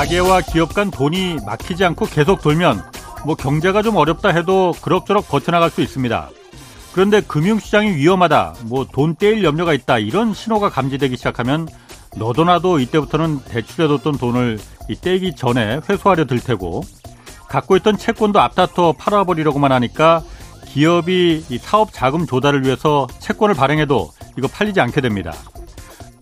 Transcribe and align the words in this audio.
가게와 0.00 0.40
기업 0.40 0.72
간 0.72 0.90
돈이 0.90 1.40
막히지 1.44 1.84
않고 1.84 2.06
계속 2.06 2.40
돌면 2.40 2.82
뭐 3.26 3.34
경제가 3.34 3.82
좀 3.82 3.96
어렵다 3.96 4.30
해도 4.30 4.72
그럭저럭 4.80 5.28
버텨나갈 5.28 5.68
수 5.68 5.82
있습니다. 5.82 6.30
그런데 6.94 7.20
금융시장이 7.20 7.96
위험하다, 7.96 8.54
뭐 8.64 8.86
돈 8.90 9.14
떼일 9.14 9.44
염려가 9.44 9.74
있다 9.74 9.98
이런 9.98 10.32
신호가 10.32 10.70
감지되기 10.70 11.18
시작하면 11.18 11.68
너도나도 12.16 12.78
이때부터는 12.78 13.40
대출해뒀던 13.44 14.16
돈을 14.16 14.58
이 14.88 14.96
떼기 14.96 15.36
전에 15.36 15.80
회수하려 15.86 16.24
들 16.24 16.40
테고 16.40 16.82
갖고 17.46 17.76
있던 17.76 17.98
채권도 17.98 18.40
앞다퉈 18.40 18.94
팔아버리려고만 18.96 19.70
하니까 19.70 20.22
기업이 20.64 21.44
이 21.46 21.58
사업 21.58 21.92
자금 21.92 22.26
조달을 22.26 22.64
위해서 22.64 23.06
채권을 23.18 23.54
발행해도 23.54 24.10
이거 24.38 24.48
팔리지 24.48 24.80
않게 24.80 25.02
됩니다. 25.02 25.34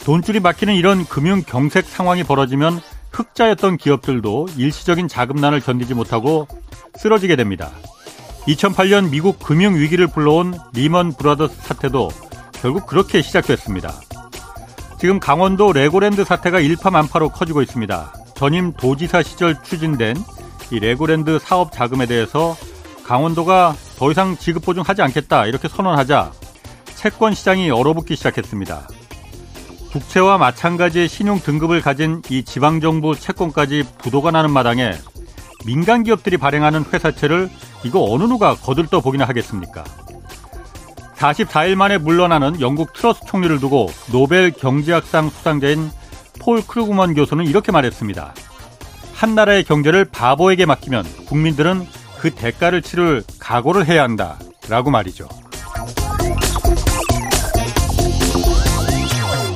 돈줄이 0.00 0.40
막히는 0.40 0.74
이런 0.74 1.04
금융 1.04 1.42
경색 1.42 1.84
상황이 1.86 2.24
벌어지면 2.24 2.80
흑자였던 3.12 3.76
기업들도 3.76 4.48
일시적인 4.56 5.08
자금난을 5.08 5.60
견디지 5.60 5.94
못하고 5.94 6.46
쓰러지게 6.96 7.36
됩니다. 7.36 7.70
2008년 8.46 9.10
미국 9.10 9.38
금융 9.38 9.76
위기를 9.76 10.06
불러온 10.06 10.58
리먼 10.72 11.12
브라더스 11.12 11.54
사태도 11.62 12.08
결국 12.60 12.86
그렇게 12.86 13.22
시작됐습니다. 13.22 13.92
지금 14.98 15.20
강원도 15.20 15.72
레고랜드 15.72 16.24
사태가 16.24 16.60
일파만파로 16.60 17.28
커지고 17.28 17.62
있습니다. 17.62 18.12
전임 18.34 18.72
도지사 18.72 19.22
시절 19.22 19.62
추진된 19.62 20.16
이 20.70 20.80
레고랜드 20.80 21.38
사업 21.38 21.72
자금에 21.72 22.06
대해서 22.06 22.56
강원도가 23.04 23.74
더 23.96 24.10
이상 24.10 24.36
지급 24.36 24.64
보증하지 24.64 25.02
않겠다 25.02 25.46
이렇게 25.46 25.68
선언하자 25.68 26.32
채권 26.94 27.34
시장이 27.34 27.70
얼어붙기 27.70 28.16
시작했습니다. 28.16 28.88
국채와 29.98 30.38
마찬가지의 30.38 31.08
신용 31.08 31.40
등급을 31.40 31.80
가진 31.80 32.22
이 32.30 32.44
지방정부 32.44 33.16
채권까지 33.18 33.84
부도가 33.98 34.30
나는 34.30 34.50
마당에 34.52 34.92
민간 35.66 36.04
기업들이 36.04 36.36
발행하는 36.36 36.84
회사채를 36.92 37.50
이거 37.84 38.04
어느 38.08 38.24
누가 38.24 38.54
거들떠 38.54 39.00
보기나 39.00 39.24
하겠습니까? 39.24 39.84
44일 41.16 41.74
만에 41.74 41.98
물러나는 41.98 42.60
영국 42.60 42.92
트러스 42.92 43.22
총리를 43.26 43.58
두고 43.58 43.90
노벨 44.12 44.52
경제학상 44.52 45.30
수상자인 45.30 45.90
폴 46.40 46.62
크루그먼 46.64 47.14
교수는 47.14 47.44
이렇게 47.46 47.72
말했습니다. 47.72 48.34
한 49.14 49.34
나라의 49.34 49.64
경제를 49.64 50.04
바보에게 50.04 50.64
맡기면 50.64 51.04
국민들은 51.26 51.84
그 52.20 52.30
대가를 52.30 52.82
치를 52.82 53.24
각오를 53.40 53.86
해야 53.86 54.04
한다. 54.04 54.38
라고 54.68 54.90
말이죠. 54.90 55.28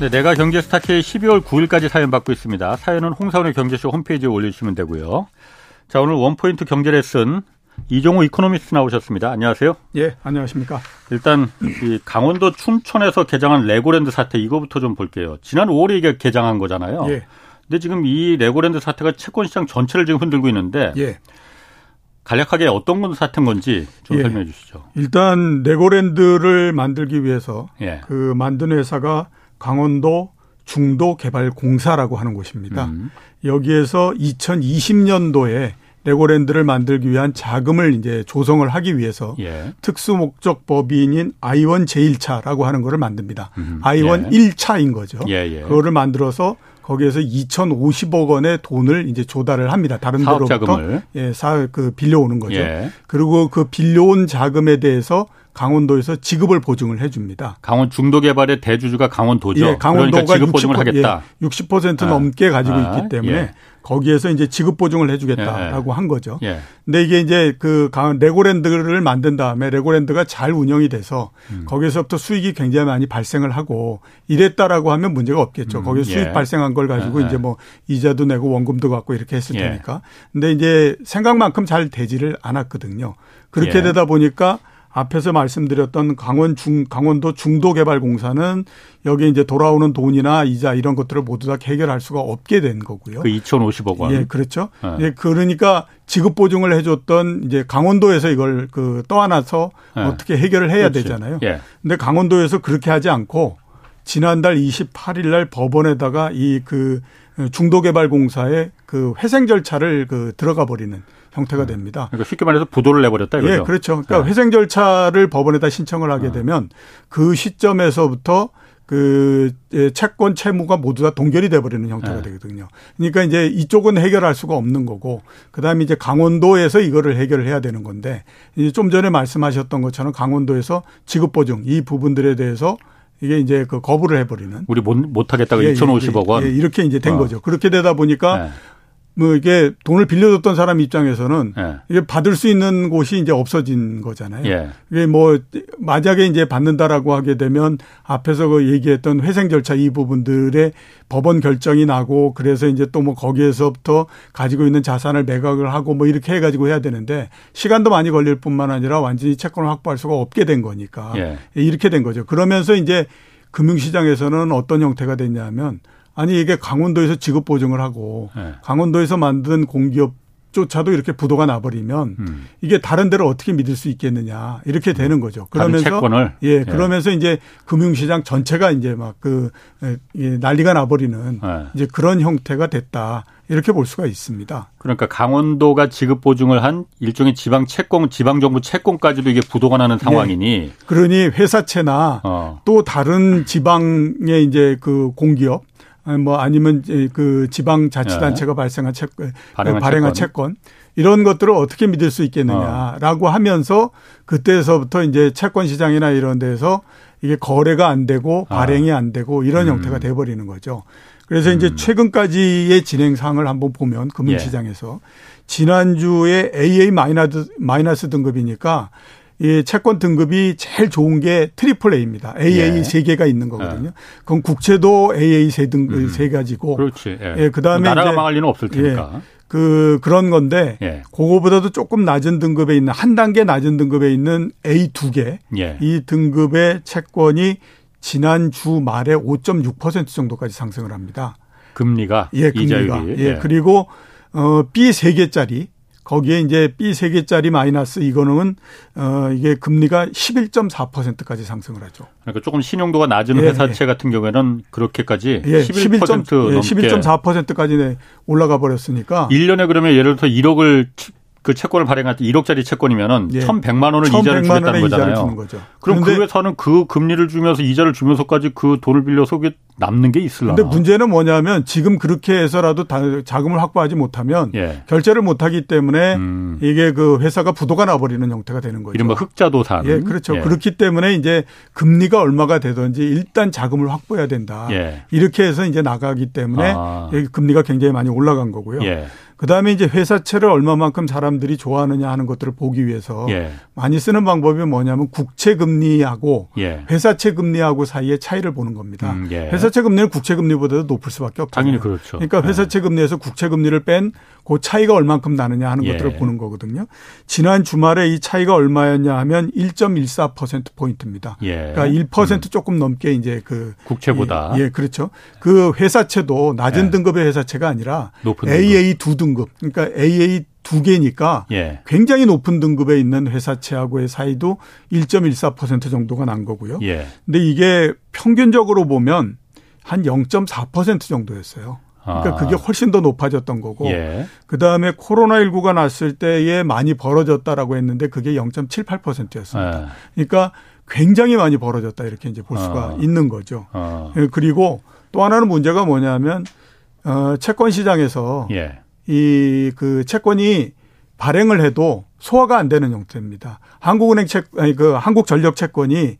네, 0.00 0.08
내가 0.10 0.34
경제 0.34 0.60
스타 0.60 0.78
K 0.78 1.00
12월 1.00 1.42
9일까지 1.42 1.88
사연 1.88 2.12
받고 2.12 2.30
있습니다. 2.30 2.76
사연은 2.76 3.14
홍사훈의 3.14 3.52
경제쇼 3.52 3.88
홈페이지에 3.88 4.28
올려주시면 4.28 4.76
되고요. 4.76 5.26
자, 5.88 6.00
오늘 6.00 6.14
원포인트 6.14 6.66
경제 6.66 6.92
레슨 6.92 7.42
이종우 7.88 8.22
이코노미스트 8.22 8.76
나오셨습니다. 8.76 9.28
안녕하세요. 9.32 9.74
예, 9.96 10.14
안녕하십니까. 10.22 10.80
일단 11.10 11.50
이 11.62 11.98
강원도 12.04 12.52
춘천에서 12.52 13.24
개장한 13.24 13.66
레고랜드 13.66 14.12
사태 14.12 14.38
이거부터 14.38 14.78
좀 14.78 14.94
볼게요. 14.94 15.36
지난 15.42 15.66
5월에 15.66 15.98
이게 15.98 16.16
개장한 16.16 16.58
거잖아요. 16.58 17.06
예. 17.08 17.26
근데 17.66 17.80
지금 17.80 18.06
이 18.06 18.36
레고랜드 18.36 18.78
사태가 18.78 19.12
채권 19.16 19.48
시장 19.48 19.66
전체를 19.66 20.06
지금 20.06 20.20
흔들고 20.20 20.46
있는데 20.46 20.92
예. 20.96 21.18
간략하게 22.22 22.68
어떤 22.68 23.00
건 23.00 23.14
사태인 23.14 23.44
건지 23.44 23.88
좀 24.04 24.18
예. 24.18 24.22
설명해 24.22 24.44
주시죠. 24.46 24.84
일단 24.94 25.64
레고랜드를 25.64 26.72
만들기 26.72 27.24
위해서 27.24 27.68
예. 27.80 28.00
그 28.06 28.32
만든 28.36 28.70
회사가 28.70 29.26
강원도 29.58 30.30
중도 30.64 31.16
개발 31.16 31.50
공사라고 31.50 32.16
하는 32.16 32.34
곳입니다. 32.34 32.86
음. 32.86 33.10
여기에서 33.44 34.12
2020년도에 34.18 35.72
레고랜드를 36.04 36.64
만들기 36.64 37.10
위한 37.10 37.34
자금을 37.34 37.94
이제 37.94 38.22
조성을 38.26 38.66
하기 38.66 38.96
위해서 38.96 39.36
예. 39.40 39.72
특수 39.82 40.16
목적 40.16 40.66
법인인 40.66 41.32
아이원 41.40 41.84
제1차라고 41.84 42.62
하는 42.62 42.82
거를 42.82 42.98
만듭니다. 42.98 43.50
음. 43.58 43.80
아이원 43.82 44.32
예. 44.32 44.38
1차인 44.38 44.94
거죠. 44.94 45.18
예, 45.28 45.46
예. 45.50 45.62
그거를 45.62 45.90
만들어서 45.90 46.56
거기에서 46.88 47.20
2,050억 47.20 48.28
원의 48.28 48.60
돈을 48.62 49.10
이제 49.10 49.22
조달을 49.22 49.70
합니다. 49.70 49.98
다른 49.98 50.20
데로부터 50.24 50.80
예, 51.16 51.34
사그 51.34 51.92
빌려오는 51.94 52.40
거죠. 52.40 52.56
예. 52.56 52.90
그리고 53.06 53.48
그 53.48 53.64
빌려온 53.64 54.26
자금에 54.26 54.80
대해서 54.80 55.26
강원도에서 55.52 56.16
지급을 56.16 56.60
보증을 56.60 57.00
해줍니다. 57.02 57.58
강원 57.60 57.90
중도 57.90 58.20
개발의 58.20 58.62
대주주가 58.62 59.08
강원도죠. 59.08 59.66
예, 59.66 59.76
강원도가 59.76 60.24
그러니까 60.24 60.34
지급 60.34 60.52
보증을 60.52 60.76
60%, 60.76 60.78
하겠다. 60.78 61.22
예, 61.42 61.46
60% 61.46 62.02
아. 62.04 62.06
넘게 62.06 62.48
가지고 62.48 62.76
아. 62.76 62.96
있기 62.96 63.08
때문에 63.10 63.36
예. 63.36 63.50
거기에서 63.88 64.28
이제 64.28 64.48
지급 64.48 64.76
보증을 64.76 65.10
해주겠다라고 65.10 65.90
예. 65.90 65.94
한 65.94 66.08
거죠. 66.08 66.38
예. 66.42 66.60
근데 66.84 67.02
이게 67.02 67.20
이제 67.20 67.56
그 67.58 67.90
레고랜드를 68.20 69.00
만든 69.00 69.36
다음에 69.38 69.70
레고랜드가 69.70 70.24
잘 70.24 70.52
운영이 70.52 70.90
돼서 70.90 71.30
음. 71.50 71.64
거기서부터 71.66 72.18
수익이 72.18 72.52
굉장히 72.52 72.84
많이 72.84 73.06
발생을 73.06 73.50
하고 73.50 74.00
이랬다라고 74.26 74.92
하면 74.92 75.14
문제가 75.14 75.40
없겠죠. 75.40 75.78
음. 75.78 75.84
거기서 75.84 76.10
수익 76.10 76.26
예. 76.26 76.32
발생한 76.32 76.74
걸 76.74 76.86
가지고 76.86 77.22
예. 77.22 77.26
이제 77.26 77.38
뭐 77.38 77.56
이자도 77.86 78.26
내고 78.26 78.50
원금도 78.50 78.90
갖고 78.90 79.14
이렇게 79.14 79.36
했을 79.36 79.56
예. 79.56 79.60
테니까. 79.60 80.02
근데 80.32 80.52
이제 80.52 80.94
생각만큼 81.04 81.64
잘 81.64 81.88
되지를 81.88 82.36
않았거든요. 82.42 83.14
그렇게 83.50 83.80
되다 83.80 84.04
보니까 84.04 84.58
앞에서 84.98 85.32
말씀드렸던 85.32 86.16
강원 86.16 86.56
중 86.56 86.84
강원도 86.88 87.32
중도 87.32 87.72
개발 87.72 88.00
공사는 88.00 88.64
여기 89.06 89.28
이제 89.28 89.44
돌아오는 89.44 89.92
돈이나 89.92 90.44
이자 90.44 90.74
이런 90.74 90.94
것들을 90.94 91.22
모두 91.22 91.46
다 91.46 91.56
해결할 91.62 92.00
수가 92.00 92.20
없게 92.20 92.60
된 92.60 92.78
거고요. 92.78 93.20
그 93.20 93.28
2,050억 93.28 93.98
원. 93.98 94.12
예, 94.12 94.24
그렇죠. 94.24 94.68
네. 94.82 94.96
예, 95.00 95.10
그러니까 95.10 95.86
지급 96.06 96.34
보증을 96.34 96.72
해줬던 96.74 97.42
이제 97.44 97.64
강원도에서 97.66 98.30
이걸 98.30 98.68
그 98.70 99.02
떠안아서 99.08 99.70
네. 99.96 100.02
어떻게 100.02 100.36
해결을 100.36 100.70
해야 100.70 100.88
그렇지. 100.88 101.02
되잖아요. 101.02 101.38
예. 101.42 101.60
근데 101.82 101.96
강원도에서 101.96 102.58
그렇게 102.58 102.90
하지 102.90 103.08
않고 103.08 103.58
지난달 104.04 104.56
28일 104.56 105.26
날 105.28 105.50
법원에다가 105.50 106.30
이 106.32 106.60
그 106.64 107.00
중도개발공사의 107.52 108.72
그 108.86 109.14
회생 109.22 109.46
절차를 109.46 110.06
그 110.08 110.32
들어가 110.36 110.66
버리는 110.66 111.02
형태가 111.38 111.62
음. 111.62 111.66
됩니다. 111.66 112.08
그러니까 112.10 112.28
쉽게 112.28 112.44
말해서 112.44 112.64
부도를 112.66 113.02
내버렸다 113.02 113.38
이거죠. 113.38 113.54
예, 113.54 113.58
그렇죠. 113.60 114.02
그러니까 114.02 114.22
네. 114.22 114.30
회생 114.30 114.50
절차를 114.50 115.30
법원에다 115.30 115.70
신청을 115.70 116.10
하게 116.10 116.28
네. 116.28 116.32
되면 116.32 116.68
그 117.08 117.34
시점에서부터 117.34 118.50
그 118.88 119.52
예, 119.74 119.90
채권 119.90 120.34
채무가 120.34 120.78
모두 120.78 121.02
다 121.02 121.10
동결이 121.10 121.50
돼버리는 121.50 121.86
형태가 121.86 122.16
네. 122.16 122.22
되거든요. 122.22 122.68
그러니까 122.96 123.22
이제 123.22 123.46
이쪽은 123.46 123.98
해결할 123.98 124.34
수가 124.34 124.56
없는 124.56 124.86
거고, 124.86 125.20
그 125.50 125.60
다음에 125.60 125.84
이제 125.84 125.94
강원도에서 125.94 126.80
이거를 126.80 127.18
해결을 127.18 127.46
해야 127.46 127.60
되는 127.60 127.82
건데, 127.82 128.24
이제 128.56 128.70
좀 128.70 128.88
전에 128.88 129.10
말씀하셨던 129.10 129.82
것처럼 129.82 130.14
강원도에서 130.14 130.84
지급 131.04 131.32
보증 131.32 131.64
이 131.66 131.82
부분들에 131.82 132.34
대해서 132.34 132.78
이게 133.20 133.38
이제 133.38 133.66
그 133.68 133.82
거부를 133.82 134.16
해버리는. 134.20 134.64
우리 134.66 134.80
못, 134.80 134.96
못하겠다고 134.96 135.64
예, 135.64 135.74
2,050억 135.74 136.26
원. 136.26 136.44
예, 136.44 136.48
이렇게 136.48 136.82
이제 136.82 136.98
된 136.98 137.14
어. 137.14 137.18
거죠. 137.18 137.40
그렇게 137.40 137.68
되다 137.68 137.92
보니까 137.92 138.44
네. 138.44 138.50
뭐 139.18 139.34
이게 139.34 139.72
돈을 139.82 140.06
빌려줬던 140.06 140.54
사람 140.54 140.78
입장에서는 140.78 141.54
예. 141.58 141.76
이게 141.88 142.06
받을 142.06 142.36
수 142.36 142.46
있는 142.46 142.88
곳이 142.88 143.18
이제 143.18 143.32
없어진 143.32 144.00
거잖아요. 144.00 144.44
예. 144.46 144.68
이게 144.92 145.06
뭐 145.06 145.36
만약에 145.78 146.24
이제 146.26 146.44
받는다라고 146.44 147.12
하게 147.14 147.36
되면 147.36 147.78
앞에서 148.04 148.46
그 148.46 148.72
얘기했던 148.72 149.22
회생 149.22 149.48
절차 149.48 149.74
이 149.74 149.90
부분들의 149.90 150.70
법원 151.08 151.40
결정이 151.40 151.84
나고 151.84 152.32
그래서 152.34 152.68
이제 152.68 152.86
또 152.86 152.98
뭐 152.98 153.14
거기에서부터 153.14 154.06
가지고 154.32 154.66
있는 154.66 154.82
자산을 154.82 155.24
매각을 155.24 155.72
하고 155.72 155.94
뭐 155.94 156.06
이렇게 156.06 156.34
해가지고 156.34 156.68
해야 156.68 156.80
되는데 156.80 157.28
시간도 157.54 157.90
많이 157.90 158.10
걸릴 158.10 158.36
뿐만 158.36 158.70
아니라 158.70 159.00
완전히 159.00 159.36
채권을 159.36 159.68
확보할 159.70 159.98
수가 159.98 160.14
없게 160.14 160.44
된 160.44 160.62
거니까 160.62 161.12
예. 161.16 161.38
이렇게 161.54 161.88
된 161.88 162.02
거죠. 162.04 162.24
그러면서 162.24 162.74
이제 162.74 163.06
금융시장에서는 163.50 164.52
어떤 164.52 164.82
형태가 164.82 165.16
됐냐면 165.16 165.80
아니 166.18 166.40
이게 166.40 166.56
강원도에서 166.56 167.14
지급 167.14 167.44
보증을 167.44 167.80
하고 167.80 168.28
네. 168.34 168.52
강원도에서 168.64 169.16
만든 169.16 169.66
공기업 169.66 170.14
조차도 170.50 170.92
이렇게 170.92 171.12
부도가 171.12 171.46
나버리면 171.46 172.16
음. 172.18 172.46
이게 172.60 172.80
다른 172.80 173.08
데를 173.08 173.24
어떻게 173.24 173.52
믿을 173.52 173.76
수 173.76 173.88
있겠느냐 173.88 174.60
이렇게 174.64 174.94
되는 174.94 175.20
거죠. 175.20 175.46
그러면서 175.50 175.84
채권을 175.84 176.32
예, 176.42 176.48
예, 176.48 176.64
그러면서 176.64 177.12
이제 177.12 177.38
금융시장 177.66 178.24
전체가 178.24 178.72
이제 178.72 178.96
막그 178.96 179.50
난리가 180.12 180.72
나버리는 180.72 181.40
네. 181.40 181.66
이제 181.74 181.86
그런 181.86 182.20
형태가 182.20 182.66
됐다 182.66 183.24
이렇게 183.48 183.72
볼 183.72 183.86
수가 183.86 184.06
있습니다. 184.06 184.70
그러니까 184.78 185.06
강원도가 185.06 185.88
지급 185.88 186.20
보증을 186.20 186.62
한 186.62 186.84
일종의 187.00 187.34
지방 187.34 187.66
채권, 187.66 188.10
지방 188.10 188.40
정부 188.40 188.60
채권까지도 188.60 189.30
이게 189.30 189.40
부도가 189.40 189.76
나는 189.78 189.98
상황이니. 189.98 190.58
네. 190.58 190.72
그러니 190.86 191.28
회사채나 191.28 192.22
어. 192.24 192.60
또 192.64 192.82
다른 192.82 193.46
지방의 193.46 194.44
이제 194.44 194.76
그 194.80 195.12
공기업 195.14 195.62
뭐 196.16 196.38
아니면 196.38 196.82
그 197.12 197.48
지방 197.50 197.90
자치단체가 197.90 198.52
네. 198.52 198.56
발생한 198.56 198.92
채권, 198.94 199.32
발행한, 199.54 199.80
발행한 199.80 200.14
채권. 200.14 200.54
채권. 200.54 200.78
이런 200.96 201.22
것들을 201.22 201.52
어떻게 201.54 201.86
믿을 201.86 202.10
수 202.10 202.24
있겠느냐라고 202.24 203.28
어. 203.28 203.30
하면서 203.30 203.90
그때서부터 204.24 205.04
이제 205.04 205.30
채권 205.32 205.68
시장이나 205.68 206.10
이런 206.10 206.40
데서 206.40 206.82
이게 207.22 207.36
거래가 207.36 207.88
안 207.88 208.04
되고 208.06 208.46
아. 208.48 208.56
발행이 208.56 208.90
안 208.90 209.12
되고 209.12 209.44
이런 209.44 209.68
음. 209.68 209.74
형태가 209.74 210.00
돼 210.00 210.12
버리는 210.12 210.44
거죠. 210.44 210.82
그래서 211.28 211.50
음. 211.50 211.56
이제 211.56 211.74
최근까지의 211.76 212.82
진행 212.82 213.14
상을 213.14 213.46
한번 213.46 213.72
보면 213.72 214.08
금융시장에서 214.08 215.00
예. 215.00 215.08
지난주에 215.46 216.50
AA 216.54 216.90
마이너스 216.90 218.10
등급이니까 218.10 218.90
이 219.40 219.62
채권 219.64 219.98
등급이 219.98 220.56
제일 220.56 220.90
좋은 220.90 221.20
게 221.20 221.50
트리플 221.54 221.94
A입니다. 221.94 222.34
AA 222.40 222.78
예. 222.78 222.82
세 222.82 223.02
개가 223.02 223.26
있는 223.26 223.48
거거든요. 223.48 223.90
예. 223.90 223.92
그럼 224.24 224.42
국채도 224.42 225.14
AA 225.16 225.50
세 225.50 225.70
등급 225.70 225.96
음. 225.96 226.08
세 226.08 226.28
가지고. 226.28 226.76
그렇지. 226.76 227.18
예. 227.20 227.34
예 227.38 227.48
그다음에 227.50 227.88
나라가 227.88 228.12
망할 228.12 228.34
리는 228.34 228.48
없을 228.48 228.68
테니까. 228.68 229.12
예. 229.14 229.20
그 229.46 229.98
그런 230.02 230.30
건데 230.30 230.76
예. 230.82 231.02
그거보다도 231.12 231.70
조금 231.70 232.04
낮은 232.04 232.40
등급에 232.40 232.76
있는 232.76 232.92
한 232.92 233.14
단계 233.14 233.44
낮은 233.44 233.76
등급에 233.76 234.12
있는 234.12 234.50
A 234.66 234.88
두 234.92 235.12
개. 235.12 235.38
예. 235.56 235.78
이 235.80 236.02
등급의 236.04 236.80
채권이 236.82 237.58
지난 238.00 238.50
주 238.50 238.80
말에 238.80 239.14
5.6% 239.14 240.08
정도까지 240.08 240.52
상승을 240.52 240.92
합니다. 240.92 241.36
금리가 241.74 242.30
예, 242.34 242.50
금리가. 242.50 242.80
이자율이. 242.80 243.22
예. 243.22 243.24
예. 243.24 243.38
그리고 243.40 243.86
어 244.32 244.64
B 244.72 244.92
세 244.92 245.12
개짜리 245.14 245.68
거기에 246.08 246.40
이제 246.40 246.72
B 246.78 246.94
세 246.94 247.10
개짜리 247.10 247.50
마이너스 247.50 248.00
이거는 248.00 248.56
어 248.94 249.30
이게 249.30 249.54
금리가 249.56 250.06
11.4%까지 250.06 251.44
상승을 251.44 251.82
하죠. 251.82 252.06
그러니까 252.22 252.42
조금 252.42 252.62
신용도가 252.62 253.06
낮은 253.06 253.36
예, 253.36 253.42
회사채 253.42 253.84
예. 253.84 253.86
같은 253.86 254.10
경우에는 254.10 254.62
그렇게까지 254.70 255.42
예, 255.44 255.62
11% 255.62 255.70
11. 255.74 255.98
넘게 256.00 256.60
11.4%까지 256.60 257.98
올라가 258.24 258.56
버렸으니까 258.56 259.28
1년에 259.30 259.68
그러면 259.68 259.92
예를 259.92 260.16
들어서 260.16 260.26
1억을 260.32 260.86
그 261.42 261.54
채권을 261.54 261.86
발행할 261.86 262.16
때 262.16 262.24
1억짜리 262.24 262.64
채권이면은 262.64 263.30
예. 263.32 263.40
1,100만 263.40 263.94
원을 263.94 264.08
1 264.08 264.20
이자를 264.20 264.42
주겠다는 264.42 264.80
거잖아요. 264.80 265.36
그럼 265.80 266.00
그 266.00 266.20
회사는 266.20 266.56
그 266.56 266.86
금리를 266.86 267.28
주면서 267.28 267.62
이자를 267.62 267.92
주면서까지 267.92 268.52
그 268.54 268.78
돈을 268.80 269.04
빌려서 269.04 269.38
그게 269.38 269.54
남는 269.78 270.12
게 270.12 270.20
있을라나? 270.20 270.56
근데 270.56 270.68
문제는 270.68 271.08
뭐냐면 271.08 271.64
지금 271.64 271.98
그렇게 271.98 272.36
해서라도 272.36 272.84
자금을 273.24 273.62
확보하지 273.62 273.94
못하면 273.94 274.50
예. 274.54 274.82
결제를 274.88 275.22
못 275.22 275.42
하기 275.42 275.66
때문에 275.66 276.16
음. 276.16 276.58
이게 276.60 276.92
그 276.92 277.18
회사가 277.20 277.52
부도가 277.52 277.84
나 277.84 277.96
버리는 277.96 278.28
형태가 278.28 278.60
되는 278.60 278.82
거죠. 278.82 278.94
이른바 278.94 279.14
흑자도산. 279.14 279.86
예, 279.86 280.00
그렇죠. 280.00 280.36
예. 280.36 280.40
그렇기 280.40 280.76
때문에 280.76 281.14
이제 281.14 281.44
금리가 281.72 282.20
얼마가 282.20 282.58
되든지 282.58 283.02
일단 283.02 283.52
자금을 283.52 283.90
확보해야 283.90 284.26
된다. 284.26 284.66
예. 284.72 285.04
이렇게 285.12 285.44
해서 285.44 285.64
이제 285.64 285.80
나가기 285.80 286.32
때문에 286.32 286.74
아. 286.76 287.10
금리가 287.30 287.62
굉장히 287.62 287.92
많이 287.92 288.08
올라간 288.08 288.50
거고요. 288.50 288.80
예. 289.38 289.48
그다음에 289.48 289.72
이제 289.72 289.86
회사채를 289.86 290.48
얼마만큼 290.48 291.06
사람들이 291.06 291.56
좋아하느냐 291.56 292.10
하는 292.10 292.26
것들을 292.26 292.54
보기 292.54 292.86
위해서 292.86 293.26
예. 293.30 293.52
많이 293.74 293.98
쓰는 293.98 294.24
방법이 294.24 294.64
뭐냐면 294.64 295.08
국채 295.10 295.54
금리하고 295.54 296.48
예. 296.58 296.84
회사채 296.90 297.34
금리하고 297.34 297.84
사이의 297.84 298.18
차이를 298.18 298.52
보는 298.52 298.74
겁니다. 298.74 299.12
음, 299.12 299.28
예. 299.30 299.48
회사채 299.50 299.82
금리는 299.82 300.10
국채 300.10 300.34
금리보다도 300.34 300.82
높을 300.84 301.12
수밖에 301.12 301.42
없죠. 301.42 301.54
당연히 301.54 301.78
그렇죠. 301.78 302.18
그러니까 302.18 302.42
예. 302.42 302.48
회사채 302.48 302.80
금리에서 302.80 303.16
국채 303.16 303.48
금리를 303.48 303.78
뺀 303.84 304.12
그 304.48 304.60
차이가 304.62 304.94
얼만큼 304.94 305.34
나느냐 305.34 305.70
하는 305.70 305.84
예. 305.84 305.92
것들을 305.92 306.16
보는 306.16 306.38
거거든요. 306.38 306.86
지난 307.26 307.64
주말에 307.64 308.08
이 308.08 308.18
차이가 308.18 308.54
얼마였냐 308.54 309.14
하면 309.18 309.50
1.14% 309.50 310.74
포인트입니다. 310.74 311.36
예. 311.42 311.72
그러니까 311.74 311.86
1% 311.86 312.32
음. 312.32 312.40
조금 312.40 312.78
넘게 312.78 313.12
이제 313.12 313.42
그 313.44 313.74
국채보다 313.84 314.54
예, 314.56 314.70
그렇죠. 314.70 315.10
그 315.38 315.72
회사채도 315.76 316.54
낮은 316.56 316.90
등급의 316.90 317.26
회사채가 317.26 317.68
아니라 317.68 318.10
AA 318.46 318.94
두 318.94 319.16
등급 319.16 319.27
등급, 319.34 319.50
그러니까 319.58 319.88
AA 319.98 320.44
두 320.62 320.82
개니까 320.82 321.46
예. 321.50 321.80
굉장히 321.86 322.26
높은 322.26 322.60
등급에 322.60 322.98
있는 323.00 323.26
회사채하고의 323.26 324.08
사이도 324.08 324.58
1.14% 324.92 325.90
정도가 325.90 326.26
난 326.26 326.44
거고요. 326.44 326.78
예. 326.82 327.06
근데 327.24 327.38
이게 327.38 327.92
평균적으로 328.12 328.86
보면 328.86 329.38
한 329.82 330.02
0.4% 330.02 331.00
정도였어요. 331.00 331.78
그러니까 332.02 332.30
아. 332.30 332.36
그게 332.36 332.54
훨씬 332.54 332.90
더 332.90 333.00
높아졌던 333.00 333.60
거고 333.60 333.86
예. 333.86 334.26
그다음에 334.46 334.92
코로나19가 334.92 335.74
났을 335.74 336.14
때에 336.14 336.62
많이 336.62 336.94
벌어졌다라고 336.94 337.76
했는데 337.76 338.08
그게 338.08 338.32
0.78%였습니다. 338.34 339.82
예. 339.82 339.86
그러니까 340.14 340.52
굉장히 340.88 341.36
많이 341.36 341.58
벌어졌다 341.58 342.02
이렇게 342.04 342.28
이제 342.30 342.42
볼 342.42 342.58
수가 342.58 342.80
아. 342.80 342.96
있는 343.00 343.28
거죠. 343.28 343.66
아. 343.72 344.12
예, 344.16 344.26
그리고 344.30 344.80
또 345.12 345.22
하나는 345.22 345.48
문제가 345.48 345.84
뭐냐면 345.84 346.44
어 347.04 347.36
채권 347.38 347.70
시장에서 347.70 348.48
예. 348.50 348.80
이 349.08 349.72
그 349.76 350.04
채권이 350.04 350.72
발행을 351.16 351.60
해도 351.64 352.04
소화가 352.18 352.58
안 352.58 352.68
되는 352.68 352.92
형태입니다. 352.92 353.58
한국은행 353.80 354.26
채 354.26 354.42
아니 354.56 354.74
그 354.76 354.92
한국전력 354.92 355.56
채권이 355.56 356.18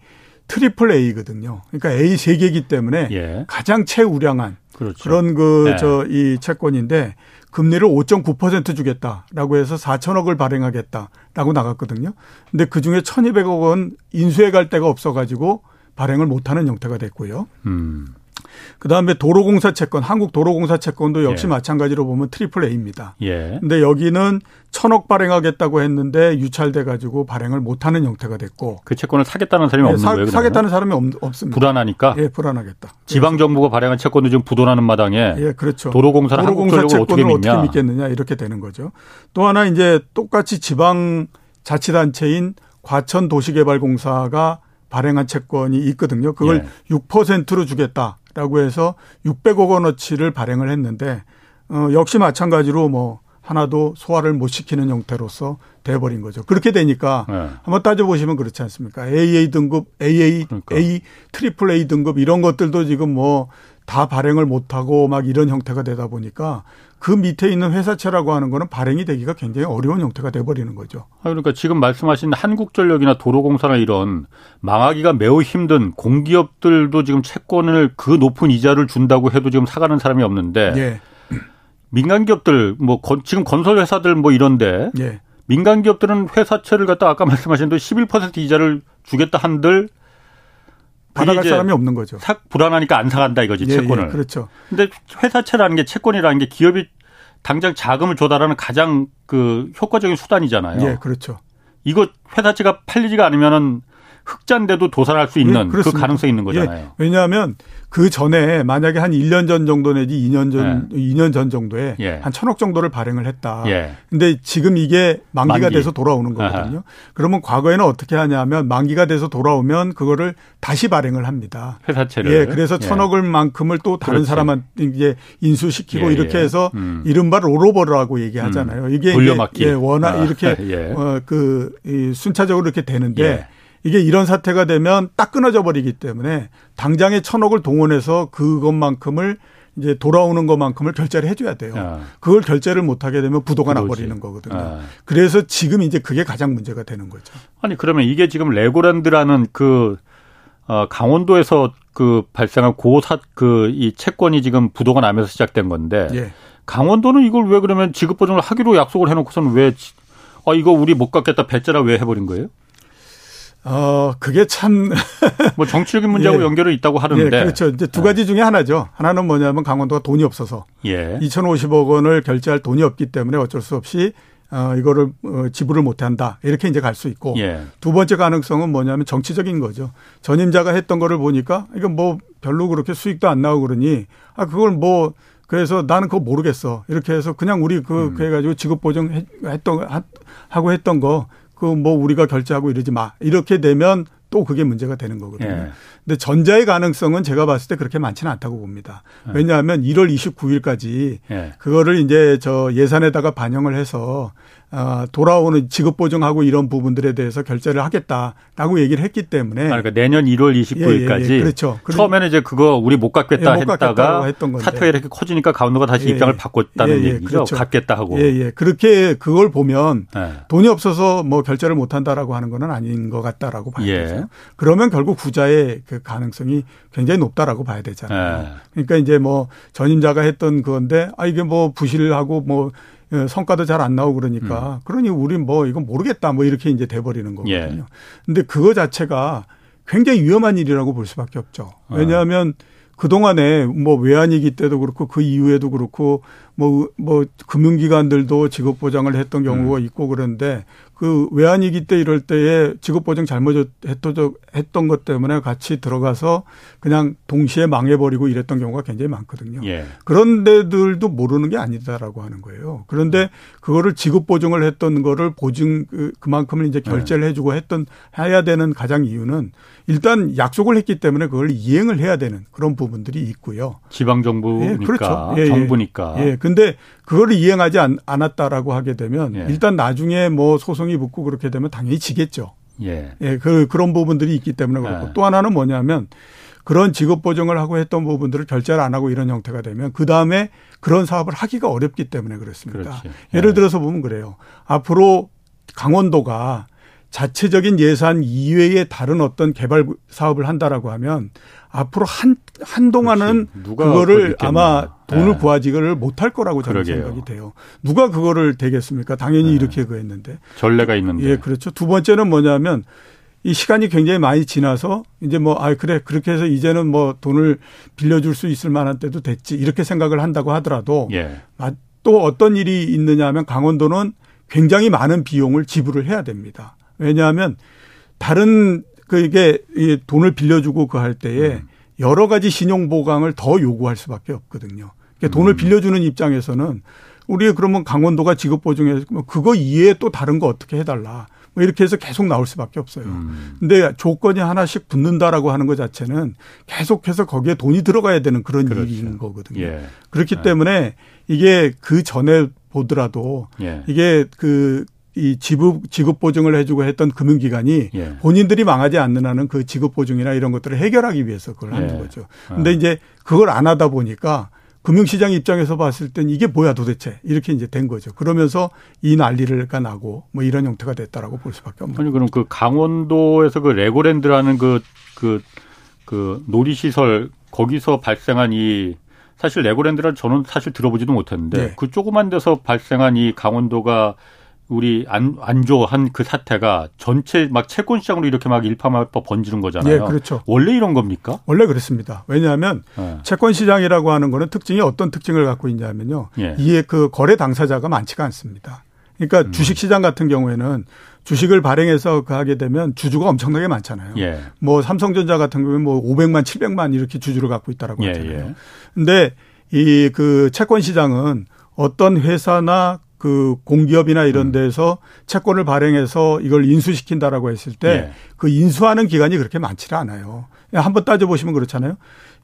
트리플 0.48 0.90
A거든요. 0.90 1.62
그러니까 1.70 1.92
A 1.92 2.16
세 2.16 2.36
개이기 2.36 2.68
때문에 2.68 3.08
예. 3.12 3.44
가장 3.46 3.84
최우량한 3.84 4.56
그렇죠. 4.74 5.02
그런 5.02 5.34
그 5.34 5.76
저이 5.78 6.08
네. 6.08 6.36
채권인데 6.40 7.14
금리를 7.50 7.86
5.9% 7.86 8.76
주겠다라고 8.76 9.56
해서 9.56 9.76
4천억을 9.76 10.36
발행하겠다라고 10.38 11.52
나갔거든요. 11.52 12.12
근데 12.50 12.64
그 12.64 12.80
중에 12.80 13.00
1,200억 13.00 13.60
원 13.60 13.92
인수해 14.12 14.50
갈 14.50 14.68
데가 14.68 14.86
없어 14.86 15.12
가지고 15.12 15.62
발행을 15.96 16.26
못 16.26 16.48
하는 16.50 16.68
형태가 16.68 16.98
됐고요. 16.98 17.48
음. 17.66 18.06
그다음에 18.78 19.14
도로공사 19.14 19.72
채권, 19.72 20.02
한국 20.02 20.32
도로공사 20.32 20.76
채권도 20.76 21.24
역시 21.24 21.46
예. 21.46 21.48
마찬가지로 21.48 22.06
보면 22.06 22.28
트리플 22.30 22.64
A입니다. 22.64 23.14
예. 23.22 23.58
근데 23.60 23.80
여기는 23.82 24.40
천억 24.70 25.08
발행하겠다고 25.08 25.80
했는데 25.82 26.38
유찰돼 26.38 26.84
가지고 26.84 27.24
발행을 27.26 27.60
못 27.60 27.86
하는 27.86 28.04
형태가 28.04 28.36
됐고 28.36 28.80
그 28.84 28.94
채권을 28.94 29.24
사겠다는 29.24 29.68
사람이 29.68 29.88
예, 29.88 29.92
없는 29.92 30.04
사, 30.04 30.14
거예요. 30.14 30.26
사겠다는 30.26 30.70
사람이 30.70 30.92
없, 31.20 31.34
습니다 31.34 31.54
불안하니까. 31.58 32.14
예, 32.18 32.28
불안하겠다. 32.28 32.92
지방 33.06 33.38
정부가 33.38 33.70
발행한 33.70 33.98
채권도 33.98 34.28
지금 34.28 34.44
부도나는 34.44 34.84
마당에 34.84 35.34
예, 35.38 35.52
그렇죠. 35.52 35.90
도로공사를 35.90 36.44
도로공사 36.44 36.86
채권을 36.86 37.02
어떻게. 37.02 37.22
어떻게 37.50 37.62
믿겠느냐 37.62 38.08
이렇게 38.08 38.34
되는 38.34 38.60
거죠. 38.60 38.92
또 39.32 39.46
하나 39.46 39.64
이제 39.64 40.00
똑같이 40.14 40.60
지방 40.60 41.26
자치단체인 41.64 42.54
과천 42.82 43.28
도시개발공사가 43.28 44.60
발행한 44.90 45.26
채권이 45.26 45.78
있거든요. 45.90 46.32
그걸 46.34 46.66
예. 46.90 46.94
6%로 46.94 47.64
주겠다 47.66 48.18
라고 48.38 48.60
해서 48.60 48.94
600억 49.26 49.68
원어치를 49.68 50.30
발행을 50.30 50.70
했는데 50.70 51.22
어 51.68 51.88
역시 51.92 52.18
마찬가지로 52.18 52.88
뭐 52.88 53.20
하나도 53.40 53.94
소화를 53.96 54.32
못 54.32 54.46
시키는 54.48 54.88
형태로서 54.90 55.58
돼버린 55.82 56.20
거죠. 56.20 56.42
그렇게 56.44 56.70
되니까 56.70 57.26
네. 57.28 57.34
한번 57.62 57.82
따져보시면 57.82 58.36
그렇지 58.36 58.62
않습니까? 58.62 59.08
AA 59.08 59.50
등급, 59.50 59.86
AA, 60.00 60.44
그러니까. 60.44 60.76
A, 60.76 61.00
트리플 61.32 61.70
A 61.70 61.88
등급 61.88 62.18
이런 62.18 62.42
것들도 62.42 62.84
지금 62.84 63.14
뭐 63.14 63.48
다 63.88 64.06
발행을 64.06 64.44
못하고 64.44 65.08
막 65.08 65.26
이런 65.26 65.48
형태가 65.48 65.82
되다 65.82 66.08
보니까 66.08 66.62
그 66.98 67.12
밑에 67.12 67.50
있는 67.50 67.72
회사채라고 67.72 68.32
하는 68.32 68.50
거는 68.50 68.68
발행이 68.68 69.04
되기가 69.04 69.34
굉장히 69.34 69.66
어려운 69.66 70.00
형태가 70.00 70.30
돼버리는 70.30 70.74
거죠. 70.74 71.06
그러니까 71.22 71.52
지금 71.52 71.78
말씀하신 71.78 72.32
한국전력이나 72.32 73.18
도로공사나 73.18 73.76
이런 73.76 74.26
망하기가 74.60 75.12
매우 75.12 75.40
힘든 75.42 75.92
공기업들도 75.92 77.04
지금 77.04 77.22
채권을 77.22 77.92
그 77.96 78.10
높은 78.10 78.50
이자를 78.50 78.88
준다고 78.88 79.30
해도 79.30 79.50
지금 79.50 79.64
사가는 79.66 79.98
사람이 79.98 80.22
없는데 80.22 80.72
예. 80.76 81.00
민간 81.90 82.24
기업들 82.24 82.76
뭐 82.78 83.00
건, 83.00 83.22
지금 83.24 83.44
건설 83.44 83.78
회사들 83.78 84.14
뭐 84.16 84.32
이런데 84.32 84.90
예. 84.98 85.20
민간 85.46 85.82
기업들은 85.82 86.28
회사채를 86.36 86.84
갖다 86.86 87.08
아까 87.08 87.24
말씀하신 87.24 87.68
대로 87.68 87.78
11% 87.78 88.36
이자를 88.36 88.82
주겠다 89.02 89.38
한들 89.38 89.88
받아갈 91.18 91.44
사람이 91.44 91.72
없는 91.72 91.94
거죠. 91.94 92.18
사, 92.18 92.38
불안하니까 92.48 92.98
안 92.98 93.10
사간다 93.10 93.42
이거지 93.42 93.64
예, 93.68 93.74
채권을. 93.74 94.04
예, 94.04 94.08
그렇죠. 94.08 94.48
근데 94.68 94.88
회사채라는 95.22 95.76
게 95.76 95.84
채권이라는 95.84 96.38
게 96.38 96.46
기업이 96.46 96.86
당장 97.42 97.74
자금을 97.74 98.16
조달하는 98.16 98.56
가장 98.56 99.06
그 99.26 99.70
효과적인 99.80 100.16
수단이잖아요. 100.16 100.88
예, 100.88 100.96
그렇죠. 101.00 101.38
이거 101.84 102.08
회사채가 102.36 102.80
팔리지가 102.86 103.24
않으면은 103.26 103.82
흑자인데도 104.28 104.90
도산할 104.90 105.28
수 105.28 105.38
있는 105.38 105.66
예, 105.66 105.82
그 105.82 105.90
가능성이 105.90 106.30
있는 106.30 106.44
거잖아요. 106.44 106.78
예, 106.78 106.88
왜냐하면 106.98 107.56
그 107.88 108.10
전에 108.10 108.62
만약에 108.62 108.98
한 108.98 109.12
1년 109.12 109.48
전 109.48 109.64
정도 109.64 109.94
내지 109.94 110.14
2년 110.14 110.52
전, 110.52 110.88
예. 110.92 110.96
2년 110.98 111.32
전 111.32 111.48
정도에 111.48 111.96
예. 112.00 112.16
한 112.22 112.30
천억 112.32 112.58
정도를 112.58 112.90
발행을 112.90 113.26
했다. 113.26 113.64
예. 113.66 113.92
근데 114.10 114.36
지금 114.42 114.76
이게 114.76 115.22
만기가 115.30 115.58
만기. 115.60 115.74
돼서 115.74 115.92
돌아오는 115.92 116.34
거거든요. 116.34 116.78
아하. 116.78 116.82
그러면 117.14 117.40
과거에는 117.40 117.82
어떻게 117.82 118.14
하냐면 118.16 118.68
만기가 118.68 119.06
돼서 119.06 119.28
돌아오면 119.28 119.94
그거를 119.94 120.34
다시 120.60 120.88
발행을 120.88 121.26
합니다. 121.26 121.78
회사채를. 121.88 122.32
예. 122.32 122.44
그래서 122.44 122.74
예. 122.74 122.86
천억을 122.86 123.22
만큼을 123.22 123.78
또 123.82 123.96
다른 123.98 124.16
그렇지. 124.18 124.28
사람한테 124.28 124.84
이제 124.84 125.16
인수시키고 125.40 126.10
예, 126.10 126.12
이렇게 126.12 126.38
예. 126.38 126.42
해서 126.42 126.70
음. 126.74 127.02
이른바 127.06 127.38
롤오버라고 127.38 128.20
얘기하잖아요. 128.20 128.84
음. 128.84 128.92
이게 128.94 129.14
돌려막기. 129.14 129.64
예, 129.64 129.72
워낙 129.72 130.20
아. 130.20 130.24
이렇게 130.24 130.48
어, 130.94 131.20
그 131.24 131.72
순차적으로 132.14 132.66
이렇게 132.66 132.82
되는데 132.82 133.48
이게 133.84 134.00
이런 134.00 134.26
사태가 134.26 134.64
되면 134.64 135.08
딱 135.16 135.30
끊어져 135.32 135.62
버리기 135.62 135.94
때문에 135.94 136.48
당장에 136.76 137.20
천억을 137.20 137.62
동원해서 137.62 138.28
그것만큼을 138.30 139.38
이제 139.76 139.94
돌아오는 139.94 140.46
것만큼을 140.46 140.92
결제를 140.92 141.28
해줘야 141.28 141.54
돼요. 141.54 141.72
아. 141.76 142.00
그걸 142.18 142.40
결제를 142.40 142.82
못하게 142.82 143.20
되면 143.22 143.44
부도가 143.44 143.74
그러지. 143.74 143.86
나버리는 143.86 144.20
거거든요. 144.20 144.56
아. 144.58 144.80
그래서 145.04 145.42
지금 145.46 145.82
이제 145.82 146.00
그게 146.00 146.24
가장 146.24 146.54
문제가 146.54 146.82
되는 146.82 147.08
거죠. 147.08 147.32
아니 147.60 147.76
그러면 147.76 148.04
이게 148.04 148.28
지금 148.28 148.50
레고랜드라는 148.50 149.46
그 149.52 149.96
어, 150.66 150.86
강원도에서 150.88 151.72
그 151.94 152.22
발생한 152.32 152.74
고사 152.74 153.18
그 153.34 153.70
이 153.72 153.92
채권이 153.96 154.42
지금 154.42 154.70
부도가 154.70 155.00
나면서 155.00 155.30
시작된 155.30 155.68
건데 155.68 156.08
예. 156.12 156.32
강원도는 156.66 157.24
이걸 157.24 157.48
왜 157.48 157.60
그러면 157.60 157.92
지급 157.92 158.18
보증을 158.18 158.40
하기로 158.40 158.76
약속을 158.76 159.08
해놓고서는 159.08 159.52
왜 159.52 159.72
어, 160.44 160.54
이거 160.54 160.72
우리 160.72 160.94
못 160.94 161.10
갚겠다 161.10 161.46
배째라 161.46 161.80
왜 161.82 161.94
해버린 161.98 162.26
거예요? 162.26 162.48
어, 163.64 164.12
그게 164.18 164.46
참. 164.46 164.90
뭐 165.56 165.66
정치적인 165.66 166.08
문제하고 166.10 166.40
예. 166.40 166.44
연결이 166.44 166.74
있다고 166.74 166.98
하는데. 166.98 167.24
예, 167.24 167.30
그렇죠. 167.30 167.68
이제 167.68 167.86
두 167.86 168.02
가지 168.02 168.24
중에 168.26 168.40
하나죠. 168.40 168.88
하나는 168.92 169.26
뭐냐면 169.26 169.64
강원도가 169.64 170.02
돈이 170.02 170.24
없어서. 170.24 170.64
예. 170.86 171.18
2,050억 171.20 171.88
원을 171.88 172.22
결제할 172.22 172.60
돈이 172.60 172.82
없기 172.82 173.06
때문에 173.06 173.36
어쩔 173.36 173.60
수 173.60 173.76
없이 173.76 174.12
어, 174.50 174.74
이거를 174.78 175.08
어, 175.24 175.48
지불을 175.52 175.82
못 175.82 176.02
한다. 176.02 176.38
이렇게 176.42 176.68
이제 176.68 176.80
갈 176.80 176.94
수 176.94 177.08
있고. 177.08 177.34
예. 177.38 177.62
두 177.80 177.92
번째 177.92 178.16
가능성은 178.16 178.70
뭐냐면 178.70 179.04
정치적인 179.04 179.60
거죠. 179.60 179.90
전임자가 180.22 180.72
했던 180.72 180.98
거를 180.98 181.18
보니까 181.18 181.66
이거 181.76 181.88
뭐 181.88 182.18
별로 182.40 182.68
그렇게 182.68 182.94
수익도 182.94 183.28
안 183.28 183.42
나오고 183.42 183.66
그러니 183.66 184.06
아, 184.34 184.46
그걸 184.46 184.70
뭐 184.70 185.12
그래서 185.46 185.82
나는 185.86 186.08
그거 186.08 186.20
모르겠어. 186.20 186.84
이렇게 186.88 187.12
해서 187.14 187.32
그냥 187.32 187.64
우리 187.64 187.82
그, 187.82 188.08
음. 188.08 188.14
그래가지고 188.14 188.54
지급 188.54 188.80
보증 188.82 189.26
했던, 189.44 190.04
하고 190.48 190.72
했던 190.72 191.00
거 191.00 191.26
그 191.58 191.74
뭐 191.74 191.94
우리가 191.96 192.26
결제하고 192.26 192.70
이러지 192.70 192.90
마. 192.90 193.12
이렇게 193.20 193.60
되면 193.60 194.06
또 194.30 194.44
그게 194.44 194.62
문제가 194.62 194.96
되는 194.96 195.18
거거든요. 195.18 195.48
예. 195.50 195.68
근데 196.04 196.16
전자의 196.18 196.66
가능성은 196.66 197.22
제가 197.22 197.46
봤을 197.46 197.68
때 197.68 197.76
그렇게 197.76 197.98
많지는 197.98 198.30
않다고 198.32 198.58
봅니다. 198.60 199.02
예. 199.28 199.32
왜냐하면 199.34 199.82
1월 199.82 200.12
29일까지 200.14 201.18
예. 201.30 201.54
그거를 201.58 201.98
이제 201.98 202.38
저 202.40 202.70
예산에다가 202.72 203.30
반영을 203.32 203.74
해서 203.74 204.32
어, 204.67 204.67
돌아오는 205.12 205.68
지급 205.70 205.96
보증하고 205.96 206.42
이런 206.42 206.68
부분들에 206.68 207.14
대해서 207.14 207.42
결제를 207.42 207.82
하겠다라고 207.84 208.80
얘기를 208.80 209.02
했기 209.02 209.22
때문에 209.22 209.64
그러니까 209.64 209.90
내년 209.90 210.26
1월 210.26 210.60
29일까지 210.60 211.24
예, 211.24 211.28
예, 211.28 211.34
예. 211.36 211.40
그렇죠. 211.40 211.80
처음에는 211.90 212.26
이제 212.28 212.40
그거 212.40 212.76
우리 212.76 212.96
못 212.96 213.10
갚겠다 213.10 213.54
못 213.54 213.70
했다가 213.72 214.30
사태가 214.60 214.86
이렇게 214.86 215.08
커지니까 215.08 215.52
강원도가 215.52 215.86
다시 215.86 216.08
예, 216.08 216.10
입장을 216.12 216.36
바꿨다는 216.36 217.02
얘기죠. 217.04 217.24
그렇죠. 217.24 217.56
갚겠다 217.56 217.94
하고. 217.94 218.20
예, 218.20 218.24
예. 218.24 218.50
그렇게 218.50 219.14
그걸 219.14 219.50
보면 219.50 220.06
돈이 220.48 220.68
없어서 220.68 221.22
뭐 221.22 221.42
결제를 221.42 221.74
못 221.74 221.94
한다라고 221.94 222.34
하는 222.34 222.50
거는 222.50 222.70
아닌 222.70 223.08
것 223.08 223.22
같다라고 223.22 223.70
봐야 223.70 223.86
되죠. 223.86 224.28
그러면 224.56 224.90
결국 224.90 225.16
부자의 225.16 225.82
그 225.86 226.02
가능성이 226.02 226.64
굉장히 226.92 227.18
높다라고 227.20 227.64
봐야 227.64 227.80
되잖아요. 227.80 228.48
그러니까 228.72 228.96
이제 228.96 229.16
뭐 229.16 229.48
전임자가 229.72 230.20
했던 230.20 230.62
그건데 230.62 231.10
아 231.16 231.26
이게 231.26 231.42
뭐 231.42 231.72
부실하고 231.72 232.42
뭐 232.42 232.70
예, 232.70 232.72
성과도 233.28 233.64
잘 233.64 233.80
안 233.80 233.94
나오고 233.94 234.20
그러니까 234.20 234.76
음. 234.76 234.80
그러니 234.84 235.08
우리 235.08 235.38
뭐 235.38 235.66
이건 235.66 235.86
모르겠다 235.86 236.32
뭐 236.32 236.44
이렇게 236.44 236.70
이제 236.70 236.86
돼버리는 236.86 237.34
거거든요. 237.34 237.56
예. 237.56 237.82
근데 238.26 238.42
그거 238.42 238.74
자체가 238.74 239.44
굉장히 239.86 240.22
위험한 240.22 240.58
일이라고 240.58 240.92
볼 240.94 241.06
수밖에 241.06 241.38
없죠. 241.38 241.72
아. 241.88 241.94
왜냐하면 241.96 242.48
어. 242.48 242.64
그동안에 242.96 243.66
뭐 243.66 243.94
외환위기 243.94 244.56
때도 244.56 244.80
그렇고 244.80 245.06
그 245.06 245.22
이후에도 245.22 245.70
그렇고 245.70 246.22
뭐, 246.58 246.88
뭐, 246.96 247.24
금융기관들도 247.46 248.48
직업보장을 248.48 249.14
했던 249.14 249.44
경우가 249.44 249.78
음. 249.78 249.84
있고 249.84 250.08
그런데 250.08 250.64
그 250.98 251.28
외환위기 251.30 251.84
때 251.84 252.00
이럴 252.00 252.20
때에 252.20 252.74
직업보장 252.80 253.24
잘못했던 253.24 254.88
것 254.88 255.04
때문에 255.04 255.38
같이 255.38 255.80
들어가서 255.80 256.42
그냥 256.80 257.14
동시에 257.28 257.66
망해버리고 257.66 258.26
이랬던 258.26 258.58
경우가 258.58 258.82
굉장히 258.82 259.08
많거든요. 259.08 259.60
예. 259.64 259.86
그런 260.04 260.42
데들도 260.42 261.08
모르는 261.08 261.50
게 261.50 261.56
아니다라고 261.56 262.22
하는 262.22 262.42
거예요. 262.42 262.82
그런데 262.88 263.30
그거를 263.60 263.94
직업보증을 263.94 264.64
했던 264.64 265.02
거를 265.02 265.30
보증 265.36 265.86
그, 265.86 266.10
그만큼을 266.18 266.66
이제 266.66 266.80
결제를 266.80 267.20
네. 267.20 267.28
해주고 267.28 267.54
했던 267.54 267.86
해야 268.18 268.42
되는 268.42 268.74
가장 268.74 269.04
이유는 269.04 269.52
일단 269.86 270.36
약속을 270.36 270.76
했기 270.76 270.98
때문에 270.98 271.28
그걸 271.28 271.50
이행을 271.50 272.00
해야 272.00 272.16
되는 272.16 272.44
그런 272.50 272.74
부분들이 272.74 273.22
있고요. 273.22 273.76
지방 273.88 274.22
정부니까 274.22 274.72
예, 274.72 274.76
그렇죠. 274.84 275.34
예, 275.36 275.42
예. 275.42 275.46
정부니까. 275.46 276.14
예. 276.18 276.36
근데 276.48 276.76
그거를 277.04 277.34
이행하지 277.34 277.78
않, 277.78 277.98
았다라고 278.06 278.72
하게 278.72 278.94
되면 278.94 279.34
예. 279.36 279.46
일단 279.48 279.76
나중에 279.76 280.28
뭐 280.28 280.58
소송이 280.58 280.96
붙고 280.96 281.24
그렇게 281.24 281.50
되면 281.50 281.70
당연히 281.70 281.98
지겠죠. 281.98 282.54
예. 282.82 283.12
예. 283.20 283.38
그 283.38 283.66
그런 283.68 283.92
부분들이 283.92 284.34
있기 284.36 284.52
때문에 284.52 284.80
그렇고 284.80 285.08
예. 285.08 285.12
또 285.14 285.24
하나는 285.24 285.52
뭐냐면 285.52 286.08
그런 286.64 286.92
직업 286.92 287.22
보정을 287.22 287.58
하고 287.58 287.78
했던 287.78 288.04
부분들을 288.04 288.46
결제를 288.46 288.80
안 288.80 288.94
하고 288.94 289.10
이런 289.10 289.30
형태가 289.30 289.62
되면 289.62 289.92
그 289.92 290.04
다음에 290.04 290.50
그런 290.80 291.06
사업을 291.06 291.32
하기가 291.32 291.70
어렵기 291.70 292.10
때문에 292.10 292.36
그렇습니다. 292.36 293.00
그렇지. 293.00 293.10
예를 293.34 293.54
들어서 293.54 293.78
보면 293.78 294.02
그래요. 294.02 294.36
앞으로 294.66 295.30
강원도가 295.74 296.66
자체적인 297.10 297.80
예산 297.80 298.22
이외에 298.22 298.84
다른 298.84 299.20
어떤 299.20 299.52
개발 299.52 299.86
사업을 300.08 300.46
한다라고 300.46 300.90
하면 300.90 301.30
앞으로 301.70 302.06
한 302.06 302.36
한동안은 302.62 303.48
그거를 303.64 304.36
아마 304.40 304.88
돈을 305.06 305.32
네. 305.32 305.38
구하지를 305.38 305.96
못할 305.96 306.30
거라고 306.30 306.62
저는 306.62 306.82
그러게요. 306.82 307.06
생각이 307.06 307.24
돼요. 307.24 307.52
누가 307.82 308.10
그거를 308.10 308.56
되겠습니까? 308.56 309.16
당연히 309.16 309.50
네. 309.50 309.52
이렇게 309.54 309.84
그했는데 309.84 310.38
전례가 310.56 310.94
있는데. 310.96 311.24
예, 311.24 311.36
그렇죠. 311.36 311.70
두 311.70 311.86
번째는 311.86 312.28
뭐냐면 312.28 312.84
이 313.44 313.54
시간이 313.54 313.88
굉장히 313.88 314.18
많이 314.18 314.44
지나서 314.44 315.04
이제 315.20 315.38
뭐, 315.38 315.54
아, 315.54 315.74
그래, 315.74 316.00
그렇게 316.04 316.32
해서 316.32 316.44
이제는 316.44 316.88
뭐 316.88 317.16
돈을 317.20 317.58
빌려줄 317.96 318.34
수 318.34 318.48
있을 318.48 318.68
만한 318.68 318.98
때도 318.98 319.20
됐지. 319.20 319.54
이렇게 319.54 319.84
생각을 319.84 320.20
한다고 320.20 320.52
하더라도 320.54 321.08
예. 321.12 321.40
또 322.02 322.22
어떤 322.22 322.56
일이 322.56 322.84
있느냐 322.84 323.26
하면 323.28 323.46
강원도는 323.46 324.12
굉장히 324.50 324.90
많은 324.90 325.24
비용을 325.24 325.66
지불을 325.66 326.06
해야 326.06 326.22
됩니다. 326.22 326.76
왜냐하면 326.98 327.56
다른 328.18 328.82
그 329.06 329.20
이게 329.20 329.58
돈을 330.06 330.32
빌려주고 330.32 330.86
그 330.86 330.98
할 330.98 331.14
때에 331.14 331.54
음. 331.54 331.68
여러 332.00 332.28
가지 332.28 332.50
신용 332.50 332.88
보강을 332.88 333.32
더 333.34 333.60
요구할 333.60 333.96
수밖에 333.96 334.32
없거든요. 334.32 334.90
그러니까 335.18 335.36
돈을 335.36 335.54
음. 335.54 335.56
빌려주는 335.56 336.00
입장에서는 336.02 336.82
우리 337.26 337.52
그러면 337.52 337.84
강원도가 337.84 338.34
지급 338.34 338.62
보증해 338.62 339.04
뭐 339.10 339.22
그거 339.24 339.54
이외에 339.54 339.94
또 339.94 340.10
다른 340.10 340.38
거 340.38 340.46
어떻게 340.46 340.78
해달라. 340.78 341.26
뭐 341.54 341.64
이렇게 341.64 341.82
해서 341.82 341.96
계속 341.96 342.26
나올 342.26 342.46
수밖에 342.46 342.78
없어요. 342.78 343.04
음. 343.04 343.56
근데 343.58 343.92
조건이 343.96 344.38
하나씩 344.38 344.88
붙는다라고 344.88 345.50
하는 345.50 345.66
것 345.66 345.76
자체는 345.76 346.36
계속해서 346.66 347.26
거기에 347.26 347.54
돈이 347.54 347.82
들어가야 347.82 348.20
되는 348.20 348.42
그런 348.44 348.66
그렇죠. 348.66 348.88
일인 348.92 349.18
거거든요. 349.18 349.60
예. 349.60 349.84
그렇기 350.10 350.36
예. 350.38 350.42
때문에 350.42 350.94
이게 351.26 351.72
그 351.80 352.02
전에 352.04 352.48
보더라도 352.70 353.48
예. 353.60 353.82
이게 353.88 354.26
그 354.36 354.84
이 355.18 355.38
지급 355.38 355.90
지급 355.90 356.20
보증을 356.20 356.54
해주고 356.54 356.84
했던 356.84 357.10
금융기관이 357.10 357.90
예. 357.94 358.16
본인들이 358.20 358.64
망하지 358.64 358.98
않는 358.98 359.26
한은 359.26 359.48
그 359.48 359.66
지급 359.66 359.94
보증이나 359.94 360.32
이런 360.32 360.52
것들을 360.52 360.78
해결하기 360.78 361.26
위해서 361.26 361.52
그걸 361.54 361.74
하는 361.74 361.94
예. 361.94 361.98
거죠. 361.98 362.26
근데 362.48 362.70
어. 362.70 362.72
이제 362.72 362.98
그걸 363.24 363.50
안 363.50 363.66
하다 363.66 363.88
보니까 363.88 364.50
금융시장 364.82 365.32
입장에서 365.32 365.76
봤을 365.76 366.10
땐 366.10 366.30
이게 366.30 366.46
뭐야 366.46 366.72
도대체 366.72 367.18
이렇게 367.22 367.52
이제 367.52 367.66
된 367.66 367.88
거죠. 367.88 368.12
그러면서 368.12 368.70
이 369.02 369.16
난리를 369.16 369.68
나고 369.82 370.24
뭐 370.32 370.44
이런 370.44 370.64
형태가 370.64 370.94
됐다라고 370.94 371.38
볼 371.38 371.52
수밖에 371.52 371.84
없는. 371.84 372.00
아니 372.00 372.10
그럼 372.10 372.28
그 372.30 372.44
강원도에서 372.48 373.60
그 373.60 373.68
레고랜드라는 373.68 374.56
그 374.58 374.80
그 375.14 375.40
그 376.08 376.42
놀이시설 376.46 377.28
거기서 377.50 378.00
발생한 378.00 378.54
이 378.54 378.96
사실 379.36 379.62
레고랜드를 379.62 380.14
저는 380.14 380.44
사실 380.46 380.72
들어보지도 380.72 381.12
못했는데 381.12 381.58
네. 381.58 381.74
그 381.76 381.90
조그만 381.90 382.30
데서 382.30 382.60
발생한 382.62 383.18
이 383.18 383.34
강원도가 383.34 384.14
우리 384.68 385.06
안, 385.08 385.36
안조한 385.40 386.10
그 386.12 386.24
사태가 386.24 386.88
전체 386.98 387.48
막 387.50 387.68
채권 387.68 388.00
시장으로 388.00 388.26
이렇게 388.26 388.48
막 388.48 388.66
일파만파 388.66 389.20
번지는 389.22 389.60
거잖아요. 389.60 389.94
예, 389.94 389.98
그렇죠. 389.98 390.42
원래 390.46 390.76
이런 390.76 390.92
겁니까? 390.94 391.38
원래 391.46 391.66
그렇습니다. 391.66 392.24
왜냐하면 392.26 392.82
예. 392.98 393.18
채권 393.22 393.52
시장이라고 393.54 394.10
하는 394.12 394.30
거는 394.30 394.50
특징이 394.50 394.80
어떤 394.80 395.10
특징을 395.10 395.46
갖고 395.46 395.68
있냐면요. 395.68 396.28
예. 396.38 396.54
이에 396.58 396.82
그 396.82 397.08
거래 397.10 397.36
당사자가 397.36 397.88
많지가 397.88 398.24
않습니다. 398.24 398.84
그러니까 399.16 399.40
음. 399.48 399.52
주식 399.52 399.76
시장 399.78 400.02
같은 400.02 400.28
경우에는 400.28 400.84
주식을 401.24 401.60
발행해서 401.62 402.22
그 402.22 402.34
하게 402.34 402.56
되면 402.56 402.94
주주가 402.94 403.28
엄청나게 403.28 403.68
많잖아요. 403.68 404.14
예. 404.18 404.40
뭐 404.60 404.82
삼성전자 404.82 405.38
같은 405.38 405.62
경우에 405.62 405.78
뭐 405.78 406.02
500만, 406.02 406.42
700만 406.44 406.94
이렇게 406.94 407.18
주주를 407.18 407.48
갖고 407.48 407.72
있다라고 407.72 408.04
예, 408.04 408.08
하잖아요. 408.08 408.38
예. 408.38 408.54
근데 408.94 409.34
이 409.72 410.10
그 410.14 410.50
채권 410.52 410.80
시장은 410.80 411.46
어떤 411.74 412.16
회사나 412.18 413.00
그 413.18 413.56
공기업이나 413.64 414.24
이런 414.24 414.48
음. 414.48 414.52
데서 414.52 414.98
채권을 415.26 415.64
발행해서 415.64 416.40
이걸 416.40 416.64
인수시킨다라고 416.64 417.50
했을 417.50 417.74
때그 417.74 418.50
예. 418.50 418.54
인수하는 418.54 419.08
기간이 419.08 419.36
그렇게 419.36 419.58
많지는 419.58 419.98
않아요. 420.00 420.46
한번 420.72 421.04
따져보시면 421.04 421.54
그렇잖아요. 421.54 421.96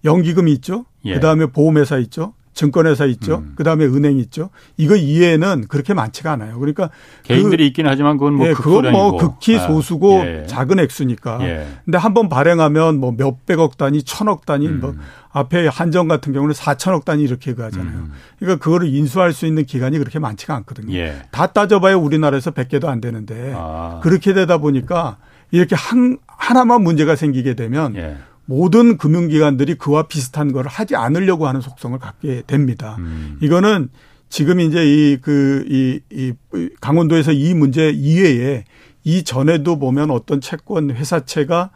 연기금이 0.05 0.53
있죠. 0.55 0.85
예. 1.05 1.15
그 1.15 1.21
다음에 1.21 1.47
보험회사 1.47 1.99
있죠. 1.99 2.35
증권회사 2.55 3.05
있죠. 3.07 3.37
음. 3.39 3.53
그다음에 3.57 3.85
은행 3.85 4.19
있죠. 4.19 4.51
이거 4.77 4.97
이해는 4.97 5.67
그렇게 5.69 5.93
많지가 5.93 6.33
않아요. 6.33 6.59
그러니까 6.59 6.91
개인들이 7.25 7.65
그, 7.65 7.69
있긴 7.69 7.87
하지만 7.87 8.17
그건 8.17 8.35
뭐 8.35 8.49
예, 8.49 8.53
그건 8.53 8.91
뭐 8.93 9.17
극히 9.17 9.57
아, 9.57 9.67
소수고 9.67 10.23
예. 10.25 10.47
작은 10.47 10.79
액수니까. 10.79 11.39
예. 11.43 11.67
근데 11.85 11.99
한 11.99 12.15
번 12.15 12.29
발행하면 12.29 13.01
뭐 13.01 13.11
몇백억 13.11 13.77
단위, 13.77 14.05
천억 14.05 14.47
단위 14.47 14.69
뭐 14.69 14.91
음. 14.91 14.97
뭐 14.97 15.05
앞에 15.33 15.67
한정 15.67 16.07
같은 16.07 16.33
경우는 16.33 16.55
4천억 16.55 17.05
단위 17.05 17.25
이렇게 17.25 17.55
그 17.55 17.63
하잖아요. 17.63 17.93
음. 17.93 18.13
그러니까 18.39 18.63
그거를 18.63 18.87
인수할 18.87 19.33
수 19.33 19.47
있는 19.47 19.65
기간이 19.67 19.99
그렇게 19.99 20.21
많지가 20.21 20.55
않거든요. 20.55 20.95
예. 20.97 21.23
다 21.33 21.49
따져봐야 21.49 21.97
우리나라에서 21.97 22.53
100개도 22.53 22.87
안 22.87 23.01
되는데 23.01 23.53
아. 23.57 23.99
그렇게 24.03 24.33
되다 24.33 24.59
보니까 24.59 25.17
이렇게 25.51 25.75
한 25.75 26.19
하나만 26.29 26.83
문제가 26.83 27.17
생기게 27.17 27.55
되면 27.55 27.97
예. 27.97 28.17
모든 28.47 28.99
금융기관들이 28.99 29.77
그와 29.77 30.07
비슷한 30.07 30.53
걸 30.53 30.67
하지 30.67 30.97
않으려고 30.97 31.47
하는 31.49 31.61
속성을 31.61 31.99
갖게 31.99 32.43
됩니다. 32.47 32.97
음. 32.99 33.39
이거는 33.41 33.89
지금 34.29 34.61
이제 34.61 34.85
이, 34.85 35.19
그, 35.21 35.65
이, 35.69 36.01
이, 36.11 36.33
강원도에서 36.81 37.33
이 37.33 37.55
문제 37.55 37.91
이외에 37.91 38.65
이전에도 39.05 39.79
보면 39.79 40.11
어떤 40.11 40.41
채권 40.41 40.91
회사채가 40.91 41.71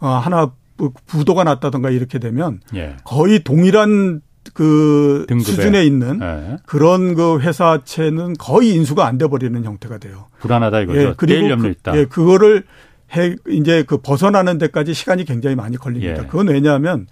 어, 0.00 0.08
하나 0.08 0.52
부도가 1.06 1.44
났다던가 1.44 1.90
이렇게 1.90 2.18
되면 2.18 2.60
예. 2.74 2.96
거의 3.04 3.42
동일한 3.42 4.20
그 4.52 5.24
등급에. 5.28 5.52
수준에 5.52 5.84
있는 5.84 6.20
예. 6.22 6.56
그런 6.66 7.14
그 7.14 7.40
회사채는 7.40 8.34
거의 8.38 8.70
인수가 8.74 9.06
안 9.06 9.16
돼 9.16 9.26
버리는 9.28 9.64
형태가 9.64 9.98
돼요. 9.98 10.26
불안하다 10.40 10.80
이거죠. 10.80 11.00
예, 11.00 11.14
그리고 11.16 11.56
그. 11.56 11.74
예, 11.96 12.04
그거를 12.04 12.64
해 13.16 13.36
이제 13.48 13.82
그 13.86 13.98
벗어나는 13.98 14.58
데까지 14.58 14.94
시간이 14.94 15.24
굉장히 15.24 15.56
많이 15.56 15.76
걸립니다. 15.76 16.22
예. 16.22 16.26
그건 16.26 16.48
왜냐하면 16.48 17.06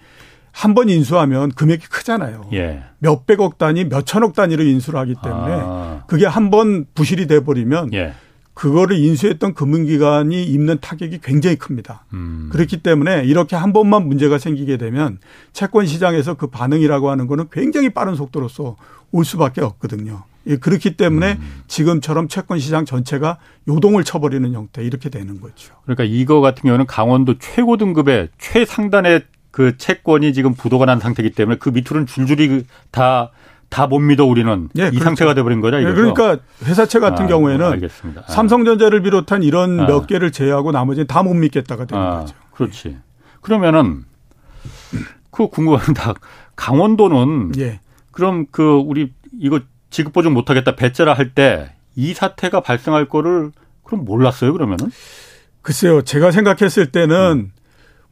한 0.51 0.75
번 0.75 0.89
인수하면 0.91 1.51
금액이 1.53 1.87
크잖아요. 1.87 2.51
예. 2.53 2.83
몇 2.99 3.27
백억 3.27 3.57
단위, 3.57 3.89
몇 3.89 4.05
천억 4.05 4.35
단위로 4.35 4.63
인수를 4.65 5.01
하기 5.01 5.15
때문에 5.23 5.53
아. 5.59 6.05
그게 6.07 6.27
한 6.27 6.51
번 6.51 6.85
부실이 6.95 7.27
돼 7.27 7.41
버리면 7.41 7.95
예. 7.95 8.13
그거를 8.55 8.99
인수했던 8.99 9.55
금융기관이 9.55 10.45
입는 10.45 10.77
타격이 10.83 11.21
굉장히 11.23 11.57
큽니다. 11.57 12.05
음. 12.13 12.51
그렇기 12.53 12.83
때문에 12.83 13.25
이렇게 13.25 13.57
한 13.57 13.73
번만 13.73 14.07
문제가 14.07 14.37
생기게 14.37 14.77
되면 14.77 15.19
채권 15.55 15.87
시장에서 15.87 16.35
그 16.35 16.49
반응이라고 16.49 17.09
하는 17.11 17.27
거는 17.29 17.47
굉장히 17.51 17.89
빠른 17.89 18.15
속도로서 18.15 18.77
올 19.11 19.25
수밖에 19.25 19.63
없거든요. 19.63 20.25
예, 20.47 20.57
그렇기 20.57 20.97
때문에 20.97 21.35
음. 21.41 21.63
지금처럼 21.69 22.29
채권 22.29 22.59
시장 22.59 22.85
전체가 22.85 23.39
요동을 23.69 24.05
쳐버리는 24.05 24.53
형태 24.53 24.83
이렇게 24.83 25.09
되는 25.09 25.41
거죠. 25.41 25.75
그러니까 25.85 26.05
이거 26.05 26.41
같은 26.41 26.63
경우는 26.63 26.87
강원도 26.87 27.39
최고 27.39 27.77
등급의 27.77 28.29
최상단의 28.39 29.23
그 29.51 29.77
채권이 29.77 30.33
지금 30.33 30.55
부도가 30.55 30.87
난 30.87 30.99
상태이기 30.99 31.35
때문에 31.35 31.59
그 31.59 31.69
밑으로는 31.69 32.07
줄줄이 32.07 32.65
다 32.91 33.31
다 33.73 33.87
못 33.87 34.01
믿어 34.01 34.27
우리는 34.27 34.69
예, 34.77 34.89
이 34.89 34.91
그렇죠. 34.91 35.05
상태가 35.05 35.33
돼버린 35.33 35.63
거죠. 35.63 35.79
예, 35.81 35.85
그러니까 35.85 36.37
회사채 36.63 37.01
같은 37.01 37.25
아, 37.25 37.29
경우에는 37.29 37.65
알겠습니다. 37.73 38.25
삼성전자를 38.29 39.01
비롯한 39.01 39.43
이런 39.43 39.81
아. 39.81 39.87
몇 39.87 40.07
개를 40.07 40.31
제외하고 40.31 40.73
나머지는 40.73 41.07
다 41.07 41.23
못 41.23 41.33
믿겠다가 41.33 41.87
되는 41.87 42.05
아, 42.05 42.19
거죠. 42.21 42.35
그렇지. 42.53 42.99
그러면은 43.41 44.05
그 45.31 45.49
궁금합니다. 45.49 46.13
강원도는 46.55 47.53
예. 47.59 47.81
그럼 48.11 48.45
그 48.51 48.75
우리 48.75 49.15
이거 49.41 49.61
지급 49.93 50.13
보증 50.13 50.33
못하겠다 50.33 50.75
배째라 50.77 51.15
할 51.15 51.35
때 51.35 51.71
이 51.95 52.15
사태가 52.15 52.61
발생할 52.61 53.09
거를 53.09 53.53
그럼 53.85 54.05
몰랐어요 54.07 54.53
그러면은? 54.55 54.91
글쎄요 55.61 56.03
제가 56.03 56.31
생각했을 56.31 56.91
때는 56.91 57.51
음. 57.51 57.53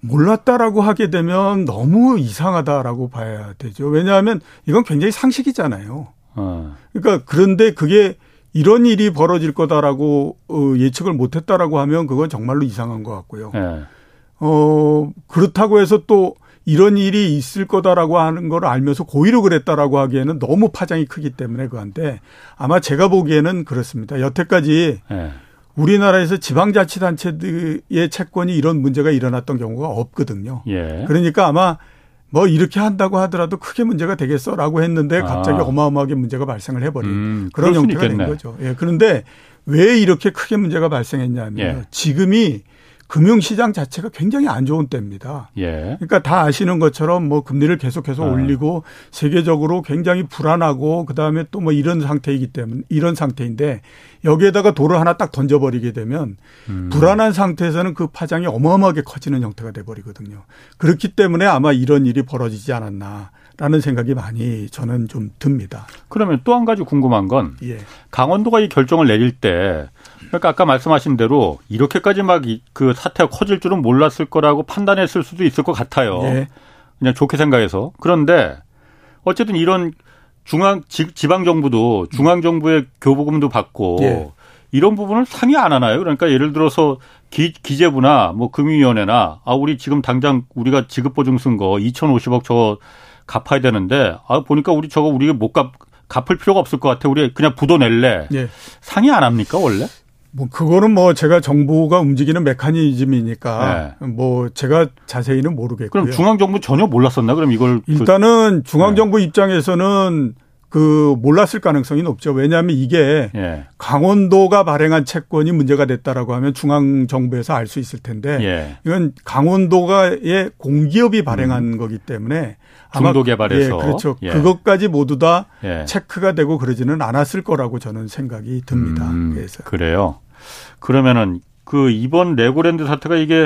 몰랐다라고 0.02 0.80
하게 0.82 1.10
되면 1.10 1.64
너무 1.64 2.18
이상하다라고 2.18 3.10
봐야 3.10 3.52
되죠. 3.58 3.86
왜냐하면 3.88 4.40
이건 4.66 4.82
굉장히 4.84 5.12
상식이잖아요. 5.12 6.08
어. 6.36 6.76
그러니까 6.92 7.24
그런데 7.26 7.74
그게 7.74 8.16
이런 8.54 8.86
일이 8.86 9.10
벌어질 9.10 9.52
거다라고 9.52 10.38
어, 10.48 10.74
예측을 10.76 11.12
못했다라고 11.12 11.78
하면 11.80 12.06
그건 12.06 12.28
정말로 12.30 12.62
이상한 12.64 13.02
것 13.02 13.14
같고요. 13.14 13.50
네. 13.52 13.82
어 14.38 15.10
그렇다고 15.26 15.80
해서 15.80 16.02
또 16.06 16.34
이런 16.64 16.96
일이 16.96 17.36
있을 17.36 17.66
거다라고 17.66 18.18
하는 18.18 18.48
걸 18.48 18.64
알면서 18.64 19.04
고의로 19.04 19.42
그랬다라고 19.42 19.98
하기에는 19.98 20.38
너무 20.38 20.70
파장이 20.70 21.06
크기 21.06 21.30
때문에 21.30 21.68
그한데 21.68 22.20
아마 22.56 22.80
제가 22.80 23.08
보기에는 23.08 23.64
그렇습니다. 23.64 24.20
여태까지 24.20 25.00
네. 25.10 25.30
우리나라에서 25.74 26.36
지방자치단체들의 26.36 28.10
채권이 28.10 28.54
이런 28.54 28.80
문제가 28.82 29.10
일어났던 29.10 29.58
경우가 29.58 29.88
없거든요. 29.88 30.62
예. 30.66 31.04
그러니까 31.08 31.46
아마 31.46 31.78
뭐 32.28 32.46
이렇게 32.46 32.78
한다고 32.78 33.18
하더라도 33.18 33.56
크게 33.56 33.84
문제가 33.84 34.14
되겠어라고 34.14 34.82
했는데 34.82 35.20
갑자기 35.20 35.58
아. 35.58 35.62
어마어마하게 35.62 36.14
문제가 36.14 36.44
발생을 36.44 36.82
해버린 36.84 37.10
음, 37.10 37.50
그런 37.52 37.74
형태가. 37.74 38.00
된 38.00 38.16
거죠. 38.18 38.56
예. 38.60 38.74
그런데 38.76 39.24
왜 39.66 39.98
이렇게 39.98 40.30
크게 40.30 40.56
문제가 40.56 40.88
발생했냐면 40.88 41.58
예. 41.58 41.82
지금이 41.90 42.62
금융시장 43.10 43.72
자체가 43.72 44.08
굉장히 44.10 44.46
안 44.46 44.64
좋은 44.66 44.86
때입니다. 44.86 45.50
예. 45.58 45.96
그러니까 45.98 46.22
다 46.22 46.42
아시는 46.42 46.78
것처럼 46.78 47.28
뭐 47.28 47.42
금리를 47.42 47.76
계속해서 47.76 48.22
아. 48.22 48.26
올리고 48.32 48.84
세계적으로 49.10 49.82
굉장히 49.82 50.22
불안하고 50.22 51.04
그다음에 51.06 51.44
또 51.50 51.60
뭐 51.60 51.72
이런 51.72 52.00
상태이기 52.00 52.52
때문에 52.52 52.82
이런 52.88 53.14
상태인데 53.14 53.82
여기에다가 54.24 54.70
돌을 54.72 54.98
하나 54.98 55.14
딱 55.14 55.30
던져버리게 55.32 55.92
되면 55.92 56.36
음. 56.68 56.88
불안한 56.90 57.32
상태에서는 57.32 57.94
그 57.94 58.06
파장이 58.06 58.46
어마어마하게 58.46 59.02
커지는 59.02 59.42
형태가 59.42 59.72
돼버리거든요. 59.72 60.44
그렇기 60.78 61.08
때문에 61.08 61.44
아마 61.46 61.72
이런 61.72 62.06
일이 62.06 62.22
벌어지지 62.22 62.72
않았나. 62.72 63.30
라는 63.58 63.82
생각이 63.82 64.14
많이 64.14 64.70
저는 64.70 65.06
좀 65.08 65.32
듭니다. 65.38 65.86
그러면 66.08 66.40
또 66.44 66.54
한 66.54 66.64
가지 66.64 66.80
궁금한 66.82 67.28
건 67.28 67.56
예. 67.62 67.76
강원도가 68.10 68.60
이 68.60 68.70
결정을 68.70 69.06
내릴 69.06 69.32
때 69.32 69.90
그러니까 70.28 70.48
아까 70.50 70.64
말씀하신 70.64 71.16
대로 71.16 71.59
이렇게까지 71.68 72.22
막 72.22 72.42
그 72.72 72.92
사태가 72.94 73.30
커질 73.30 73.61
줄은 73.61 73.83
몰랐을 73.83 74.26
거라고 74.30 74.62
판단했을 74.62 75.22
수도 75.22 75.44
있을 75.44 75.64
것 75.64 75.72
같아요. 75.72 76.20
예. 76.24 76.48
그냥 76.98 77.14
좋게 77.14 77.37
생각해서. 77.37 77.92
그런데 78.00 78.59
어쨌든 79.24 79.56
이런 79.56 79.92
중앙 80.44 80.83
지방 80.88 81.44
정부도 81.44 82.06
중앙 82.11 82.42
정부의 82.42 82.87
교부금도 83.00 83.48
받고 83.48 83.98
예. 84.02 84.30
이런 84.72 84.94
부분을 84.94 85.26
상의 85.26 85.56
안 85.56 85.72
하나요? 85.72 85.98
그러니까 85.98 86.30
예를 86.30 86.52
들어서 86.52 86.98
기, 87.30 87.52
기재부나 87.52 88.33
뭐 88.37 88.50
금융위원회나 88.50 89.40
아 89.44 89.54
우리 89.54 89.78
지금 89.78 90.00
당장 90.00 90.44
우리가 90.54 90.87
지급 90.88 91.14
보증 91.14 91.38
쓴 91.38 91.56
거 91.56 91.72
2,050억 91.72 92.44
저거 92.44 92.78
갚아야 93.26 93.61
되는데 93.61 94.16
아 94.28 94.40
보니까 94.40 94.72
우리 94.72 94.88
저거 94.88 95.09
우리가 95.09 95.33
못 95.33 95.52
갚, 95.52 95.72
갚을 96.09 96.38
필요가 96.38 96.61
없을 96.61 96.78
것 96.80 96.88
같아. 96.88 97.09
우리 97.09 97.33
그냥 97.35 97.54
부도 97.54 97.78
낼래. 97.78 98.28
예. 98.33 98.48
상의 98.80 99.11
안 99.11 99.22
합니까 99.24 99.59
원래? 99.59 99.87
뭐 100.32 100.48
그거는 100.50 100.92
뭐 100.92 101.12
제가 101.14 101.40
정부가 101.40 102.00
움직이는 102.00 102.44
메커니즘이니까 102.44 103.94
네. 104.00 104.06
뭐 104.06 104.48
제가 104.48 104.86
자세히는 105.06 105.56
모르겠고요. 105.56 105.88
그럼 105.90 106.10
중앙 106.10 106.38
정부 106.38 106.60
전혀 106.60 106.86
몰랐었나? 106.86 107.34
그럼 107.34 107.52
이걸 107.52 107.80
그 107.80 107.92
일단은 107.92 108.62
중앙 108.64 108.94
정부 108.94 109.18
네. 109.18 109.24
입장에서는 109.24 110.34
그 110.70 111.16
몰랐을 111.18 111.61
가능성이 111.61 112.02
높죠. 112.04 112.30
왜냐하면 112.33 112.76
이게 112.76 113.30
예. 113.35 113.66
강원도가 113.76 114.62
발행한 114.62 115.04
채권이 115.04 115.50
문제가 115.50 115.85
됐다라고 115.85 116.33
하면 116.35 116.54
중앙 116.54 117.09
정부에서 117.09 117.54
알 117.54 117.66
수 117.66 117.78
있을 117.80 117.98
텐데 117.98 118.38
예. 118.40 118.78
이건 118.87 119.12
강원도가의 119.24 120.52
공기업이 120.56 121.22
발행한 121.22 121.74
음. 121.74 121.78
거기 121.78 121.98
때문에 121.98 122.56
중도 122.96 123.22
개발에서 123.22 123.76
예, 123.76 123.83
그렇죠. 123.83 124.16
예. 124.22 124.30
그것까지 124.30 124.88
모두 124.88 125.18
다 125.18 125.46
예. 125.64 125.85
체크가 125.87 126.33
되고 126.33 126.56
그러지는 126.59 127.02
않았을 127.02 127.42
거라고 127.42 127.78
저는 127.78 128.09
생각이 128.09 128.62
듭니다. 128.64 129.09
음, 129.11 129.33
그래서 129.35 129.62
그래요. 129.64 130.18
그러면은 130.78 131.40
그 131.64 131.90
이번 131.90 132.35
레고랜드 132.37 132.87
사태가 132.87 133.16
이게 133.16 133.44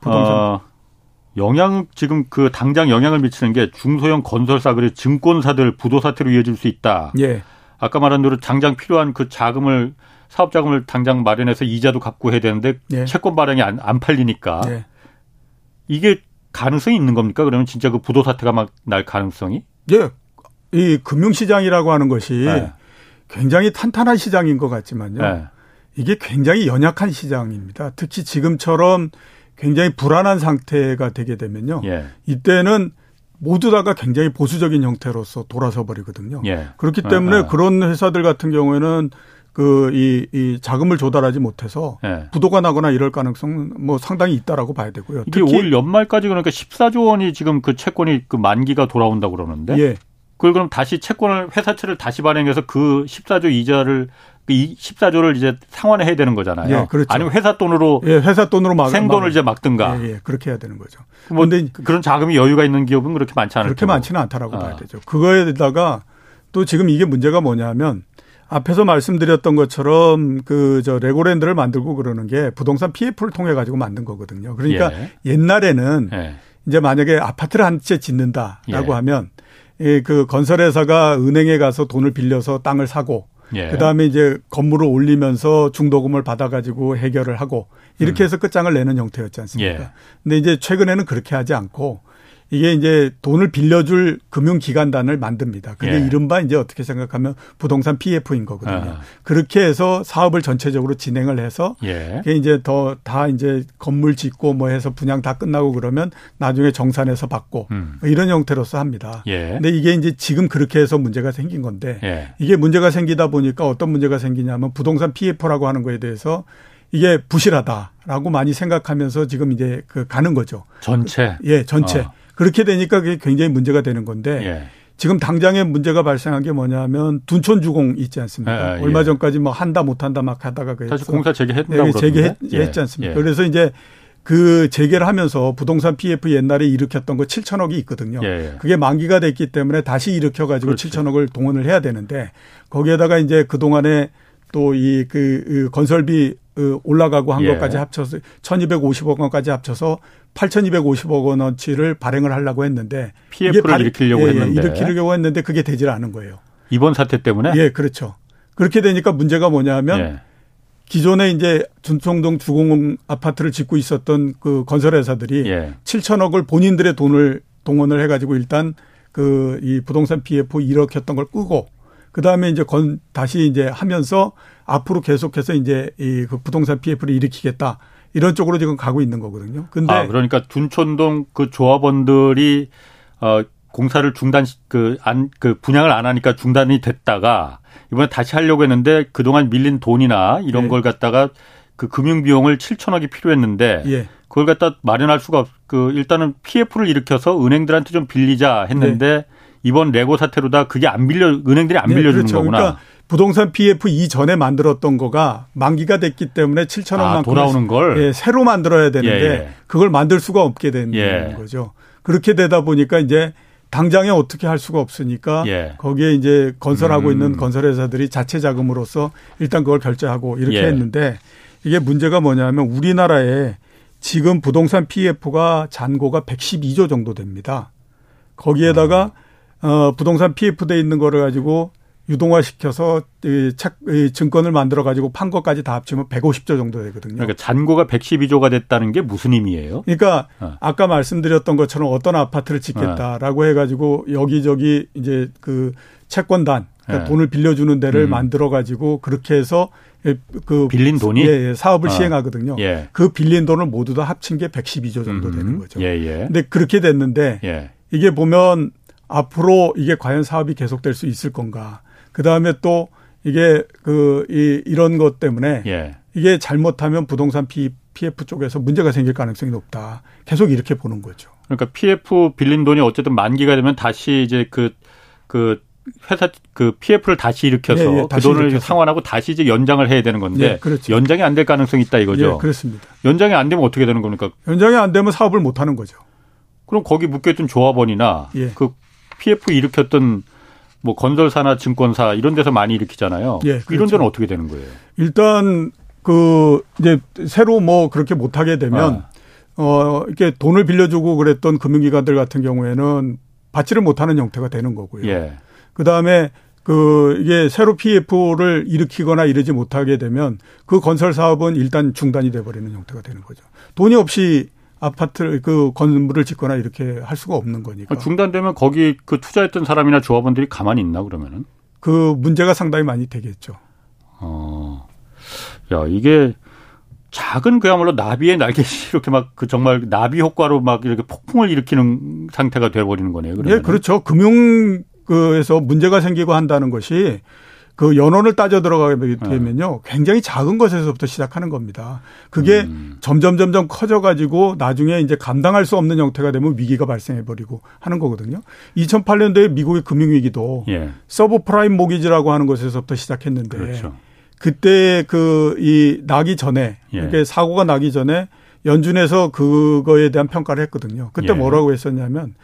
부동산 0.00 0.32
어, 0.34 0.60
영향 1.36 1.86
지금 1.94 2.24
그 2.28 2.50
당장 2.52 2.90
영향을 2.90 3.20
미치는 3.20 3.52
게 3.52 3.70
중소형 3.70 4.22
건설사 4.22 4.74
그리고 4.74 4.94
증권사들 4.94 5.76
부도 5.76 6.00
사태로 6.00 6.30
이어질 6.30 6.56
수 6.56 6.68
있다. 6.68 7.12
예. 7.20 7.42
아까 7.78 8.00
말한 8.00 8.22
대로 8.22 8.38
당장 8.38 8.76
필요한 8.76 9.12
그 9.12 9.28
자금을 9.28 9.94
사업 10.28 10.50
자금을 10.52 10.84
당장 10.86 11.22
마련해서 11.22 11.64
이자도 11.64 12.00
갚고 12.00 12.32
해야 12.32 12.40
되는데 12.40 12.80
예. 12.92 13.04
채권 13.04 13.36
발행이 13.36 13.62
안, 13.62 13.78
안 13.80 14.00
팔리니까 14.00 14.62
예. 14.68 14.84
이게 15.86 16.20
가능성이 16.52 16.96
있는 16.96 17.14
겁니까? 17.14 17.44
그러면 17.44 17.66
진짜 17.66 17.90
그 17.90 17.98
부도 17.98 18.22
사태가 18.22 18.52
막 18.52 18.70
날 18.84 19.04
가능성이? 19.04 19.64
예. 19.92 20.10
이 20.72 20.98
금융시장이라고 21.02 21.92
하는 21.92 22.08
것이 22.08 22.34
네. 22.44 22.72
굉장히 23.28 23.72
탄탄한 23.72 24.16
시장인 24.16 24.58
것 24.58 24.68
같지만요. 24.68 25.22
네. 25.22 25.44
이게 25.96 26.16
굉장히 26.20 26.66
연약한 26.66 27.10
시장입니다. 27.10 27.92
특히 27.96 28.24
지금처럼 28.24 29.10
굉장히 29.58 29.90
불안한 29.94 30.38
상태가 30.38 31.10
되게 31.10 31.36
되면요. 31.36 31.82
예. 31.84 32.06
이때는 32.26 32.92
모두 33.38 33.70
다가 33.70 33.94
굉장히 33.94 34.32
보수적인 34.32 34.82
형태로서 34.82 35.44
돌아서 35.48 35.84
버리거든요. 35.84 36.42
예. 36.46 36.68
그렇기 36.76 37.02
때문에 37.02 37.36
아, 37.36 37.40
아. 37.40 37.46
그런 37.46 37.82
회사들 37.82 38.22
같은 38.22 38.50
경우에는 38.50 39.10
그, 39.52 39.90
이, 39.92 40.26
이 40.32 40.58
자금을 40.60 40.98
조달하지 40.98 41.40
못해서 41.40 41.98
예. 42.04 42.26
부도가 42.30 42.60
나거나 42.60 42.90
이럴 42.90 43.10
가능성 43.10 43.70
뭐 43.78 43.98
상당히 43.98 44.34
있다라고 44.34 44.72
봐야 44.72 44.92
되고요. 44.92 45.24
이게 45.26 45.40
올 45.40 45.72
연말까지 45.72 46.28
그러니까 46.28 46.50
14조 46.50 47.06
원이 47.06 47.32
지금 47.32 47.60
그 47.60 47.74
채권이 47.74 48.28
그 48.28 48.36
만기가 48.36 48.86
돌아온다고 48.86 49.36
그러는데. 49.36 49.76
예. 49.78 49.96
그걸 50.36 50.52
그럼 50.52 50.68
다시 50.68 51.00
채권을 51.00 51.56
회사채를 51.56 51.98
다시 51.98 52.22
발행해서 52.22 52.66
그 52.66 53.04
14조 53.06 53.50
이자를 53.50 54.08
그 54.48 54.52
14조를 54.54 55.36
이제 55.36 55.56
상환해야 55.68 56.16
되는 56.16 56.34
거잖아요. 56.34 56.74
예, 56.74 56.86
그렇죠. 56.88 57.06
아니면 57.10 57.32
회사 57.34 57.56
돈으로 57.58 58.02
예, 58.06 58.14
회사 58.16 58.48
돈으로 58.48 58.74
막 58.74 58.88
생돈을 58.88 59.20
막, 59.22 59.28
이제 59.28 59.42
막든가. 59.42 60.00
예, 60.02 60.08
예, 60.14 60.20
그렇게 60.24 60.50
해야 60.50 60.58
되는 60.58 60.78
거죠. 60.78 61.00
뭐 61.28 61.46
근데 61.46 61.68
그런 61.84 62.02
자금이 62.02 62.34
여유가 62.36 62.64
있는 62.64 62.86
기업은 62.86 63.12
그렇게 63.12 63.32
많지 63.36 63.58
않을 63.58 63.68
그렇게 63.68 63.80
테고. 63.80 63.92
많지는 63.92 64.20
않다라고 64.22 64.56
아. 64.56 64.58
봐야 64.58 64.76
되죠. 64.76 64.98
그거에다가 65.04 66.02
또 66.52 66.64
지금 66.64 66.88
이게 66.88 67.04
문제가 67.04 67.40
뭐냐면 67.42 68.04
앞에서 68.48 68.86
말씀드렸던 68.86 69.56
것처럼 69.56 70.40
그 70.42 70.80
저 70.82 70.98
레고랜드를 70.98 71.54
만들고 71.54 71.94
그러는 71.96 72.26
게 72.26 72.48
부동산 72.50 72.92
PF를 72.92 73.30
통해 73.30 73.52
가지고 73.52 73.76
만든 73.76 74.04
거거든요. 74.06 74.56
그러니까 74.56 74.90
예. 74.92 75.12
옛날에는 75.26 76.08
예. 76.14 76.34
이제 76.66 76.80
만약에 76.80 77.18
아파트를 77.18 77.64
한 77.64 77.80
채 77.80 77.98
짓는다라고 77.98 78.88
예. 78.88 78.92
하면 78.92 79.28
그 79.78 80.26
건설회사가 80.26 81.16
은행에 81.18 81.58
가서 81.58 81.84
돈을 81.86 82.12
빌려서 82.12 82.58
땅을 82.58 82.86
사고 82.86 83.26
예. 83.54 83.68
그다음에 83.68 84.04
이제 84.06 84.38
건물을 84.50 84.86
올리면서 84.86 85.72
중도금을 85.72 86.22
받아가지고 86.22 86.96
해결을 86.96 87.36
하고 87.36 87.68
이렇게 87.98 88.22
음. 88.22 88.24
해서 88.24 88.36
끝장을 88.36 88.72
내는 88.72 88.98
형태였지 88.98 89.40
않습니까? 89.40 89.82
예. 89.82 89.88
근데 90.22 90.36
이제 90.36 90.58
최근에는 90.58 91.04
그렇게 91.04 91.34
하지 91.34 91.54
않고 91.54 92.00
이게 92.50 92.72
이제 92.72 93.10
돈을 93.22 93.50
빌려줄 93.50 94.20
금융기관단을 94.30 95.18
만듭니다. 95.18 95.74
그게 95.76 95.92
예. 95.94 95.98
이른바 95.98 96.40
이제 96.40 96.56
어떻게 96.56 96.82
생각하면 96.82 97.34
부동산 97.58 97.98
PF인 97.98 98.46
거거든요. 98.46 98.92
아. 98.92 99.00
그렇게 99.22 99.60
해서 99.60 100.02
사업을 100.04 100.42
전체적으로 100.42 100.94
진행을 100.94 101.38
해서 101.38 101.76
예. 101.82 102.20
그게 102.24 102.36
이제 102.36 102.60
더 102.62 102.96
다 103.04 103.26
이제 103.28 103.64
건물 103.78 104.16
짓고 104.16 104.54
뭐 104.54 104.68
해서 104.68 104.90
분양 104.90 105.22
다 105.22 105.34
끝나고 105.34 105.72
그러면 105.72 106.10
나중에 106.38 106.72
정산해서 106.72 107.26
받고 107.26 107.68
음. 107.70 107.98
뭐 108.00 108.08
이런 108.08 108.28
형태로서 108.28 108.78
합니다. 108.78 109.22
예. 109.26 109.50
근데 109.52 109.70
이게 109.70 109.92
이제 109.92 110.14
지금 110.16 110.48
그렇게 110.48 110.78
해서 110.78 110.98
문제가 110.98 111.32
생긴 111.32 111.62
건데 111.62 111.98
예. 112.02 112.34
이게 112.38 112.56
문제가 112.56 112.90
생기다 112.90 113.28
보니까 113.28 113.66
어떤 113.66 113.90
문제가 113.90 114.18
생기냐면 114.18 114.72
부동산 114.72 115.12
PF라고 115.12 115.68
하는 115.68 115.82
거에 115.82 115.98
대해서 115.98 116.44
이게 116.92 117.18
부실하다라고 117.28 118.30
많이 118.30 118.52
생각하면서 118.52 119.26
지금 119.26 119.52
이제 119.52 119.82
그 119.86 120.06
가는 120.06 120.34
거죠. 120.34 120.64
전체. 120.80 121.36
예, 121.44 121.64
전체. 121.64 122.00
어. 122.00 122.12
그렇게 122.38 122.62
되니까 122.62 123.00
그게 123.00 123.18
굉장히 123.20 123.50
문제가 123.50 123.82
되는 123.82 124.04
건데 124.04 124.40
예. 124.44 124.68
지금 124.96 125.18
당장에 125.18 125.64
문제가 125.64 126.04
발생한 126.04 126.44
게 126.44 126.52
뭐냐면 126.52 127.20
둔촌 127.26 127.62
주공 127.62 127.94
있지 127.98 128.20
않습니까? 128.20 128.76
예, 128.76 128.78
예. 128.78 128.84
얼마 128.84 129.02
전까지 129.02 129.40
뭐 129.40 129.50
한다 129.50 129.82
못 129.82 130.04
한다 130.04 130.22
막 130.22 130.44
하다가 130.44 130.76
그래서 130.76 130.96
다시 130.96 131.04
공사 131.04 131.32
재개했다고 131.32 131.88
예, 131.88 131.90
재개했지 131.90 132.36
예, 132.52 132.80
않습니까? 132.80 133.10
예. 133.10 133.14
그래서 133.14 133.42
이제 133.42 133.72
그 134.22 134.70
재개를 134.70 135.04
하면서 135.04 135.52
부동산 135.56 135.96
PF 135.96 136.30
옛날에 136.30 136.64
일으켰던 136.68 137.16
거 137.16 137.24
7천억이 137.24 137.72
있거든요. 137.78 138.20
예, 138.22 138.54
그게 138.60 138.76
만기가 138.76 139.18
됐기 139.18 139.48
때문에 139.48 139.80
다시 139.80 140.12
일으켜 140.12 140.46
가지고 140.46 140.76
7천억을 140.76 141.32
동원을 141.32 141.64
해야 141.64 141.80
되는데 141.80 142.30
거기에다가 142.70 143.18
이제 143.18 143.46
그 143.48 143.58
동안에 143.58 144.10
또 144.52 144.74
이그 144.74 145.44
그 145.46 145.70
건설비 145.70 146.34
그 146.54 146.78
올라가고 146.82 147.34
한 147.34 147.42
예. 147.42 147.48
것까지 147.48 147.76
합쳐서 147.76 148.18
1250억 148.42 149.18
원까지 149.18 149.50
합쳐서 149.50 149.98
8250억 150.34 151.24
원어치를 151.24 151.94
발행을 151.94 152.32
하려고 152.32 152.64
했는데 152.64 153.12
PF를 153.30 153.62
발행, 153.62 153.80
일으키려고 153.80 154.22
예, 154.22 154.26
예, 154.26 154.30
했는데 154.30 154.60
일으키려고 154.60 155.14
했는데 155.14 155.42
그게 155.42 155.62
되질 155.62 155.88
않은 155.88 156.12
거예요. 156.12 156.38
이번 156.70 156.94
사태 156.94 157.22
때문에? 157.22 157.52
예, 157.56 157.70
그렇죠. 157.70 158.16
그렇게 158.54 158.80
되니까 158.80 159.12
문제가 159.12 159.50
뭐냐면 159.50 160.00
예. 160.00 160.20
기존에 160.86 161.30
이제 161.30 161.64
준청동 161.82 162.38
주공 162.38 162.96
아파트를 163.06 163.52
짓고 163.52 163.76
있었던 163.76 164.34
그 164.40 164.64
건설회사들이 164.64 165.48
예. 165.48 165.74
7천억을 165.84 166.46
본인들의 166.48 166.96
돈을 166.96 167.42
동원을 167.64 168.00
해가지고 168.02 168.36
일단 168.36 168.74
그 169.12 169.58
이 169.62 169.80
부동산 169.80 170.22
PF 170.22 170.60
일으켰던 170.60 171.16
걸 171.16 171.26
끄고 171.26 171.66
그 172.18 172.22
다음에 172.22 172.50
이제 172.50 172.64
건 172.64 172.98
다시 173.12 173.46
이제 173.46 173.68
하면서 173.68 174.32
앞으로 174.64 175.00
계속해서 175.02 175.54
이제 175.54 175.90
이 176.00 176.26
그 176.28 176.38
부동산 176.42 176.80
PF를 176.80 177.14
일으키겠다. 177.14 177.78
이런 178.12 178.34
쪽으로 178.34 178.58
지금 178.58 178.76
가고 178.76 179.00
있는 179.00 179.20
거거든요. 179.20 179.68
근데 179.70 179.92
아, 179.92 180.04
그러니까 180.04 180.42
둔촌동 180.42 181.26
그 181.32 181.50
조합원들이 181.50 182.70
어 183.20 183.42
공사를 183.70 184.12
중단 184.14 184.44
그안그 184.66 185.28
그 185.38 185.58
분양을 185.60 185.92
안 185.92 186.06
하니까 186.06 186.34
중단이 186.34 186.80
됐다가 186.80 187.60
이번에 187.92 188.08
다시 188.08 188.34
하려고 188.34 188.64
했는데 188.64 189.04
그동안 189.12 189.48
밀린 189.48 189.78
돈이나 189.78 190.40
이런 190.42 190.64
예. 190.64 190.68
걸 190.68 190.82
갖다가 190.82 191.28
그 191.76 191.86
금융 191.86 192.24
비용을 192.24 192.58
7천억이 192.58 193.12
필요했는데 193.12 193.84
예. 193.86 194.08
그걸 194.26 194.44
갖다 194.44 194.76
마련할 194.82 195.20
수가 195.20 195.38
없, 195.38 195.48
그 195.68 195.92
일단은 195.92 196.34
PF를 196.42 196.88
일으켜서 196.88 197.40
은행들한테 197.46 197.92
좀 197.92 198.08
빌리자 198.08 198.66
했는데 198.68 199.06
예. 199.06 199.37
이번 199.62 199.92
레고 199.92 200.16
사태로 200.16 200.50
다 200.50 200.68
그게 200.68 200.86
안 200.86 201.08
빌려 201.08 201.28
은행들이 201.28 201.78
안 201.78 201.88
네, 201.88 201.94
빌려주는 201.96 202.26
그렇죠. 202.26 202.38
거구나. 202.38 202.58
그러니까 202.58 202.80
부동산 203.08 203.52
PF 203.52 203.88
이전에 203.88 204.36
만들었던 204.36 204.98
거가 204.98 205.46
만기가 205.54 205.98
됐기 205.98 206.26
때문에 206.34 206.66
7천억만큼 206.66 207.18
아, 207.18 207.22
돌아오는 207.22 207.66
걸 207.66 208.02
예, 208.02 208.12
새로 208.12 208.44
만들어야 208.44 208.90
되는데 208.90 209.24
예, 209.24 209.30
예. 209.30 209.48
그걸 209.66 209.88
만들 209.88 210.20
수가 210.20 210.42
없게 210.42 210.70
되는 210.70 210.94
예. 210.94 211.34
거죠. 211.36 211.72
그렇게 212.02 212.34
되다 212.34 212.60
보니까 212.60 212.98
이제 212.98 213.32
당장에 213.70 214.10
어떻게 214.10 214.46
할 214.46 214.58
수가 214.58 214.80
없으니까 214.80 215.44
예. 215.46 215.74
거기에 215.78 216.12
이제 216.14 216.54
건설하고 216.60 217.08
음. 217.08 217.12
있는 217.12 217.36
건설회사들이 217.36 218.08
자체 218.10 218.40
자금으로서 218.40 219.10
일단 219.38 219.64
그걸 219.64 219.78
결제하고 219.78 220.38
이렇게 220.38 220.58
예. 220.58 220.66
했는데 220.66 221.18
이게 221.64 221.78
문제가 221.78 222.20
뭐냐면 222.20 222.66
우리나라에 222.66 223.56
지금 224.00 224.40
부동산 224.40 224.86
PF가 224.86 225.66
잔고가 225.70 226.20
112조 226.20 226.88
정도 226.88 227.14
됩니다. 227.14 227.72
거기에다가 228.36 229.12
음. 229.14 229.27
어, 229.62 229.94
부동산 229.96 230.34
PF 230.34 230.66
돼 230.66 230.78
있는 230.78 230.98
거를 230.98 231.20
가지고 231.20 231.72
유동화 232.08 232.40
시켜서 232.40 233.02
이 233.24 233.52
책, 233.56 233.74
이 233.86 234.12
증권을 234.12 234.50
만들어 234.50 234.82
가지고 234.82 235.12
판 235.12 235.30
것까지 235.30 235.62
다 235.62 235.74
합치면 235.74 236.08
150조 236.08 236.56
정도 236.56 236.82
되거든요. 236.84 237.16
그러니까 237.16 237.36
잔고가 237.36 237.86
112조가 237.86 238.50
됐다는 238.50 238.92
게 238.92 239.02
무슨 239.02 239.34
의미예요? 239.34 239.82
그러니까 239.82 240.28
어. 240.40 240.56
아까 240.60 240.86
말씀드렸던 240.86 241.56
것처럼 241.56 241.92
어떤 241.92 242.16
아파트를 242.16 242.60
짓겠다라고 242.60 243.42
어. 243.42 243.44
해 243.44 243.52
가지고 243.52 244.06
여기저기 244.10 244.86
이제 244.94 245.30
그 245.40 245.72
채권단 246.08 246.66
그러니까 246.84 247.04
네. 247.04 247.10
돈을 247.10 247.26
빌려주는 247.28 247.78
데를 247.78 248.04
음. 248.04 248.10
만들어 248.10 248.48
가지고 248.48 249.00
그렇게 249.00 249.34
해서 249.34 249.68
그 250.46 250.68
빌린 250.68 250.98
돈이 250.98 251.20
예, 251.20 251.48
예, 251.48 251.54
사업을 251.54 251.90
어. 251.90 251.92
시행하거든요. 251.92 252.56
예. 252.60 252.88
그 252.92 253.10
빌린 253.10 253.44
돈을 253.44 253.66
모두 253.66 253.92
다 253.92 254.04
합친 254.04 254.38
게 254.38 254.48
112조 254.48 255.04
정도 255.04 255.28
음. 255.28 255.36
되는 255.36 255.58
거죠. 255.58 255.82
예, 255.82 255.86
예. 255.86 256.24
근데 256.26 256.42
그렇게 256.42 256.80
됐는데 256.80 257.40
예. 257.44 257.70
이게 257.90 258.14
보면 258.14 258.70
앞으로 259.08 259.74
이게 259.76 259.94
과연 259.96 260.22
사업이 260.22 260.54
계속될 260.54 260.94
수 260.94 261.06
있을 261.06 261.32
건가. 261.32 261.80
그 262.12 262.22
다음에 262.22 262.54
또 262.60 262.88
이게 263.24 263.62
그, 263.82 264.26
이, 264.30 264.62
이런 264.66 264.98
것 264.98 265.18
때문에 265.18 265.62
예. 265.66 265.96
이게 266.14 266.38
잘못하면 266.38 267.06
부동산 267.06 267.46
PF 267.46 268.24
쪽에서 268.26 268.58
문제가 268.58 268.92
생길 268.92 269.14
가능성이 269.14 269.50
높다. 269.52 270.02
계속 270.24 270.50
이렇게 270.52 270.74
보는 270.74 271.02
거죠. 271.02 271.30
그러니까 271.46 271.66
PF 271.72 272.32
빌린 272.36 272.64
돈이 272.64 272.80
어쨌든 272.80 273.14
만기가 273.14 273.56
되면 273.56 273.74
다시 273.76 274.22
이제 274.26 274.46
그, 274.50 274.74
그 275.26 275.60
회사 276.10 276.28
그 276.52 276.72
PF를 276.78 277.16
다시 277.16 277.46
일으켜서 277.46 277.82
예, 277.84 277.98
예, 278.00 278.06
그 278.12 278.20
돈을 278.20 278.42
일으켜서. 278.42 278.66
상환하고 278.66 279.02
다시 279.02 279.32
이제 279.32 279.46
연장을 279.46 279.88
해야 279.88 280.02
되는 280.02 280.20
건데 280.20 280.44
예, 280.52 280.56
그렇죠. 280.58 280.92
연장이 280.92 281.22
안 281.22 281.34
될 281.34 281.46
가능성이 281.46 281.82
있다 281.84 281.98
이거죠. 281.98 282.34
예, 282.34 282.38
그렇습니다. 282.38 282.86
연장이 283.06 283.32
안 283.34 283.48
되면 283.48 283.64
어떻게 283.64 283.86
되는 283.86 284.02
겁니까? 284.02 284.30
연장이 284.46 284.76
안 284.76 284.92
되면 284.92 285.12
사업을 285.12 285.40
못 285.40 285.60
하는 285.60 285.76
거죠. 285.76 285.96
그럼 286.66 286.82
거기 286.84 287.06
묶여있던 287.06 287.48
조합원이나 287.48 288.30
예. 288.34 288.50
그 288.54 288.74
PF 289.18 289.52
일으켰던 289.52 290.22
뭐 290.80 290.94
건설사나 290.94 291.56
증권사 291.56 292.14
이런 292.14 292.34
데서 292.34 292.50
많이 292.50 292.74
일으키잖아요. 292.74 293.40
예, 293.44 293.58
그렇죠. 293.58 293.74
이런 293.74 293.88
데는 293.88 294.06
어떻게 294.06 294.26
되는 294.26 294.48
거예요? 294.48 294.66
일단 294.96 295.72
그 296.02 296.62
이제 296.78 296.98
새로 297.26 297.60
뭐 297.60 297.90
그렇게 297.90 298.14
못 298.14 298.38
하게 298.38 298.58
되면 298.58 298.94
아. 298.94 299.08
어, 299.56 300.04
이렇게 300.06 300.32
돈을 300.38 300.64
빌려주고 300.64 301.16
그랬던 301.16 301.58
금융기관들 301.58 302.14
같은 302.14 302.42
경우에는 302.42 303.18
받지를 303.50 303.82
못하는 303.82 304.16
형태가 304.18 304.48
되는 304.48 304.74
거고요. 304.74 305.06
예. 305.08 305.32
그 305.72 305.84
다음에 305.84 306.30
그 306.62 307.18
이게 307.20 307.48
새로 307.48 307.76
PF를 307.76 308.64
일으키거나 308.68 309.24
이러지 309.24 309.52
못하게 309.52 309.96
되면 309.96 310.38
그 310.66 310.80
건설 310.80 311.12
사업은 311.12 311.56
일단 311.56 311.92
중단이 311.92 312.30
돼 312.30 312.44
버리는 312.44 312.70
형태가 312.70 313.02
되는 313.02 313.22
거죠. 313.22 313.42
돈이 313.74 313.94
없이 313.94 314.48
아파트를 314.80 315.42
그 315.42 315.72
건물을 315.74 316.24
짓거나 316.24 316.56
이렇게 316.56 317.00
할 317.02 317.16
수가 317.16 317.34
없는 317.36 317.62
거니까. 317.62 317.96
중단되면 317.98 318.54
거기 318.54 318.96
그 319.04 319.20
투자했던 319.20 319.64
사람이나 319.64 320.00
조합원들이 320.00 320.48
가만히 320.48 320.80
있나 320.80 321.02
그러면은? 321.02 321.44
그 321.80 322.14
문제가 322.18 322.54
상당히 322.54 322.84
많이 322.84 323.06
되겠죠. 323.06 323.54
어. 324.20 324.86
야, 325.72 325.84
이게 325.88 326.34
작은 327.10 327.60
그야말로 327.60 327.92
나비의 327.92 328.36
날개시 328.36 328.90
이렇게 328.92 329.10
막 329.10 329.30
그 329.34 329.46
정말 329.46 329.88
나비 329.88 330.20
효과로 330.20 330.60
막 330.60 330.84
이렇게 330.84 331.02
폭풍을 331.02 331.50
일으키는 331.50 332.28
상태가 332.32 332.70
돼 332.70 332.82
버리는 332.84 333.12
거네요. 333.12 333.34
그러면. 333.36 333.58
예, 333.58 333.62
그렇죠. 333.62 334.02
금융 334.02 334.82
그에서 335.04 335.60
문제가 335.60 336.00
생기고 336.00 336.34
한다는 336.34 336.70
것이 336.70 337.20
그 337.78 337.96
연원을 337.96 338.34
따져 338.34 338.60
들어가게 338.60 338.96
되면요. 339.18 339.80
네. 339.84 339.90
굉장히 339.90 340.20
작은 340.20 340.58
것에서부터 340.58 341.06
시작하는 341.06 341.48
겁니다. 341.48 342.00
그게 342.28 342.62
음. 342.62 342.96
점점 343.00 343.38
점점 343.38 343.68
커져 343.68 344.00
가지고 344.00 344.56
나중에 344.58 344.98
이제 344.98 345.14
감당할 345.14 345.64
수 345.64 345.76
없는 345.76 345.96
형태가 345.96 346.32
되면 346.32 346.58
위기가 346.58 346.86
발생해 346.86 347.24
버리고 347.24 347.60
하는 347.78 348.00
거거든요. 348.00 348.40
2008년도에 348.76 349.52
미국의 349.52 349.82
금융 349.82 350.10
위기도 350.10 350.64
예. 350.66 350.90
서브프라임 351.06 351.76
모기지라고 351.76 352.32
하는 352.32 352.46
것에서부터 352.46 352.96
시작했는데 352.96 353.56
그렇죠. 353.56 353.94
그때 354.40 355.04
그 355.06 355.54
이 355.58 356.00
나기 356.04 356.34
전에 356.34 356.78
예. 356.92 356.98
이렇게 356.98 357.24
사고가 357.24 357.62
나기 357.62 357.92
전에 357.92 358.26
연준에서 358.66 359.30
그거에 359.30 360.10
대한 360.10 360.26
평가를 360.26 360.64
했거든요. 360.64 361.10
그때 361.12 361.28
예. 361.28 361.32
뭐라고 361.32 361.72
했었냐면 361.72 362.34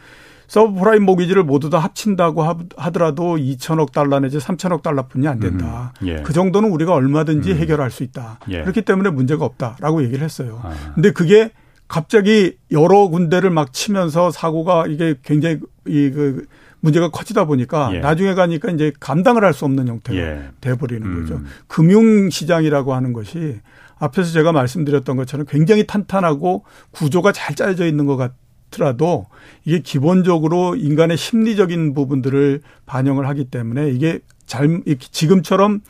서브프라임 0.47 1.03
모기지를 1.03 1.43
모두 1.43 1.69
다 1.69 1.79
합친다고 1.79 2.43
하더라도 2.77 3.37
2천억 3.37 3.91
달러 3.91 4.19
내지 4.19 4.37
3천억 4.37 4.81
달러뿐이 4.83 5.27
안 5.27 5.39
된다. 5.39 5.93
음, 6.01 6.07
예. 6.07 6.15
그 6.23 6.33
정도는 6.33 6.69
우리가 6.69 6.93
얼마든지 6.93 7.51
음. 7.53 7.57
해결할 7.57 7.91
수 7.91 8.03
있다. 8.03 8.39
예. 8.49 8.61
그렇기 8.61 8.83
때문에 8.83 9.09
문제가 9.09 9.45
없다라고 9.45 10.03
얘기를 10.03 10.23
했어요. 10.23 10.59
아. 10.63 10.73
근데 10.93 11.11
그게 11.11 11.51
갑자기 11.87 12.57
여러 12.71 13.07
군데를 13.07 13.49
막 13.49 13.71
치면서 13.73 14.31
사고가 14.31 14.85
이게 14.87 15.15
굉장히 15.23 15.59
이그 15.87 16.45
문제가 16.79 17.09
커지다 17.09 17.45
보니까 17.45 17.91
예. 17.93 17.99
나중에 17.99 18.33
가니까 18.35 18.69
이제 18.71 18.91
감당을 18.99 19.43
할 19.43 19.53
수 19.53 19.65
없는 19.65 19.87
형태가 19.87 20.19
예. 20.19 20.49
돼버리는 20.61 21.05
음. 21.05 21.21
거죠. 21.21 21.41
금융시장이라고 21.67 22.93
하는 22.93 23.13
것이 23.13 23.59
앞에서 23.97 24.31
제가 24.31 24.51
말씀드렸던 24.51 25.15
것처럼 25.15 25.45
굉장히 25.49 25.87
탄탄하고 25.87 26.65
구조가 26.91 27.31
잘 27.31 27.55
짜여져 27.55 27.85
있는 27.87 28.05
것 28.05 28.17
같. 28.17 28.33
더라도 28.77 29.25
이게 29.63 29.79
기본적으로 29.79 30.75
인간의 30.75 31.17
심리적인 31.17 31.93
부분들을 31.93 32.61
반영을 32.85 33.27
하기 33.29 33.45
때문에 33.45 33.89
이게 33.89 34.19
잘 34.45 34.81
지금처럼 34.99 35.81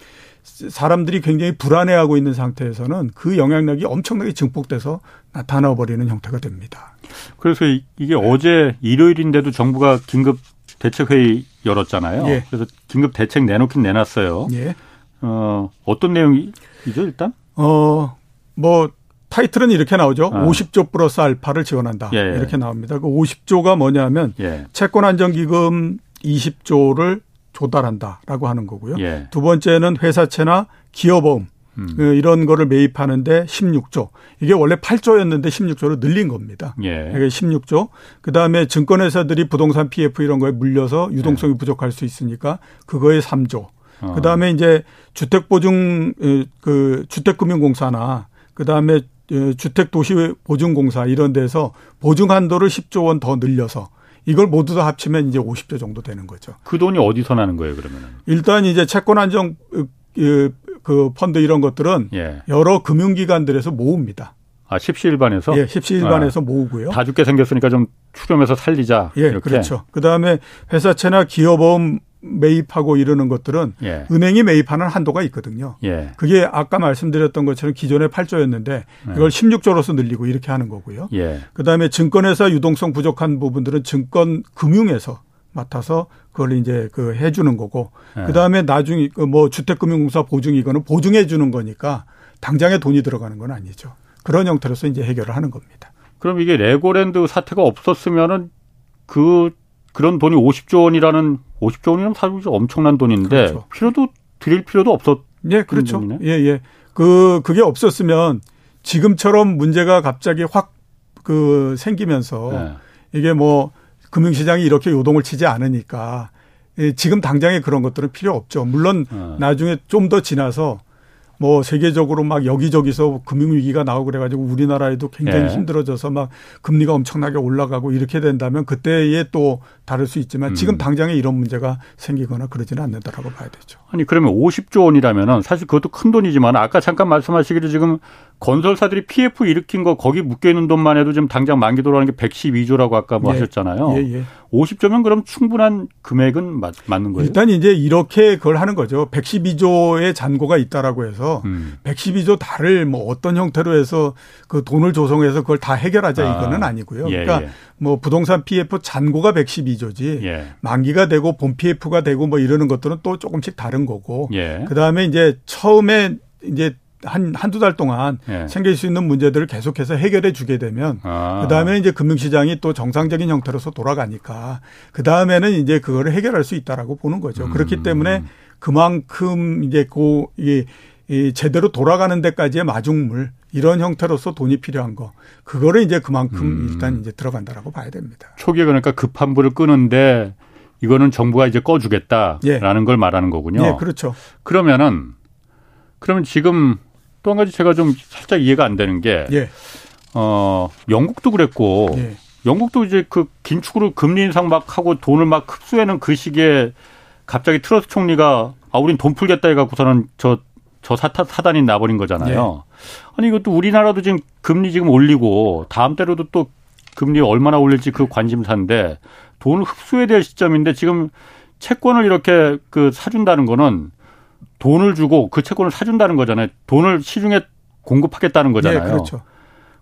사람들이 0.44 1.22
굉장히 1.22 1.58
불안해하고 1.58 2.18
있는 2.18 2.34
상태에서는 2.34 3.12
그 3.16 3.38
영향력이 3.38 3.86
엄청나게 3.86 4.34
증폭돼서 4.34 5.00
나타나 5.34 5.74
버리는 5.76 6.08
형태가 6.08 6.40
됩니다. 6.40 6.96
그래서 7.40 7.66
이게 7.98 8.16
어제 8.16 8.78
일요일인데도 8.82 9.52
정부가 9.52 10.00
긴급 10.06 10.40
대책회의 10.80 11.46
열었잖아요. 11.66 12.28
예. 12.28 12.44
그래서 12.50 12.66
긴급 12.88 13.14
대책 13.14 13.46
내놓긴 13.46 13.82
내놨어요. 13.82 14.48
예. 14.54 14.76
어, 15.22 15.72
어떤 15.84 16.14
내용이죠, 16.14 16.54
일단? 16.98 17.34
어, 17.56 18.18
뭐, 18.54 18.90
타이틀은 19.36 19.70
이렇게 19.70 19.98
나오죠. 19.98 20.32
아. 20.34 20.46
50조 20.46 20.94
플러스 20.94 21.20
알파를 21.20 21.66
지원한다. 21.66 22.10
예, 22.14 22.20
예. 22.20 22.38
이렇게 22.38 22.56
나옵니다. 22.56 23.00
그 23.00 23.08
50조가 23.08 23.78
뭐냐면 23.78 24.34
예. 24.40 24.66
채권 24.72 25.04
안정 25.04 25.34
기금 25.34 25.98
20조를 26.24 27.22
조달한다라고 27.52 28.48
하는 28.48 28.66
거고요. 28.66 28.96
예. 29.00 29.28
두 29.32 29.42
번째는 29.42 29.98
회사채나 30.02 30.68
기업보험 30.94 31.48
음. 31.78 31.94
그 31.98 32.14
이런 32.14 32.46
거를 32.46 32.66
매입하는데 32.68 33.44
16조. 33.44 34.08
이게 34.40 34.54
원래 34.54 34.76
8조였는데 34.76 35.48
16조로 35.48 36.00
늘린 36.00 36.30
겁니다. 36.30 36.74
예. 36.84 37.12
이게 37.14 37.28
16조. 37.28 37.90
그다음에 38.22 38.68
증권회사들이 38.68 39.50
부동산 39.50 39.90
PF 39.90 40.24
이런 40.24 40.40
거에 40.40 40.52
물려서 40.52 41.10
유동성이 41.12 41.56
예. 41.56 41.58
부족할 41.58 41.92
수 41.92 42.06
있으니까 42.06 42.60
그거에 42.86 43.20
3조. 43.20 43.68
어. 44.00 44.14
그다음에 44.14 44.52
이제 44.52 44.84
주택 45.14 45.50
보증 45.50 46.14
그 46.62 47.06
주택금융공사나 47.10 48.28
그다음에 48.54 48.94
예, 48.94 49.15
주택도시보증공사 49.58 51.06
이런 51.06 51.34
데서 51.34 51.74
보증 52.00 52.32
한도를 52.32 52.68
10조 52.68 53.06
원 53.06 53.20
더 53.20 53.36
늘려서 53.38 53.90
이걸 54.26 54.48
모두 54.48 54.76
다 54.76 54.86
합치면 54.88 55.30
이제 55.30 55.40
50조 55.40 55.80
정도 55.80 56.02
되는 56.02 56.26
거죠. 56.28 56.56
그 56.64 56.78
돈이 56.78 56.98
어디서 56.98 57.36
나는 57.36 57.58
거예요, 57.58 57.76
그러면은? 57.76 58.08
일단 58.26 58.66
이제 58.66 58.86
채권 58.86 59.18
안정 59.18 59.56
그, 60.16 60.54
그 60.84 61.12
펀드 61.16 61.40
이런 61.40 61.62
것들은 61.62 62.10
예. 62.14 62.42
여러 62.48 62.82
금융기관들에서 62.82 63.72
모읍니다. 63.72 64.34
아, 64.68 64.80
십시일반에서? 64.80 65.56
예, 65.60 65.68
십시일반에서 65.68 66.40
아, 66.40 66.44
모으고요. 66.44 66.90
다 66.90 67.04
죽게 67.04 67.24
생겼으니까 67.24 67.70
좀 67.70 67.86
추렴해서 68.14 68.56
살리자. 68.56 69.12
예, 69.18 69.22
이렇게. 69.22 69.50
그렇죠. 69.50 69.86
그 69.92 70.02
다음에 70.02 70.40
회사채나 70.74 71.26
기업보험 71.26 72.00
매입하고 72.26 72.98
이러는 72.98 73.28
것들은 73.30 73.74
예. 73.84 74.06
은행이 74.12 74.44
매입하는 74.44 74.88
한도가 74.88 75.22
있거든요. 75.24 75.78
예. 75.84 76.12
그게 76.18 76.48
아까 76.52 76.80
말씀드렸던 76.80 77.46
것처럼 77.46 77.74
기존에 77.74 78.08
8조였는데 78.08 78.84
이걸 79.12 79.30
16조로서 79.30 79.96
늘리고 79.96 80.26
이렇게 80.26 80.52
하는 80.52 80.68
거고요. 80.68 81.10
예. 81.14 81.42
그다음에 81.54 81.90
증권회사 81.90 82.50
유동성 82.50 82.94
부족한 82.94 83.40
부분들은 83.40 83.84
증권 83.84 84.44
금융에서 84.56 85.22
맡아서 85.54 86.08
그걸 86.32 86.54
이제 86.54 86.90
그 86.92 87.16
해주는 87.16 87.56
거고 87.58 87.92
예. 88.18 88.24
그다음에 88.24 88.64
나중에 88.64 89.08
그뭐 89.10 89.50
주택금융공사 89.50 90.24
보증 90.24 90.56
이거는 90.56 90.84
보증해 90.84 91.28
주는 91.28 91.52
거니까 91.52 92.06
당장에 92.42 92.80
돈이 92.80 93.04
들어가는 93.04 93.38
건 93.38 93.52
아니죠. 93.52 93.94
그런 94.24 94.48
형태로서 94.48 94.88
이제 94.88 95.04
해결을 95.04 95.36
하는 95.36 95.52
겁니다. 95.52 95.94
그럼 96.20 96.42
이게 96.42 96.58
레고랜드 96.58 97.28
사태가 97.28 97.62
없었으면은 97.62 98.50
그 99.06 99.52
그런 99.96 100.20
돈이 100.20 100.36
50조 100.36 100.84
원이라는 100.84 101.40
50조 101.62 101.92
원이면 101.92 102.14
사실 102.14 102.42
엄청난 102.46 102.98
돈인데 103.00 103.30
그렇죠. 103.30 103.66
필요도 103.74 104.10
드릴 104.40 104.64
필요도 104.64 104.92
없었. 104.92 105.24
예, 105.52 105.64
그렇죠. 105.64 106.00
돈이네. 106.00 106.20
예, 106.24 106.30
예. 106.46 106.62
그 106.94 107.42
그게 107.44 107.62
없었으면 107.62 108.42
지금처럼 108.84 109.58
문제가 109.58 110.02
갑자기 110.02 110.44
확 110.44 110.76
그 111.26 111.76
생기면서 111.78 112.50
네. 112.52 113.20
이게 113.20 113.34
뭐 113.34 113.72
금융시장이 114.12 114.64
이렇게 114.64 114.92
요동을 114.92 115.24
치지 115.24 115.46
않으니까 115.48 116.30
지금 116.96 117.20
당장에 117.20 117.62
그런 117.62 117.82
것들은 117.82 118.12
필요 118.12 118.34
없죠. 118.36 118.64
물론 118.64 119.06
네. 119.12 119.36
나중에 119.40 119.78
좀 119.88 120.08
더 120.08 120.22
지나서 120.22 120.80
뭐 121.38 121.64
세계적으로 121.64 122.24
막 122.24 122.46
여기저기서 122.46 123.22
금융위기가 123.26 123.84
나오고 123.84 124.06
그래가지고 124.06 124.44
우리나라에도 124.44 125.10
굉장히 125.10 125.46
예. 125.46 125.54
힘들어져서 125.54 126.10
막 126.10 126.30
금리가 126.62 126.94
엄청나게 126.94 127.38
올라가고 127.38 127.92
이렇게 127.92 128.20
된다면 128.20 128.66
그때에 128.66 129.26
또 129.32 129.62
다를 129.86 130.08
수 130.08 130.20
있지만 130.20 130.52
음. 130.52 130.56
지금 130.56 130.78
당장에 130.78 131.14
이런 131.14 131.36
문제가 131.36 131.80
생기거나 131.98 132.48
그러지는 132.48 132.84
않는다라고 132.84 133.30
봐야 133.32 133.50
되죠. 133.50 133.80
아니 133.92 134.04
그러면 134.04 134.34
50조 134.34 134.86
원이라면은 134.86 135.42
사실 135.42 135.68
그것도 135.68 135.90
큰 135.90 136.12
돈이지만 136.12 136.56
아까 136.56 136.80
잠깐 136.80 137.08
말씀하시기를 137.08 137.70
지금 137.70 138.00
건설사들이 138.40 139.06
PF 139.06 139.46
일으킨 139.46 139.84
거 139.84 139.96
거기 139.96 140.22
묶여 140.22 140.50
있는 140.50 140.68
돈만 140.68 140.98
해도 140.98 141.14
지금 141.14 141.28
당장 141.28 141.58
만기 141.60 141.84
돌아가는 141.84 142.12
게 142.12 142.16
112조라고 142.16 142.94
아까 142.94 143.18
뭐 143.18 143.34
예. 143.34 143.40
하셨잖아요. 143.40 143.94
예, 143.98 144.14
예. 144.14 144.24
50조면 144.52 145.04
그럼 145.04 145.24
충분한 145.26 145.88
금액은 146.02 146.60
맞, 146.60 146.76
맞는 146.86 147.14
거예요? 147.14 147.28
일단 147.28 147.50
이제 147.50 147.74
이렇게 147.74 148.38
그걸 148.38 148.58
하는 148.58 148.76
거죠. 148.76 149.10
112조의 149.10 150.16
잔고가 150.16 150.58
있다라고 150.58 151.06
해서 151.06 151.42
음. 151.46 151.78
112조 151.84 152.38
다를 152.40 152.86
뭐 152.86 153.06
어떤 153.08 153.38
형태로 153.38 153.78
해서 153.78 154.14
그 154.48 154.64
돈을 154.64 154.94
조성해서 154.94 155.42
그걸 155.42 155.58
다 155.58 155.74
해결하자 155.74 156.26
아. 156.26 156.38
이거는 156.38 156.64
아니고요. 156.64 157.08
예, 157.10 157.26
그러니까 157.26 157.44
예. 157.44 157.50
뭐 157.78 158.00
부동산 158.00 158.44
PF 158.44 158.80
잔고가 158.82 159.34
112조지 159.34 160.24
예. 160.24 160.46
만기가 160.62 161.08
되고 161.08 161.36
본 161.38 161.56
PF가 161.56 162.02
되고 162.02 162.28
뭐 162.28 162.40
이러는 162.40 162.68
것들은 162.68 162.98
또 163.04 163.18
조금씩 163.18 163.56
다른 163.56 163.86
거고 163.86 164.30
그다음에 164.68 165.06
이제 165.06 165.40
처음에 165.46 166.18
이제 166.44 166.76
한, 167.04 167.34
한두 167.36 167.60
달 167.60 167.76
동안 167.76 168.20
예. 168.30 168.48
생길 168.48 168.76
수 168.76 168.86
있는 168.86 169.06
문제들을 169.06 169.48
계속해서 169.48 169.96
해결해 169.96 170.34
주게 170.34 170.58
되면 170.58 171.00
아. 171.04 171.42
그 171.42 171.48
다음에 171.48 171.78
이제 171.78 171.92
금융시장이 171.92 172.60
또 172.62 172.74
정상적인 172.74 173.30
형태로서 173.30 173.72
돌아가니까 173.72 174.62
그 174.92 175.04
다음에는 175.04 175.52
이제 175.54 175.80
그거를 175.80 176.14
해결할 176.14 176.44
수 176.44 176.56
있다라고 176.56 176.96
보는 176.96 177.20
거죠. 177.20 177.46
음. 177.46 177.52
그렇기 177.52 177.84
때문에 177.84 178.24
그만큼 178.60 179.64
이제 179.64 179.86
고, 179.86 180.32
이, 180.38 180.66
이 181.08 181.34
제대로 181.34 181.72
돌아가는 181.72 182.20
데까지의 182.22 182.64
마중물 182.64 183.32
이런 183.52 183.80
형태로서 183.80 184.34
돈이 184.34 184.58
필요한 184.58 184.96
거 184.96 185.12
그거를 185.44 185.82
이제 185.84 186.00
그만큼 186.00 186.42
음. 186.42 186.68
일단 186.72 187.00
이제 187.00 187.12
들어간다라고 187.12 187.72
봐야 187.72 187.90
됩니다. 187.90 188.30
초기에 188.38 188.66
그러니까 188.66 188.92
급한 188.92 189.34
불을 189.34 189.52
끄는데 189.52 190.34
이거는 190.82 191.12
정부가 191.12 191.48
이제 191.48 191.60
꺼주겠다라는 191.60 192.42
예. 192.82 192.86
걸 192.86 192.98
말하는 192.98 193.30
거군요. 193.30 193.66
예, 193.66 193.76
그렇죠. 193.80 194.14
그러면은 194.44 195.14
그러면 196.00 196.24
지금 196.24 196.78
또 197.24 197.32
한 197.32 197.38
가지 197.38 197.52
제가 197.52 197.74
좀 197.74 197.94
살짝 198.10 198.42
이해가 198.42 198.64
안 198.64 198.76
되는 198.76 199.02
게, 199.02 199.26
예. 199.32 199.50
어 200.14 200.70
영국도 200.90 201.32
그랬고 201.32 201.90
예. 201.98 202.16
영국도 202.46 202.86
이제 202.86 203.04
그 203.10 203.26
긴축으로 203.42 203.92
금리 203.92 204.22
인상 204.22 204.48
막 204.48 204.78
하고 204.78 204.96
돈을 204.96 205.26
막 205.26 205.46
흡수해는 205.52 206.00
그 206.00 206.14
시기에 206.14 206.74
갑자기 207.26 207.62
트러스 207.64 207.88
총리가 207.88 208.54
아 208.72 208.78
우린 208.78 208.98
돈 208.98 209.16
풀겠다 209.16 209.48
해갖고서는 209.50 210.08
저 210.18 210.38
저 210.86 210.96
사타 210.96 211.24
사단이 211.24 211.64
나버린 211.64 211.98
거잖아요. 211.98 212.64
예. 212.64 212.72
아니 213.18 213.30
이것도 213.30 213.52
우리나라도 213.52 214.04
지금 214.04 214.20
금리 214.42 214.72
지금 214.72 214.88
올리고 214.90 215.66
다음 215.68 215.96
때로도 215.96 216.26
또 216.32 216.52
금리 216.96 217.20
얼마나 217.22 217.58
올릴지 217.58 217.90
그 217.90 218.08
관심사인데 218.08 219.00
돈을 219.40 219.64
흡수해야 219.64 220.06
될 220.06 220.24
시점인데 220.24 220.74
지금 220.74 221.10
채권을 221.58 222.06
이렇게 222.06 222.60
그 222.70 222.92
사준다는 222.92 223.48
거는 223.48 223.90
돈을 224.60 224.96
주고 224.96 225.30
그 225.30 225.42
채권을 225.42 225.72
사준다는 225.72 226.16
거잖아요. 226.16 226.48
돈을 226.68 227.02
시중에 227.02 227.42
공급하겠다는 227.82 228.52
거잖아요. 228.54 228.84
네, 228.84 228.90
그렇죠. 228.92 229.22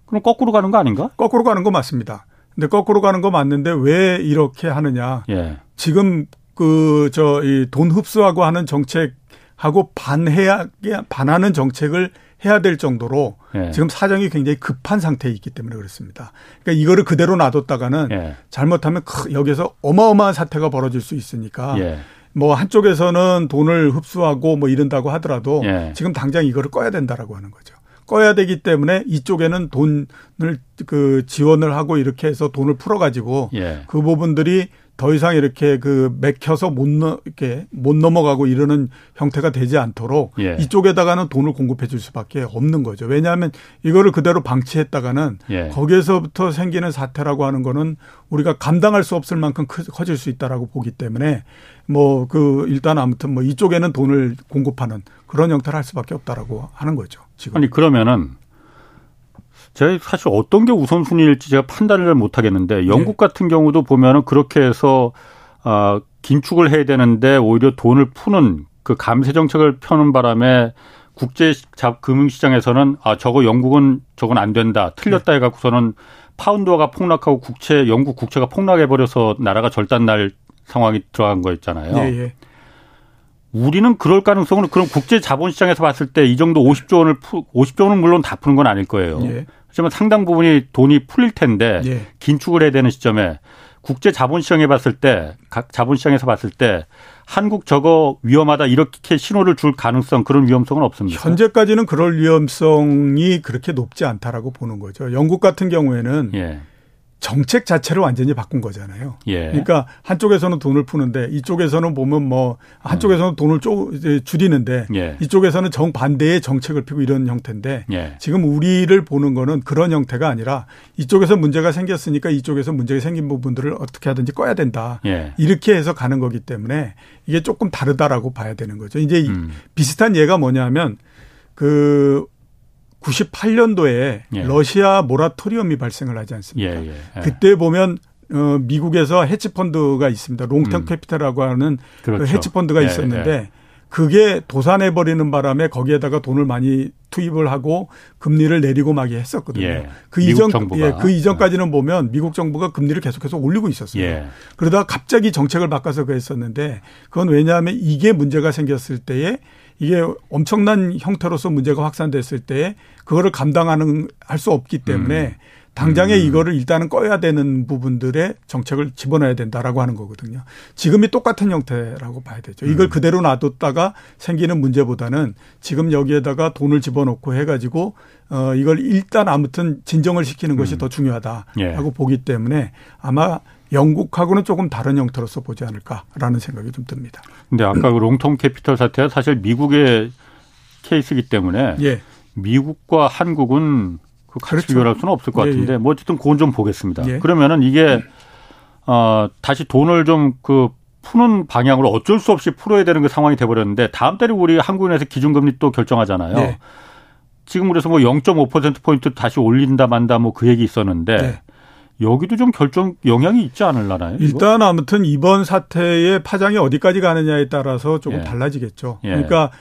그럼 0.06 0.22
거꾸로 0.22 0.52
가는 0.52 0.72
거 0.72 0.78
아닌가? 0.78 1.10
거꾸로 1.18 1.44
가는 1.44 1.64
거 1.64 1.72
맞습니다. 1.72 2.26
근데 2.54 2.68
거꾸로 2.68 3.02
가는 3.02 3.22
거 3.22 3.32
맞는데 3.32 3.72
왜 3.78 4.18
이렇게 4.18 4.68
하느냐? 4.68 5.24
예. 5.30 5.58
지금 5.76 6.26
그 6.56 7.10
저 7.12 7.42
이 7.44 7.68
돈 7.72 7.90
흡수하고 7.90 8.44
하는 8.44 8.66
정책하고 8.68 9.92
반해야 9.96 10.68
반하는 11.10 11.52
정책을 11.54 12.12
해야 12.46 12.60
될 12.60 12.78
정도로 12.78 13.38
예. 13.56 13.72
지금 13.72 13.88
사정이 13.90 14.30
굉장히 14.30 14.60
급한 14.60 15.00
상태에 15.00 15.32
있기 15.32 15.50
때문에 15.50 15.76
그렇습니다. 15.78 16.32
그러니까 16.62 16.82
이거를 16.82 17.06
그대로 17.06 17.36
놔뒀다가는 17.38 18.10
예. 18.12 18.36
잘못하면 18.50 19.02
여기서 19.32 19.76
어마어마한 19.82 20.34
사태가 20.34 20.70
벌어질 20.70 21.00
수 21.02 21.16
있으니까 21.16 21.80
예. 21.80 22.00
뭐 22.34 22.54
한쪽에서는 22.54 23.48
돈을 23.48 23.92
흡수하고 23.92 24.56
뭐 24.56 24.70
이런다고 24.70 25.12
하더라도 25.12 25.62
예. 25.64 25.94
지금 25.96 26.14
당장 26.14 26.46
이거를 26.46 26.72
꺼야 26.72 26.90
된다라고 26.90 27.36
하는 27.36 27.52
거죠. 27.52 27.76
꺼야 28.06 28.34
되기 28.34 28.62
때문에 28.62 29.04
이쪽에는 29.08 29.70
돈을 29.70 30.08
그 30.86 31.24
지원을 31.26 31.74
하고 31.76 31.98
이렇게 31.98 32.28
해서 32.28 32.50
돈을 32.50 32.76
풀어가지고 32.76 33.52
예. 33.54 33.84
그 33.88 34.02
부분들이 34.02 34.68
더 34.98 35.14
이상 35.14 35.36
이렇게 35.36 35.80
그 35.80 36.16
맥혀서 36.20 36.70
못 36.72 36.88
넘, 36.88 37.18
이렇게 37.26 37.68
못 37.72 37.96
넘어가고 37.96 38.48
이러는 38.48 38.90
형태가 39.16 39.52
되지 39.52 39.78
않도록 39.78 40.34
예. 40.40 40.58
이쪽에다가는 40.60 41.30
돈을 41.30 41.54
공급해 41.54 41.88
줄 41.88 42.00
수밖에 42.00 42.42
없는 42.44 42.84
거죠. 42.84 43.06
왜냐하면 43.06 43.52
이거를 43.84 44.12
그대로 44.12 44.42
방치했다가는 44.42 45.40
예. 45.50 45.70
거기에서부터 45.70 46.52
생기는 46.52 46.92
사태라고 46.92 47.46
하는 47.46 47.64
거는 47.64 47.96
우리가 48.30 48.58
감당할 48.58 49.04
수 49.04 49.16
없을 49.16 49.38
만큼 49.38 49.66
커질 49.68 50.18
수 50.18 50.30
있다라고 50.30 50.68
보기 50.68 50.92
때문에 50.92 51.44
뭐 51.86 52.28
그 52.28 52.66
일단 52.68 52.98
아무튼 52.98 53.34
뭐 53.34 53.44
이쪽에는 53.44 53.94
돈을 53.94 54.36
공급하는 54.50 55.02
그런 55.28 55.52
형태를 55.52 55.78
할 55.78 55.84
수밖에 55.84 56.16
없다라고 56.16 56.70
하는 56.74 56.96
거죠. 56.96 57.22
지금. 57.38 57.58
아니 57.58 57.70
그러면은 57.70 58.32
제가 59.74 59.98
사실 60.02 60.28
어떤 60.32 60.66
게 60.66 60.72
우선순위일지 60.72 61.50
제가 61.50 61.64
판단을 61.66 62.14
못 62.16 62.38
하겠는데 62.38 62.88
영국 62.88 63.18
네. 63.18 63.28
같은 63.28 63.48
경우도 63.48 63.84
보면은 63.84 64.24
그렇게 64.24 64.62
해서 64.62 65.12
아 65.64 66.00
긴축을 66.22 66.72
해야 66.72 66.86
되는데 66.86 67.38
오히려 67.38 67.72
돈을 67.76 68.12
푸는 68.12 68.66
그 68.84 68.96
감세 68.96 69.34
정책을 69.34 69.78
펴는 69.80 70.14
바람에 70.14 70.74
국제 71.16 71.54
금융시장에서는 72.02 72.98
아 73.04 73.18
저거 73.18 73.46
영국은 73.46 74.02
저건 74.16 74.38
안 74.38 74.54
된다 74.54 74.92
틀렸다 74.96 75.32
네. 75.32 75.36
해갖고서는 75.38 75.94
파운드가 76.38 76.92
폭락하고 76.92 77.40
국채 77.40 77.88
영국 77.88 78.16
국채가 78.16 78.48
폭락해 78.48 78.88
버려서 78.88 79.36
나라가 79.40 79.70
절단 79.70 80.06
날 80.06 80.32
상황이 80.66 81.02
들어간 81.12 81.42
거였잖아요. 81.42 81.98
예, 81.98 82.20
예. 82.20 82.34
우리는 83.52 83.98
그럴 83.98 84.22
가능성은 84.22 84.70
그럼 84.70 84.88
국제 84.92 85.20
자본 85.20 85.52
시장에서 85.52 85.84
봤을 85.84 86.08
때 86.08 86.26
이 86.26 86.38
정도 86.38 86.64
50조 86.64 86.98
원을 86.98 87.20
푸, 87.20 87.46
50조 87.54 87.84
원은 87.84 88.02
물론 88.02 88.22
다 88.24 88.36
푸는 88.36 88.56
건 88.56 88.66
아닐 88.66 88.86
거예요. 88.86 89.20
예. 89.26 89.46
하지만 89.74 89.90
상당 89.90 90.24
부분이 90.24 90.68
돈이 90.72 91.08
풀릴 91.08 91.32
텐데 91.32 91.82
예. 91.86 92.02
긴축을 92.20 92.62
해야 92.62 92.70
되는 92.70 92.92
시점에 92.92 93.40
국제 93.82 94.12
자본 94.12 94.40
시장에 94.42 94.68
봤을 94.68 94.94
때, 94.94 95.36
각 95.50 95.74
자본 95.74 95.98
시장에서 95.98 96.28
봤을 96.28 96.52
때 96.52 96.86
한국 97.26 97.66
저거 97.66 98.18
위험하다 98.22 98.68
이렇게 98.68 99.18
신호를 99.18 99.56
줄 99.56 99.76
가능성 99.76 100.24
그런 100.24 100.48
위험성은 100.48 100.84
없습니다. 100.84 101.20
현재까지는 101.20 101.88
그럴 101.88 102.18
위험성이 102.18 103.42
그렇게 103.42 103.72
높지 103.72 104.06
않다라고 104.06 104.52
보는 104.52 104.78
거죠. 104.80 105.12
영국 105.12 105.42
같은 105.42 105.70
경우에는 105.70 106.32
예. 106.36 106.62
정책 107.24 107.66
자체를 107.66 108.02
완전히 108.02 108.34
바꾼 108.34 108.60
거잖아요. 108.60 109.16
예. 109.28 109.48
그러니까 109.48 109.88
한쪽에서는 110.02 110.60
돈을 110.60 110.84
푸는데 110.84 111.30
이쪽에서는 111.32 111.94
보면 111.94 112.28
뭐 112.28 112.58
한쪽에서는 112.80 113.32
음. 113.32 113.36
돈을 113.38 113.62
쪼 113.62 113.92
줄이는데 114.26 114.88
예. 114.94 115.16
이쪽에서는 115.22 115.72
정반대의 115.72 116.42
정책을 116.42 116.82
피고 116.82 117.02
이런 117.02 117.26
형태인데 117.28 117.86
예. 117.94 118.18
지금 118.20 118.44
우리를 118.44 119.06
보는 119.06 119.36
거는 119.36 119.62
그런 119.62 119.94
형태가 119.94 120.28
아니라 120.28 120.66
이쪽에서 120.98 121.38
문제가 121.38 121.72
생겼으니까 121.72 122.30
이쪽에서 122.30 122.74
문제가 122.74 123.00
생긴 123.00 123.30
부분들을 123.30 123.74
어떻게 123.80 124.10
하든지 124.10 124.34
꺼야 124.34 124.54
된다. 124.54 125.00
예. 125.06 125.34
이렇게 125.38 125.74
해서 125.76 125.94
가는 125.94 126.20
거기 126.20 126.42
때문에 126.42 126.94
이게 127.26 127.42
조금 127.42 127.72
다르다라고 127.72 128.34
봐야 128.34 128.54
되는 128.54 128.78
거죠. 128.78 129.00
이제 129.00 129.22
음. 129.22 129.50
비슷한 129.76 130.18
예가 130.18 130.38
뭐냐면 130.38 130.98
그 131.56 132.26
98년도에 133.04 134.22
예. 134.34 134.44
러시아 134.44 135.02
모라토리엄이 135.02 135.78
발생을 135.78 136.18
하지 136.18 136.34
않습니까? 136.36 136.72
예, 136.72 136.88
예, 136.88 136.94
예. 137.18 137.22
그때 137.22 137.56
보면 137.56 137.98
어 138.32 138.58
미국에서 138.62 139.26
헤지 139.26 139.54
펀드가 139.54 140.10
있습니다. 140.10 140.48
롱텀 140.48 140.74
음. 140.74 140.86
캐피탈이라고 140.86 141.44
하는 141.44 141.78
그 142.02 142.06
그렇죠. 142.06 142.24
그 142.24 142.30
헤지 142.30 142.50
펀드가 142.50 142.82
예, 142.82 142.88
있었는데 142.88 143.32
예. 143.32 143.50
그게 143.90 144.42
도산해 144.48 144.96
버리는 144.96 145.30
바람에 145.30 145.68
거기에다가 145.68 146.20
돈을 146.20 146.46
많이 146.46 146.90
투입을 147.12 147.52
하고 147.52 147.90
금리를 148.18 148.60
내리고 148.60 148.92
막이 148.92 149.16
했었거든요. 149.16 149.86
그 150.10 150.22
이전 150.22 150.50
예, 150.78 150.94
그 151.00 151.12
이전까지는 151.12 151.70
보면 151.70 152.12
미국 152.12 152.34
정부가 152.34 152.72
금리를 152.72 153.00
계속해서 153.02 153.38
올리고 153.38 153.70
있었어요. 153.70 154.26
그러다가 154.56 154.88
갑자기 154.88 155.32
정책을 155.32 155.70
바꿔서 155.70 156.06
그랬었는데 156.06 156.82
그건 157.12 157.30
왜냐하면 157.30 157.78
이게 157.80 158.14
문제가 158.14 158.52
생겼을 158.52 158.98
때에 158.98 159.38
이게 159.80 160.02
엄청난 160.30 160.98
형태로서 161.00 161.50
문제가 161.50 161.84
확산됐을 161.84 162.40
때 162.40 162.76
그거를 163.06 163.32
감당하는 163.32 164.08
할 164.20 164.38
수 164.40 164.52
없기 164.52 164.80
때문에 164.80 165.26
음. 165.28 165.36
당장에 165.74 166.14
음. 166.16 166.20
이거를 166.20 166.54
일단은 166.54 166.88
꺼야 166.90 167.20
되는 167.20 167.66
부분들의 167.66 168.36
정책을 168.46 168.92
집어넣어야 168.92 169.34
된다라고 169.34 169.82
하는 169.82 169.96
거거든요. 169.96 170.44
지금이 170.76 171.10
똑같은 171.10 171.50
형태라고 171.52 172.22
봐야 172.22 172.42
되죠. 172.42 172.66
이걸 172.66 172.88
음. 172.88 172.90
그대로 172.90 173.22
놔뒀다가 173.22 173.94
생기는 174.18 174.60
문제보다는 174.62 175.34
지금 175.62 175.92
여기에다가 175.92 176.54
돈을 176.54 176.82
집어넣고 176.82 177.34
해가지고 177.34 177.96
어 178.30 178.54
이걸 178.56 178.80
일단 178.80 179.28
아무튼 179.28 179.82
진정을 179.86 180.26
시키는 180.26 180.58
것이 180.58 180.76
음. 180.76 180.78
더 180.78 180.90
중요하다라고 180.90 181.48
예. 181.60 181.76
보기 181.96 182.20
때문에 182.20 182.72
아마 183.02 183.40
영국하고는 183.74 184.44
조금 184.44 184.70
다른 184.70 184.98
형태로서 184.98 185.42
보지 185.42 185.66
않을까라는 185.66 186.40
생각이 186.40 186.72
좀 186.72 186.86
듭니다. 186.86 187.22
근데 187.50 187.64
아까 187.64 187.92
그 187.92 187.98
롱텀 187.98 188.38
캐피털 188.38 188.78
사태가 188.78 189.10
사실 189.10 189.38
미국의 189.38 190.12
케이스이기 190.84 191.30
때문에 191.30 191.78
예. 191.82 192.02
미국과 192.36 193.08
한국은 193.08 194.00
그 194.28 194.40
같이 194.40 194.50
그렇죠. 194.50 194.68
비교할 194.68 194.96
수는 195.00 195.14
없을 195.14 195.34
것 195.34 195.46
예, 195.48 195.52
같은데 195.52 195.74
예, 195.74 195.76
예. 195.76 195.78
뭐 195.78 195.92
어쨌든 195.92 196.18
그건 196.18 196.38
좀 196.38 196.52
보겠습니다. 196.52 197.08
예. 197.08 197.20
그러면은 197.20 197.64
이게 197.64 198.04
어 198.86 199.30
다시 199.42 199.66
돈을 199.66 200.06
좀그 200.06 200.70
푸는 201.02 201.48
방향으로 201.48 201.90
어쩔 201.90 202.20
수 202.20 202.32
없이 202.32 202.52
풀어야 202.52 202.84
되는 202.84 203.02
그 203.02 203.08
상황이 203.08 203.36
돼버렸는데 203.36 203.92
다음 203.92 204.18
달에 204.18 204.34
우리 204.34 204.58
한국은행에서 204.58 205.06
기준금리 205.06 205.60
또 205.60 205.72
결정하잖아요. 205.72 206.36
네. 206.36 206.58
지금 207.46 207.68
그래서 207.68 207.90
뭐 207.90 208.00
0.5% 208.00 208.82
포인트 208.82 209.14
다시 209.14 209.40
올린다 209.40 209.88
만다 209.88 210.18
뭐 210.18 210.32
그 210.34 210.48
얘기 210.48 210.64
있었는데 210.64 211.18
네. 211.18 211.42
여기도 212.02 212.36
좀 212.36 212.52
결정 212.52 212.96
영향이 213.06 213.44
있지 213.44 213.64
않을라나요? 213.64 214.18
일단 214.20 214.62
아무튼 214.62 215.06
이번 215.06 215.46
사태의 215.46 216.24
파장이 216.24 216.58
어디까지 216.58 217.02
가느냐에 217.02 217.50
따라서 217.50 218.00
조금 218.00 218.20
예. 218.20 218.24
달라지겠죠. 218.24 219.00
예. 219.04 219.10
그러니까 219.10 219.52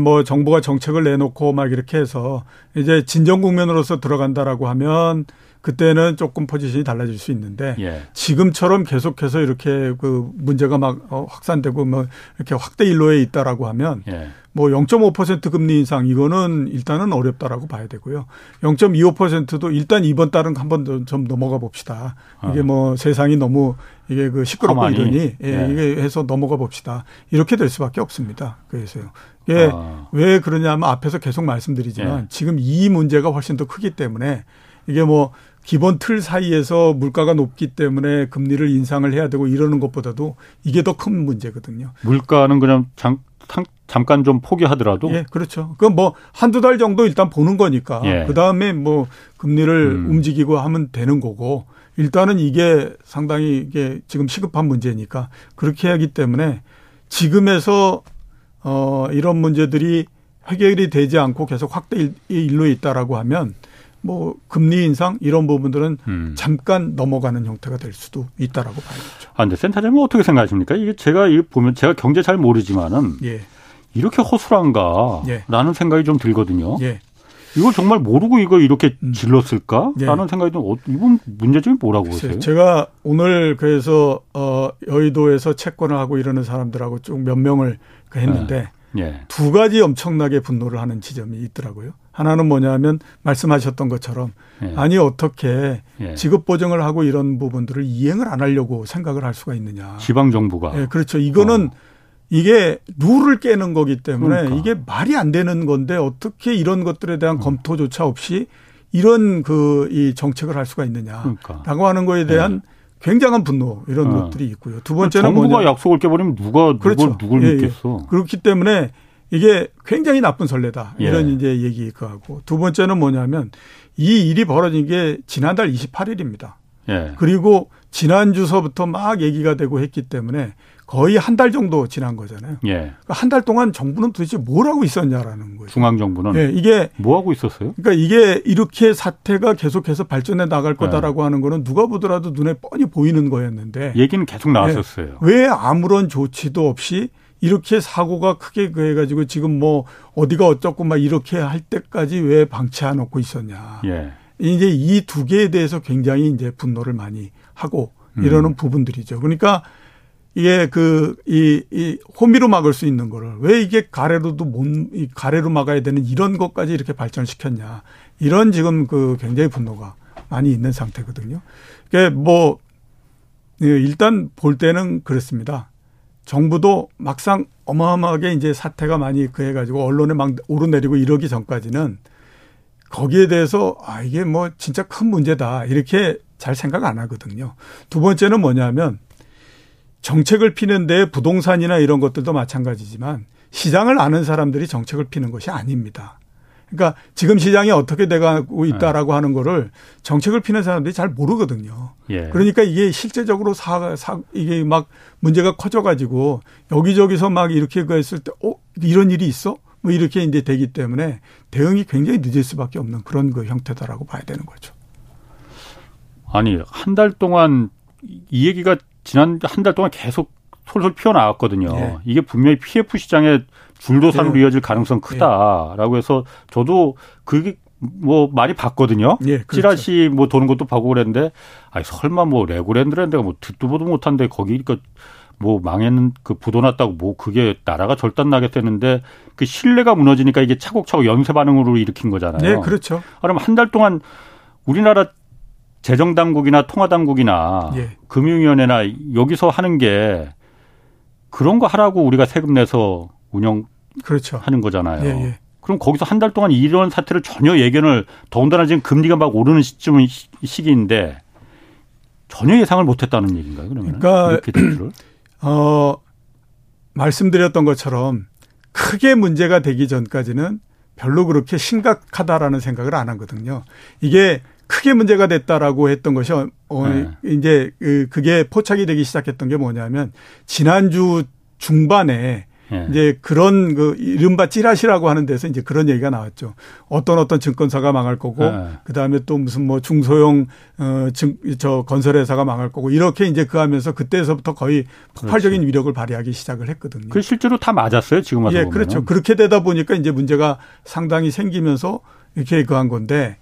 뭐 0.00 0.22
정부가 0.22 0.60
정책을 0.60 1.04
내놓고 1.04 1.52
막 1.52 1.72
이렇게 1.72 1.98
해서 1.98 2.44
이제 2.76 3.04
진정 3.04 3.40
국면으로서 3.40 4.00
들어간다라고 4.00 4.68
하면 4.68 5.24
그때는 5.68 6.16
조금 6.16 6.46
포지션이 6.46 6.82
달라질 6.82 7.18
수 7.18 7.30
있는데 7.30 7.76
예. 7.78 8.00
지금처럼 8.14 8.84
계속해서 8.84 9.40
이렇게 9.40 9.92
그 9.98 10.30
문제가 10.34 10.78
막 10.78 11.00
어, 11.10 11.26
확산되고 11.28 11.84
뭐 11.84 12.06
이렇게 12.38 12.54
확대 12.54 12.86
일로에 12.86 13.20
있다라고 13.20 13.66
하면 13.68 14.02
예. 14.08 14.30
뭐0.5% 14.56 15.50
금리 15.52 15.80
인상 15.80 16.06
이거는 16.06 16.68
일단은 16.68 17.12
어렵다라고 17.12 17.66
봐야 17.66 17.86
되고요. 17.86 18.24
0.25%도 18.62 19.70
일단 19.70 20.06
이번 20.06 20.30
달은 20.30 20.56
한번 20.56 21.04
좀 21.04 21.24
넘어가 21.24 21.58
봅시다. 21.58 22.16
이게 22.50 22.60
어. 22.60 22.62
뭐 22.62 22.96
세상이 22.96 23.36
너무 23.36 23.74
이게 24.08 24.30
그 24.30 24.46
시끄럽고 24.46 24.80
가만히. 24.80 24.96
이러니 24.96 25.36
예, 25.44 25.68
예. 25.68 25.68
이게 25.70 26.02
해서 26.02 26.24
넘어가 26.26 26.56
봅시다. 26.56 27.04
이렇게 27.30 27.56
될 27.56 27.68
수밖에 27.68 28.00
없습니다. 28.00 28.56
그래서요. 28.68 29.10
이게 29.46 29.68
아. 29.70 30.08
왜 30.12 30.40
그러냐면 30.40 30.88
앞에서 30.88 31.18
계속 31.18 31.44
말씀드리지만 31.44 32.22
예. 32.22 32.26
지금 32.30 32.56
이 32.58 32.88
문제가 32.88 33.28
훨씬 33.28 33.58
더 33.58 33.66
크기 33.66 33.90
때문에 33.90 34.44
이게 34.88 35.04
뭐 35.04 35.32
기본 35.68 35.98
틀 35.98 36.22
사이에서 36.22 36.94
물가가 36.94 37.34
높기 37.34 37.66
때문에 37.66 38.28
금리를 38.28 38.70
인상을 38.70 39.12
해야 39.12 39.28
되고 39.28 39.46
이러는 39.46 39.80
것보다도 39.80 40.36
이게 40.64 40.82
더 40.82 40.94
큰 40.94 41.26
문제거든요. 41.26 41.90
물가는 42.00 42.58
그냥 42.58 42.86
장, 42.96 43.18
잠깐 43.86 44.24
좀 44.24 44.40
포기하더라도 44.40 45.10
예, 45.12 45.26
그렇죠. 45.30 45.76
그뭐 45.76 46.14
한두 46.32 46.62
달 46.62 46.78
정도 46.78 47.04
일단 47.04 47.28
보는 47.28 47.58
거니까 47.58 48.00
예. 48.06 48.24
그다음에 48.26 48.72
뭐 48.72 49.08
금리를 49.36 50.06
음. 50.06 50.10
움직이고 50.10 50.58
하면 50.58 50.88
되는 50.90 51.20
거고 51.20 51.66
일단은 51.98 52.38
이게 52.38 52.90
상당히 53.04 53.58
이게 53.58 54.00
지금 54.08 54.26
시급한 54.26 54.68
문제니까 54.68 55.28
그렇게 55.54 55.90
하기 55.90 56.14
때문에 56.14 56.62
지금에서 57.10 58.02
어 58.64 59.08
이런 59.12 59.36
문제들이 59.36 60.06
해결이 60.46 60.88
되지 60.88 61.18
않고 61.18 61.44
계속 61.44 61.76
확대 61.76 62.10
일로 62.30 62.66
있다라고 62.66 63.18
하면 63.18 63.52
뭐 64.00 64.34
금리 64.48 64.84
인상 64.84 65.18
이런 65.20 65.46
부분들은 65.46 65.98
음. 66.06 66.34
잠깐 66.36 66.94
넘어가는 66.94 67.44
형태가 67.44 67.76
될 67.78 67.92
수도 67.92 68.26
있다라고 68.38 68.80
봐야겠죠. 68.80 69.30
아, 69.34 69.42
근데 69.44 69.56
센터장님 69.56 70.00
어떻게 70.02 70.22
생각하십니까? 70.22 70.76
이게 70.76 70.94
제가 70.94 71.26
이 71.28 71.42
보면 71.42 71.74
제가 71.74 71.94
경제 71.94 72.22
잘 72.22 72.36
모르지만은 72.36 73.16
예. 73.24 73.40
이렇게 73.94 74.22
허술한가라는 74.22 75.28
예. 75.28 75.72
생각이 75.74 76.04
좀 76.04 76.18
들거든요. 76.18 76.76
예. 76.80 77.00
이걸 77.56 77.72
정말 77.72 77.98
모르고 77.98 78.38
이거 78.38 78.60
이렇게 78.60 78.96
음. 79.02 79.12
질렀을까라는 79.12 79.94
예. 80.00 80.28
생각이 80.28 80.52
좀 80.52 80.70
어, 80.70 80.76
이건 80.86 81.18
문제점이 81.24 81.78
뭐라고 81.80 82.06
보세요? 82.10 82.38
제가 82.38 82.86
오늘 83.02 83.56
그래서 83.56 84.20
어 84.34 84.68
여의도에서 84.86 85.54
채권을 85.54 85.96
하고 85.96 86.18
이러는 86.18 86.44
사람들하고 86.44 87.00
쭉 87.00 87.18
몇 87.18 87.36
명을 87.36 87.78
그 88.10 88.20
했는데 88.20 88.70
예. 88.98 89.20
두 89.28 89.52
가지 89.52 89.80
엄청나게 89.80 90.40
분노를 90.40 90.80
하는 90.80 91.00
지점이 91.00 91.38
있더라고요. 91.44 91.92
하나는 92.12 92.46
뭐냐면 92.46 92.98
말씀하셨던 93.22 93.88
것처럼 93.88 94.32
예. 94.62 94.72
아니 94.76 94.98
어떻게 94.98 95.82
예. 96.00 96.14
지급 96.14 96.44
보정을 96.44 96.82
하고 96.82 97.04
이런 97.04 97.38
부분들을 97.38 97.84
이행을 97.84 98.28
안 98.28 98.40
하려고 98.40 98.84
생각을 98.86 99.24
할 99.24 99.34
수가 99.34 99.54
있느냐. 99.54 99.96
지방 99.98 100.30
정부가. 100.30 100.80
예, 100.80 100.86
그렇죠. 100.86 101.18
이거는 101.18 101.66
어. 101.66 101.70
이게 102.30 102.78
룰을 102.98 103.40
깨는 103.40 103.72
거기 103.72 103.96
때문에 103.96 104.36
그러니까. 104.42 104.56
이게 104.56 104.80
말이 104.86 105.16
안 105.16 105.32
되는 105.32 105.64
건데 105.64 105.96
어떻게 105.96 106.54
이런 106.54 106.84
것들에 106.84 107.18
대한 107.18 107.36
음. 107.36 107.40
검토조차 107.40 108.04
없이 108.04 108.46
이런 108.92 109.42
그 109.42 109.88
이 109.90 110.14
정책을 110.14 110.56
할 110.56 110.66
수가 110.66 110.84
있느냐라고 110.84 111.36
그러니까. 111.42 111.88
하는 111.88 112.04
거에 112.04 112.26
대한 112.26 112.60
예. 112.64 112.77
굉장한 113.00 113.44
분노 113.44 113.84
이런 113.88 114.12
어. 114.12 114.24
것들이 114.24 114.46
있고요. 114.46 114.80
두 114.84 114.94
번째는 114.94 115.28
정부가 115.28 115.48
뭐냐. 115.48 115.70
약속을 115.70 115.98
깨버리면 115.98 116.34
누가 116.34 116.76
그렇죠. 116.78 117.16
누굴, 117.18 117.18
누굴 117.18 117.44
예, 117.44 117.54
믿겠어. 117.54 117.98
예. 118.02 118.06
그렇기 118.08 118.38
때문에 118.38 118.90
이게 119.30 119.68
굉장히 119.84 120.20
나쁜 120.20 120.46
선례다. 120.46 120.94
이런 120.98 121.28
예. 121.28 121.32
이제 121.34 121.60
얘기 121.62 121.90
그 121.90 122.06
하고 122.06 122.40
두 122.46 122.58
번째는 122.58 122.98
뭐냐면 122.98 123.50
이 123.96 124.28
일이 124.28 124.44
벌어진 124.44 124.86
게 124.86 125.18
지난달 125.26 125.70
28일입니다. 125.72 126.54
예. 126.88 127.12
그리고 127.18 127.70
지난 127.90 128.32
주서부터 128.32 128.86
막 128.86 129.20
얘기가 129.20 129.54
되고 129.54 129.80
했기 129.80 130.02
때문에 130.02 130.54
거의 130.88 131.16
한 131.16 131.36
달 131.36 131.52
정도 131.52 131.86
지난 131.86 132.16
거잖아요. 132.16 132.56
예. 132.66 132.72
그러니까 132.72 133.14
한달 133.14 133.42
동안 133.42 133.72
정부는 133.72 134.12
도대체 134.12 134.38
뭘 134.38 134.66
하고 134.66 134.82
있었냐라는 134.82 135.56
거예요. 135.58 135.68
중앙 135.68 135.98
정부는 135.98 136.34
예, 136.34 136.50
이게 136.52 136.88
뭐 136.96 137.16
하고 137.18 137.30
있었어요? 137.30 137.74
그러니까 137.76 137.92
이게 137.92 138.42
이렇게 138.44 138.92
사태가 138.94 139.54
계속해서 139.54 140.04
발전해 140.04 140.46
나갈 140.46 140.72
예. 140.72 140.76
거다라고 140.76 141.20
예. 141.20 141.24
하는 141.24 141.40
거는 141.42 141.62
누가 141.62 141.86
보더라도 141.86 142.30
눈에 142.30 142.54
뻔히 142.54 142.86
보이는 142.86 143.28
거였는데 143.28 143.92
얘기는 143.96 144.24
계속 144.26 144.50
나왔었어요. 144.50 145.06
예, 145.06 145.26
왜 145.26 145.46
아무런 145.46 146.08
조치도 146.08 146.66
없이 146.68 147.10
이렇게 147.40 147.80
사고가 147.80 148.38
크게 148.38 148.70
그해 148.72 148.94
가지고 148.94 149.26
지금 149.26 149.58
뭐 149.58 149.84
어디가 150.16 150.46
어쩌고 150.48 150.82
막 150.84 150.96
이렇게 150.96 151.36
할 151.38 151.60
때까지 151.60 152.18
왜 152.18 152.46
방치 152.46 152.84
안 152.86 152.96
놓고 152.96 153.20
있었냐. 153.20 153.82
예. 153.84 154.12
이제 154.40 154.68
이 154.68 155.02
두 155.06 155.24
개에 155.24 155.48
대해서 155.50 155.80
굉장히 155.80 156.28
이제 156.30 156.50
분노를 156.50 156.94
많이 156.94 157.30
하고 157.54 157.92
이러는 158.16 158.50
음. 158.50 158.54
부분들이죠. 158.56 159.20
그러니까 159.20 159.62
이게 160.34 160.68
그, 160.68 161.16
이, 161.26 161.62
이, 161.70 161.98
호미로 162.20 162.48
막을 162.48 162.72
수 162.72 162.86
있는 162.86 163.10
거를 163.10 163.34
왜 163.40 163.60
이게 163.60 163.88
가래로도 163.90 164.44
못, 164.44 164.66
이 164.92 165.08
가래로 165.14 165.50
막아야 165.50 165.82
되는 165.82 166.04
이런 166.04 166.38
것까지 166.38 166.72
이렇게 166.72 166.92
발전시켰냐. 166.92 167.82
이런 168.20 168.52
지금 168.52 168.86
그 168.86 169.16
굉장히 169.20 169.48
분노가 169.48 169.94
많이 170.28 170.52
있는 170.52 170.70
상태거든요. 170.72 171.40
그게 171.86 172.10
뭐, 172.10 172.58
예, 173.62 173.66
일단 173.66 174.30
볼 174.36 174.58
때는 174.58 175.02
그렇습니다. 175.02 175.70
정부도 176.24 176.88
막상 176.98 177.46
어마어마하게 177.64 178.32
이제 178.34 178.52
사태가 178.52 178.98
많이 178.98 179.32
그해가지고 179.32 179.82
언론에 179.82 180.14
막 180.14 180.36
오르내리고 180.46 180.96
이러기 180.96 181.28
전까지는 181.28 181.98
거기에 182.90 183.28
대해서 183.28 183.76
아, 183.82 184.02
이게 184.02 184.24
뭐 184.24 184.50
진짜 184.58 184.82
큰 184.82 185.08
문제다. 185.08 185.64
이렇게 185.64 186.18
잘 186.36 186.54
생각 186.54 186.84
안 186.84 186.98
하거든요. 186.98 187.54
두 187.90 188.00
번째는 188.00 188.40
뭐냐면 188.40 188.98
정책을 190.02 190.54
피는데 190.54 191.10
부동산이나 191.10 191.78
이런 191.78 192.00
것들도 192.00 192.32
마찬가지지만 192.32 193.26
시장을 193.50 194.00
아는 194.00 194.24
사람들이 194.24 194.66
정책을 194.66 195.06
피는 195.06 195.30
것이 195.30 195.50
아닙니다. 195.50 196.18
그러니까 196.70 197.00
지금 197.14 197.38
시장이 197.38 197.70
어떻게 197.70 198.08
돼가고 198.08 198.66
있다라고 198.66 199.12
네. 199.12 199.14
하는 199.14 199.32
거를 199.32 199.70
정책을 200.02 200.40
피는 200.40 200.62
사람들이 200.62 200.92
잘 200.92 201.08
모르거든요. 201.08 201.94
예. 202.10 202.28
그러니까 202.28 202.62
이게 202.62 202.90
실제적으로 202.90 203.54
사, 203.54 203.96
사, 203.96 204.20
이게 204.34 204.64
막 204.64 204.88
문제가 205.20 205.56
커져가지고 205.56 206.42
여기저기서 206.70 207.30
막 207.30 207.52
이렇게 207.52 207.84
그 207.84 207.94
했을 207.94 208.18
때, 208.18 208.32
어, 208.44 208.52
이런 208.82 209.10
일이 209.10 209.26
있어? 209.26 209.56
뭐 209.80 209.92
이렇게 209.92 210.22
이제 210.22 210.42
되기 210.42 210.66
때문에 210.72 211.20
대응이 211.50 211.84
굉장히 211.84 212.18
늦을 212.18 212.44
수밖에 212.44 212.78
없는 212.78 213.02
그런 213.02 213.32
그 213.32 213.46
형태다라고 213.46 214.04
봐야 214.04 214.20
되는 214.22 214.44
거죠. 214.44 214.74
아니, 216.30 216.58
한 216.66 216.94
달 216.94 217.12
동안 217.12 217.70
이 218.02 218.46
얘기가 218.46 218.76
지난 219.08 219.38
한 219.42 219.62
달 219.62 219.74
동안 219.74 219.90
계속 219.90 220.30
솔솔 220.66 220.94
피어나왔거든요. 220.94 221.68
예. 221.74 221.96
이게 222.04 222.20
분명히 222.20 222.58
PF 222.58 222.98
시장에 222.98 223.40
줄도산으로 223.78 224.36
예. 224.38 224.42
이어질 224.42 224.60
가능성 224.60 225.00
크다라고 225.00 225.96
해서 225.96 226.24
저도 226.50 226.96
그게 227.24 227.56
뭐 227.78 228.28
많이 228.32 228.52
봤거든요. 228.54 229.16
예, 229.26 229.38
그렇죠. 229.38 229.54
찌라시 229.54 230.10
뭐 230.12 230.28
도는 230.28 230.46
것도 230.46 230.66
보고 230.66 230.88
그랬는데 230.88 231.30
아니 231.70 231.84
설마 231.84 232.26
뭐 232.26 232.44
레고랜드랜드가 232.44 233.22
뭐 233.22 233.34
듣도 233.40 233.68
보도 233.68 233.84
못한데 233.86 234.26
거기 234.28 234.62
그뭐 234.62 235.60
망했는 235.62 236.12
그 236.22 236.34
부도났다고 236.34 236.92
뭐 236.92 237.16
그게 237.16 237.56
나라가 237.64 237.94
절단 237.96 238.28
나겠다는데 238.28 239.02
그 239.36 239.46
신뢰가 239.46 239.94
무너지니까 239.94 240.42
이게 240.42 240.58
차곡차곡 240.58 241.06
연쇄 241.06 241.32
반응으로 241.32 241.76
일으킨 241.78 242.10
거잖아요. 242.10 242.42
네, 242.42 242.60
그렇죠. 242.60 243.02
그럼 243.22 243.38
한 243.38 243.54
달 243.54 243.70
동안 243.70 244.00
우리나라 244.66 245.06
재정 245.82 246.14
당국이나 246.14 246.66
통화 246.66 246.88
당국이나 246.88 247.70
예. 247.76 247.90
금융위원회나 248.08 248.82
여기서 249.14 249.48
하는 249.48 249.78
게 249.78 250.28
그런 251.30 251.58
거 251.58 251.66
하라고 251.66 252.02
우리가 252.04 252.24
세금 252.26 252.54
내서 252.54 253.08
운영 253.30 253.64
그렇죠. 254.04 254.38
하는 254.38 254.60
거잖아요. 254.60 255.04
예, 255.04 255.08
예. 255.26 255.38
그럼 255.60 255.78
거기서 255.78 256.04
한 256.04 256.18
달 256.18 256.32
동안 256.32 256.50
이런 256.50 256.88
사태를 256.90 257.22
전혀 257.22 257.58
예견을 257.58 258.06
더군다나 258.30 258.64
지금 258.66 258.80
금리가 258.82 259.16
막 259.16 259.34
오르는 259.36 259.62
시점 259.62 259.98
시기인데 260.42 261.18
전혀 262.28 262.58
예상을 262.60 262.82
못했다는 262.84 263.36
얘기인가요? 263.36 263.68
그러면 263.68 263.98
그러니까 263.98 264.32
이렇게 264.32 264.52
될 264.52 264.72
줄을? 264.72 264.90
어 265.42 265.96
말씀드렸던 266.94 267.64
것처럼 267.64 268.26
크게 268.72 269.14
문제가 269.14 269.60
되기 269.60 269.88
전까지는 269.88 270.60
별로 270.96 271.26
그렇게 271.26 271.56
심각하다라는 271.58 272.60
생각을 272.60 272.94
안 272.94 273.08
하거든요. 273.10 273.62
이게 274.00 274.40
크게 274.68 274.94
문제가 274.94 275.26
됐다라고 275.26 275.88
했던 275.88 276.14
것이 276.14 276.32
어, 276.32 276.88
네. 276.88 277.10
이제 277.24 277.72
그 277.80 278.06
그게 278.08 278.44
포착이 278.48 278.86
되기 278.86 279.02
시작했던 279.02 279.48
게 279.48 279.56
뭐냐면 279.56 280.12
지난주 280.46 281.24
중반에 281.58 282.46
예. 282.70 282.86
이제 282.90 283.18
그런 283.22 283.74
그 283.74 283.96
이른바 283.98 284.48
찌라시라고 284.48 285.08
하는 285.08 285.26
데서 285.26 285.48
이제 285.48 285.62
그런 285.62 285.88
얘기가 285.88 286.10
나왔죠. 286.10 286.54
어떤 286.88 287.18
어떤 287.18 287.40
증권사가 287.40 287.92
망할 287.92 288.18
거고 288.18 288.44
예. 288.44 288.68
그다음에 288.84 289.20
또 289.24 289.38
무슨 289.38 289.66
뭐 289.66 289.80
중소형 289.80 290.46
어증저 290.78 291.84
건설 291.86 292.16
회사가 292.16 292.44
망할 292.44 292.70
거고 292.70 292.90
이렇게 292.90 293.26
이제 293.26 293.46
그 293.46 293.58
하면서 293.58 293.92
그때서부터 293.92 294.54
거의 294.54 294.84
폭발적인 295.14 295.60
그렇지. 295.60 295.66
위력을 295.66 295.92
발휘하기 295.92 296.32
시작을 296.32 296.68
했거든요. 296.68 297.08
그 297.08 297.22
실제로 297.22 297.56
다 297.56 297.72
맞았어요, 297.72 298.20
지금 298.22 298.44
와서 298.44 298.58
예, 298.58 298.64
보면 298.64 298.74
그렇죠. 298.74 299.04
그렇게 299.04 299.34
되다 299.34 299.62
보니까 299.62 299.94
이제 299.94 300.10
문제가 300.10 300.58
상당히 300.84 301.30
생기면서 301.30 302.00
이렇게 302.34 302.64
그한 302.64 302.88
건데 302.88 303.38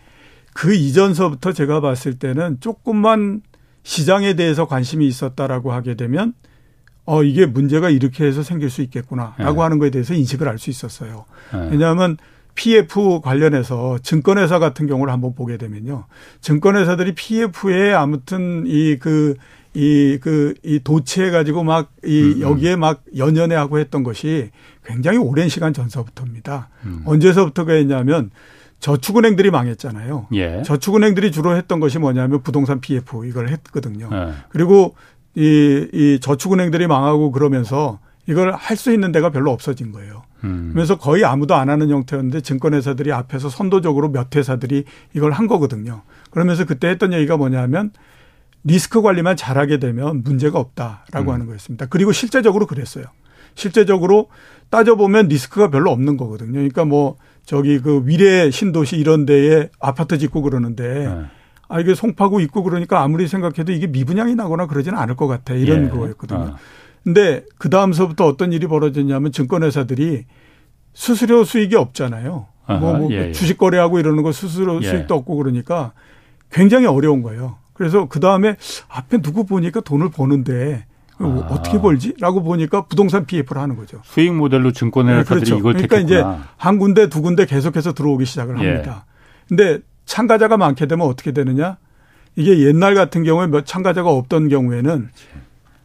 그 0.57 0.75
이전서부터 0.75 1.53
제가 1.53 1.83
봤을 1.83 2.19
때는 2.19 2.57
조금만 2.61 3.43
시장에 3.83 4.35
대해서 4.35 4.67
관심이 4.67 5.07
있었다라고 5.07 5.71
하게 5.71 5.97
되면 5.97 6.33
어 7.05 7.23
이게 7.23 7.45
문제가 7.45 7.91
이렇게 7.91 8.25
해서 8.25 8.43
생길 8.43 8.71
수 8.71 8.81
있겠구나라고 8.81 9.55
네. 9.55 9.61
하는 9.61 9.79
거에 9.79 9.91
대해서 9.91 10.15
인식을 10.15 10.49
할수 10.49 10.71
있었어요. 10.71 11.27
네. 11.53 11.69
왜냐하면 11.73 12.17
PF 12.55 13.21
관련해서 13.23 13.99
증권회사 14.03 14.59
같은 14.59 14.87
경우를 14.87 15.13
한번 15.13 15.35
보게 15.35 15.59
되면요. 15.59 16.07
증권회사들이 16.41 17.15
PF에 17.15 17.93
아무튼 17.93 18.65
이 18.67 18.97
그 18.99 19.35
이 19.75 20.19
그 20.23 20.55
이 20.65 20.81
도취해 20.83 21.31
가지고 21.31 21.63
막이 21.65 21.87
음, 22.07 22.33
음. 22.37 22.41
여기에 22.41 22.77
막 22.77 23.03
연연해 23.15 23.55
하고 23.55 23.79
했던 23.79 24.03
것이 24.03 24.51
굉장히 24.87 25.19
오랜 25.19 25.51
시간 25.51 25.75
전서부터입니다. 25.75 26.71
음. 26.87 27.03
언제서부터가 27.05 27.75
했냐면 27.75 28.31
저축은행들이 28.87 29.51
망했잖아요. 29.51 30.29
예. 30.35 30.63
저축은행들이 30.65 31.33
주로 31.33 31.57
했던 31.57 31.81
것이 31.81 31.99
뭐냐면 31.99 32.41
부동산 32.45 32.81
PF 32.81 33.27
이걸 33.27 33.49
했거든요. 33.49 34.09
예. 34.13 34.35
그리고 34.49 34.95
이, 35.35 35.89
이 35.93 36.21
저축은행들이 36.21 36.87
망하고 36.87 37.33
그러면서 37.33 37.99
이걸 38.29 38.53
할 38.53 38.77
수 38.77 38.93
있는 38.93 39.11
데가 39.11 39.31
별로 39.31 39.51
없어진 39.51 39.91
거예요. 39.91 40.23
음. 40.45 40.71
그래서 40.73 40.99
거의 40.99 41.25
아무도 41.25 41.57
안 41.57 41.69
하는 41.69 41.91
형태였는데 41.91 42.43
증권회사들이 42.43 43.13
앞에서 43.13 43.49
선도적으로 43.49 44.09
몇 44.09 44.35
회사들이 44.37 44.85
이걸 45.15 45.33
한 45.33 45.49
거거든요. 45.49 46.03
그러면서 46.31 46.65
그때 46.65 46.87
했던 46.87 47.13
얘기가 47.13 47.37
뭐냐면 47.37 47.91
리스크 48.63 49.03
관리만 49.03 49.37
잘하게 49.37 49.81
되면 49.81 50.23
문제가 50.23 50.61
없다라고 50.61 51.31
음. 51.31 51.35
하는 51.35 51.47
거였습니다. 51.47 51.87
그리고 51.87 52.13
실제적으로 52.13 52.67
그랬어요. 52.67 53.07
실제적으로 53.57 54.29
따져보면 54.71 55.27
리스크가 55.27 55.71
별로 55.71 55.91
없는 55.91 56.17
거거든요. 56.17 56.53
그러니까 56.53 56.85
뭐 56.85 57.17
저기 57.47 57.79
그 57.81 58.03
위례 58.05 58.51
신도시 58.51 58.97
이런 58.97 59.25
데에 59.25 59.71
아파트 59.81 60.19
짓고 60.19 60.43
그러는데 60.43 61.07
네. 61.07 61.25
아 61.69 61.81
이게 61.81 61.95
송파구 61.95 62.43
있고 62.43 62.63
그러니까 62.63 63.03
아무리 63.03 63.29
생각해도 63.29 63.73
이게 63.73 63.87
미분양이 63.87 64.35
나거나 64.35 64.67
그러지는 64.67 64.99
않을 64.99 65.17
것 65.17 65.27
같아 65.29 65.55
이런 65.55 65.87
예. 65.87 65.89
거였거든요. 65.89 66.41
어. 66.41 66.57
근데 67.05 67.45
그 67.57 67.71
다음서부터 67.71 68.27
어떤 68.27 68.53
일이 68.53 68.67
벌어졌냐면 68.67 69.31
증권회사들이 69.31 70.25
수수료 70.93 71.45
수익이 71.45 71.77
없잖아요. 71.77 72.47
뭐, 72.67 72.95
뭐 72.95 73.13
예, 73.13 73.29
예. 73.29 73.33
주식 73.33 73.59
거래하고 73.59 74.01
이러는 74.01 74.25
거 74.25 74.33
수수료 74.33 74.83
예. 74.83 74.89
수익도 74.89 75.15
없고 75.15 75.37
그러니까 75.37 75.93
굉장히 76.51 76.87
어려운 76.87 77.23
거예요. 77.23 77.59
그래서 77.75 78.09
그 78.09 78.19
다음에 78.19 78.57
앞에 78.89 79.19
누구 79.19 79.47
보니까 79.47 79.81
돈을 79.81 80.11
버는데 80.11 80.85
아. 81.19 81.49
어떻게 81.51 81.81
벌지?라고 81.81 82.43
보니까 82.43 82.87
부동산 82.87 83.25
PF를 83.25 83.61
하는 83.61 83.77
거죠. 83.77 84.01
수익 84.05 84.35
모델로 84.35 84.73
증권회사들이 84.73 85.25
네, 85.25 85.29
그렇죠. 85.29 85.59
이걸 85.59 85.73
그러니까 85.75 85.97
택했구나. 85.97 86.35
이제 86.35 86.49
한 86.57 86.79
군데 86.79 87.09
두 87.09 87.23
군데 87.23 87.47
계속해서 87.47 87.95
들어오기 87.95 88.25
시작을 88.25 88.63
예. 88.63 88.69
합니다. 88.69 89.07
근데 89.49 89.79
참가자가 90.05 90.57
많게 90.57 90.87
되면 90.87 91.07
어떻게 91.07 91.33
되느냐? 91.33 91.79
이게 92.37 92.59
옛날 92.67 92.95
같은 92.95 93.25
경우에 93.25 93.47
몇 93.47 93.65
참가자가 93.65 94.11
없던 94.11 94.49
경우에는 94.49 95.09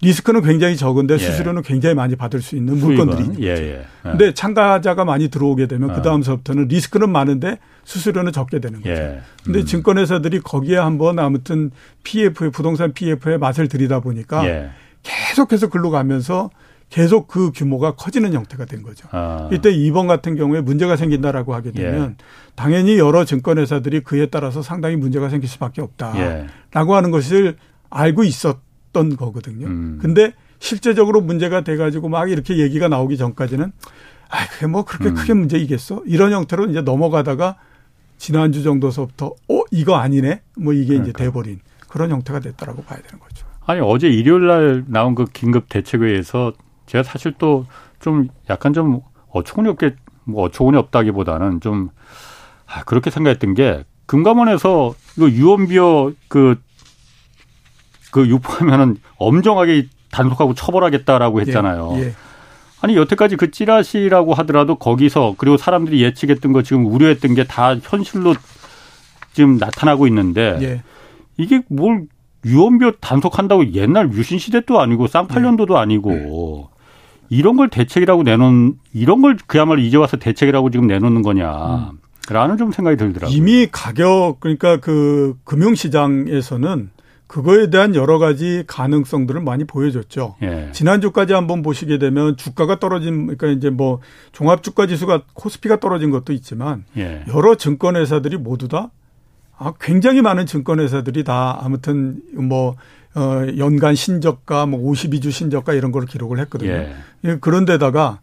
리스크는 0.02 0.42
굉장히 0.42 0.76
적은데 0.76 1.14
예. 1.14 1.18
수수료는 1.18 1.62
굉장히 1.62 1.96
많이 1.96 2.16
받을 2.16 2.42
수 2.42 2.56
있는 2.56 2.78
물건들이 2.80 3.46
예, 3.46 3.50
예. 3.50 3.86
근데 4.02 4.28
예. 4.28 4.34
참가자가 4.34 5.06
많이 5.06 5.30
들어오게 5.30 5.68
되면 5.68 5.92
어. 5.92 5.94
그 5.94 6.02
다음서부터는 6.02 6.68
리스크는 6.68 7.10
많은데 7.10 7.60
수수료는 7.84 8.32
적게 8.32 8.60
되는 8.60 8.82
거죠. 8.82 8.90
예. 8.90 9.22
근데 9.44 9.60
음. 9.60 9.66
증권회사들이 9.66 10.40
거기에 10.40 10.78
한번 10.78 11.20
아무튼 11.20 11.72
PF 12.04 12.50
부동산 12.52 12.94
PF에 12.94 13.38
맛을 13.38 13.68
들이다 13.68 14.00
보니까 14.00 14.46
예. 14.48 14.72
계속해서 15.04 15.70
글로 15.70 15.90
가면서 15.90 16.50
계속 16.90 17.28
그 17.28 17.52
규모가 17.52 17.96
커지는 17.96 18.34
형태가 18.34 18.66
된 18.66 18.84
거죠. 18.84 19.08
아. 19.12 19.50
이때 19.52 19.72
2번 19.72 20.08
같은 20.08 20.36
경우에 20.36 20.60
문제가 20.62 20.98
생긴다라고 20.98 21.54
하게 21.54 21.72
되면 21.72 22.16
예. 22.20 22.26
당연히 22.56 22.98
여러 22.98 23.24
증권회사들이 23.24 24.02
그에 24.02 24.26
따라서 24.26 24.62
상당히 24.62 24.98
문제가 24.98 25.30
생길 25.30 25.50
수밖에 25.50 25.82
없다라고 25.82 26.96
하는 26.96 27.12
것을 27.12 27.56
알고 27.90 28.26
있었. 28.26 28.60
있었던 28.92 29.16
거거든요. 29.16 29.68
음. 29.68 30.00
근데 30.02 30.34
실제적으로 30.60 31.22
문제가 31.22 31.62
돼가지고 31.62 32.10
막 32.10 32.30
이렇게 32.30 32.58
얘기가 32.58 32.88
나오기 32.88 33.18
전까지는 33.18 33.72
아, 34.30 34.48
그게 34.48 34.68
뭐 34.68 34.86
그렇게 34.86 35.10
음. 35.10 35.16
크게 35.16 35.34
문제이겠어? 35.34 36.04
이런 36.06 36.32
형태로 36.32 36.68
이제 36.68 36.82
넘어가다가 36.82 37.58
지난주 38.18 38.64
정도서부터 38.64 39.34
어, 39.50 39.62
이거 39.72 39.96
아니네? 39.96 40.42
뭐 40.58 40.74
이게 40.74 40.94
그러니까. 40.94 41.10
이제 41.10 41.26
돼버린 41.26 41.60
그런 41.88 42.12
형태가 42.12 42.40
됐다라고 42.40 42.84
봐야 42.84 43.02
되는 43.02 43.20
거죠. 43.20 43.46
아니, 43.66 43.80
어제 43.82 44.08
일요일 44.08 44.48
날 44.48 44.84
나온 44.88 45.16
그 45.16 45.26
긴급 45.26 45.70
대책회에서 45.70 46.54
제가 46.88 47.04
사실 47.04 47.34
또 47.38 47.66
좀 48.02 48.30
약간 48.50 48.74
좀 48.74 49.02
어처구니 49.30 49.70
없게 49.70 49.96
뭐 50.26 50.44
어처구니 50.46 50.76
없다기보다는 50.78 51.62
좀 51.62 51.90
아, 52.66 52.84
그렇게 52.84 53.10
생각했던 53.12 53.54
게 53.54 53.84
금감원에서 54.08 54.94
이거 55.18 55.30
유언비어 55.30 56.12
그그 56.28 56.58
유포하면은 58.18 58.98
엄정하게 59.18 59.88
단속하고 60.12 60.54
처벌하겠다라고 60.56 61.40
예, 61.40 61.46
했잖아요. 61.46 61.92
예, 61.98 62.02
예. 62.08 62.14
아니 62.82 62.98
여태까지 62.98 63.36
그 63.38 63.52
찌라시라고 63.52 64.34
하더라도 64.34 64.76
거기서 64.76 65.36
그리고 65.38 65.56
사람들이 65.58 66.02
예측했던 66.02 66.52
거 66.54 66.64
지금 66.64 66.88
우려했던 66.88 67.36
게 67.36 67.44
다 67.44 67.76
현실로 67.76 68.34
지금 69.34 69.58
나타나고 69.58 70.08
있는데 70.08 70.58
예. 70.62 70.84
이게 71.38 71.62
뭘 71.70 72.08
유언비어 72.46 72.94
단속한다고 73.00 73.74
옛날 73.74 74.12
유신 74.14 74.40
시대 74.40 74.62
도 74.62 74.80
아니고 74.80 75.08
쌍팔년도도 75.08 75.78
아니고 75.78 76.12
네. 76.12 76.72
이런 77.30 77.56
걸 77.56 77.70
대책이라고 77.70 78.24
내놓은 78.24 78.78
이런 78.94 79.22
걸 79.22 79.38
그야말로 79.48 79.82
이제 79.82 79.98
와서 79.98 80.18
대책이라고 80.18 80.70
지금 80.70 80.88
내놓는 80.88 81.22
거냐. 81.22 81.92
라는 82.30 82.58
좀 82.58 82.72
생각이 82.72 82.98
들더라고요. 82.98 83.36
이미 83.36 83.68
가격 83.72 84.40
그러니까 84.40 84.78
그 84.78 85.36
금융 85.44 85.76
시장에서는 85.76 86.92
그거에 87.28 87.70
대한 87.70 87.96
여러 87.96 88.20
가지 88.20 88.66
가능성들을 88.68 89.42
많이 89.42 89.64
보여줬죠. 89.64 90.36
예. 90.44 90.70
지난주까지 90.74 91.32
한번 91.34 91.62
보시게 91.62 91.98
되면 91.98 92.36
주가가 92.36 92.80
떨어진 92.80 93.28
그러니까 93.28 93.48
이제 93.48 93.70
뭐 93.70 94.00
종합 94.34 94.64
주가 94.64 94.86
지수가 94.86 95.24
코스피가 95.34 95.80
떨어진 95.80 96.12
것도 96.12 96.34
있지만 96.34 96.84
예. 96.98 97.24
여러 97.34 97.56
증권 97.56 97.96
회사들이 97.96 98.36
모두 98.36 98.68
다 98.68 98.92
아, 99.64 99.74
굉장히 99.80 100.24
많은 100.24 100.48
증권 100.48 100.80
회사들이 100.80 101.24
다 101.24 101.60
아무튼 101.62 102.20
뭐 102.34 102.76
어, 103.14 103.46
연간 103.58 103.94
신저가 103.94 104.66
뭐 104.66 104.92
52주 104.92 105.32
신저가 105.32 105.74
이런 105.74 105.92
걸 105.92 106.08
기록을 106.08 106.40
했거든요. 106.40 106.72
예. 106.72 106.96
예 107.26 107.36
그런데다가 107.36 108.20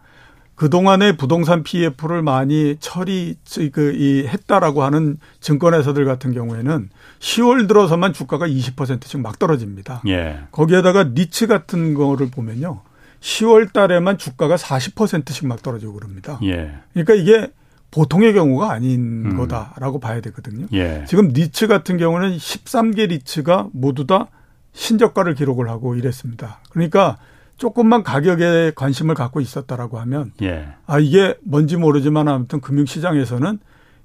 그동안에 0.57 1.17
부동산 1.17 1.63
PF를 1.63 2.23
많이 2.23 2.77
처리, 2.81 3.37
그, 3.71 3.93
이, 3.95 4.27
했다라고 4.27 4.83
하는 4.83 5.19
증권회사들 5.39 6.05
같은 6.05 6.35
경우에는 6.35 6.91
10월 7.21 7.69
들어서만 7.69 8.13
주가가 8.13 8.49
20%씩 8.49 9.21
막 9.21 9.39
떨어집니다. 9.39 10.03
예. 10.09 10.41
거기에다가 10.51 11.05
니츠 11.15 11.47
같은 11.47 11.95
거를 11.95 12.29
보면요. 12.33 12.81
10월 13.21 13.73
달에만 13.73 14.19
주가가 14.19 14.57
40%씩 14.57 15.47
막 15.47 15.63
떨어지고 15.63 15.93
그럽니다. 15.93 16.41
예. 16.43 16.73
그러니까 16.93 17.15
이게 17.15 17.53
보통의 17.91 18.35
경우가 18.35 18.71
아닌 18.71 19.25
음. 19.27 19.37
거다라고 19.37 19.99
봐야 20.01 20.21
되거든요. 20.21 20.67
예. 20.73 21.05
지금 21.09 21.29
니츠 21.29 21.67
같은 21.67 21.97
경우는 21.97 22.37
13개 22.37 23.09
리츠가 23.09 23.69
모두 23.73 24.07
다 24.07 24.29
신저가를 24.73 25.35
기록을 25.35 25.69
하고 25.69 25.95
이랬습니다. 25.97 26.61
그러니까 26.71 27.17
조금만 27.57 28.03
가격에 28.05 28.73
관심을 28.77 29.15
갖고 29.15 29.41
있었다라고 29.41 29.99
하면 30.01 30.33
예. 30.43 30.69
아 30.87 30.99
이게 30.99 31.35
뭔지 31.43 31.77
모르지만 31.77 32.29
아무튼 32.29 32.61
금융시장에서는 32.61 33.59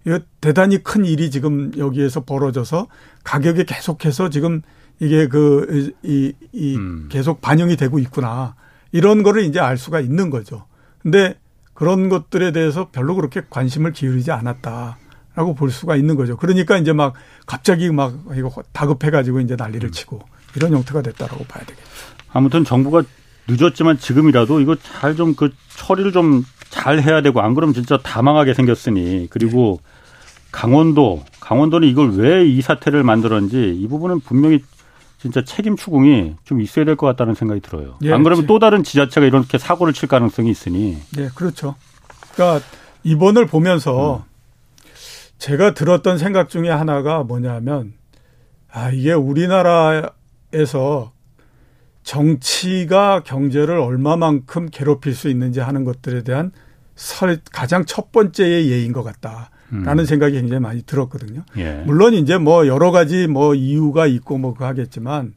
이거 0.06 0.20
대단히 0.42 0.82
큰 0.82 1.06
일이 1.06 1.30
지금 1.30 1.72
여기에서 1.78 2.22
벌어져서 2.24 2.88
가격이 3.24 3.66
계속해서 3.66 4.30
지금 4.30 4.62
이게 5.00 5.28
그 5.28 5.92
이 6.04 6.34
이 6.54 6.76
음. 6.78 7.10
계속 7.12 7.42
반영이 7.42 7.76
되고 7.78 8.00
있구나 8.00 8.56
이런 8.92 9.24
거를 9.24 9.44
이제 9.44 9.60
알 9.60 9.78
수가 9.78 10.00
있는 10.00 10.30
거죠. 10.30 10.66
근데 11.00 11.36
그런 11.74 12.10
것들에 12.10 12.52
대해서 12.52 12.90
별로 12.92 13.16
그렇게 13.16 13.42
관심을 13.50 13.94
기울이지 13.94 14.32
않았다 14.32 14.98
라고 15.36 15.56
볼 15.56 15.72
수가 15.72 15.96
있는 15.96 16.16
거죠. 16.16 16.38
그러니까 16.38 16.78
이제 16.78 16.94
막 16.94 17.14
갑자기 17.46 17.90
막 17.92 18.14
이거 18.36 18.52
다급해 18.72 19.10
가지고 19.10 19.40
이제 19.40 19.56
난리를 19.56 19.90
음. 19.90 19.92
치고 19.92 20.20
이런 20.56 20.74
형태가 20.74 21.02
됐다라고 21.02 21.44
봐야 21.46 21.64
되겠죠. 21.66 21.84
아무튼 22.32 22.64
정부가 22.64 23.04
늦었지만 23.48 23.98
지금이라도 23.98 24.60
이거 24.62 24.76
잘 24.76 25.16
좀 25.16 25.36
그 25.36 25.52
처리를 25.78 26.12
좀 26.12 26.44
잘 26.74 27.00
해야 27.04 27.22
되고 27.22 27.40
안 27.40 27.54
그러면 27.54 27.76
진짜 27.76 28.00
다 28.02 28.24
망하게 28.24 28.56
생겼으니 28.56 29.28
그리고 29.30 29.80
강원도 30.52 31.24
강원도는 31.40 31.88
이걸 31.88 32.12
왜 32.14 32.48
이 32.48 32.62
사태를 32.62 33.04
만들었는지 33.04 33.78
이 33.80 33.88
부분은 33.88 34.22
분명히 34.22 34.64
진짜 35.24 35.42
책임 35.46 35.78
추궁이 35.78 36.36
좀 36.44 36.60
있어야 36.60 36.84
될 36.84 36.98
것 36.98 37.08
같다는 37.08 37.34
생각이 37.34 37.62
들어요. 37.62 37.98
예, 38.04 38.12
안 38.12 38.24
그러면 38.24 38.46
또 38.46 38.60
다른 38.60 38.84
지자체가 38.84 39.26
이렇게 39.26 39.58
사고를 39.58 39.94
칠 39.94 40.10
가능성이 40.10 40.52
있으니. 40.52 40.98
네, 41.16 41.30
그렇죠. 41.34 41.76
그러니까 42.34 42.66
이번을 43.04 43.48
보면서 43.48 44.18
음. 44.18 44.22
제가 45.38 45.76
들었던 45.76 46.18
생각 46.18 46.50
중에 46.50 46.70
하나가 46.70 47.24
뭐냐면 47.24 47.94
아 48.70 48.90
이게 48.90 49.14
우리나라에서 49.14 51.14
정치가 52.04 53.22
경제를 53.24 53.80
얼마만큼 53.80 54.72
괴롭힐 54.72 55.16
수 55.16 55.30
있는지 55.30 55.62
하는 55.62 55.86
것들에 55.86 56.24
대한 56.24 56.52
설, 56.96 57.40
가장 57.54 57.86
첫 57.86 58.12
번째의 58.12 58.70
예인 58.70 58.92
것 58.92 59.04
같다. 59.04 59.52
라는 59.82 60.04
음. 60.04 60.06
생각이 60.06 60.36
굉장히 60.36 60.62
많이 60.62 60.84
들었거든요. 60.84 61.44
예. 61.58 61.84
물론 61.86 62.14
이제 62.14 62.38
뭐 62.38 62.68
여러 62.68 62.92
가지 62.92 63.28
뭐 63.28 63.56
이유가 63.56 64.06
있고 64.08 64.38
뭐 64.38 64.54
그 64.54 64.64
하겠지만 64.66 65.34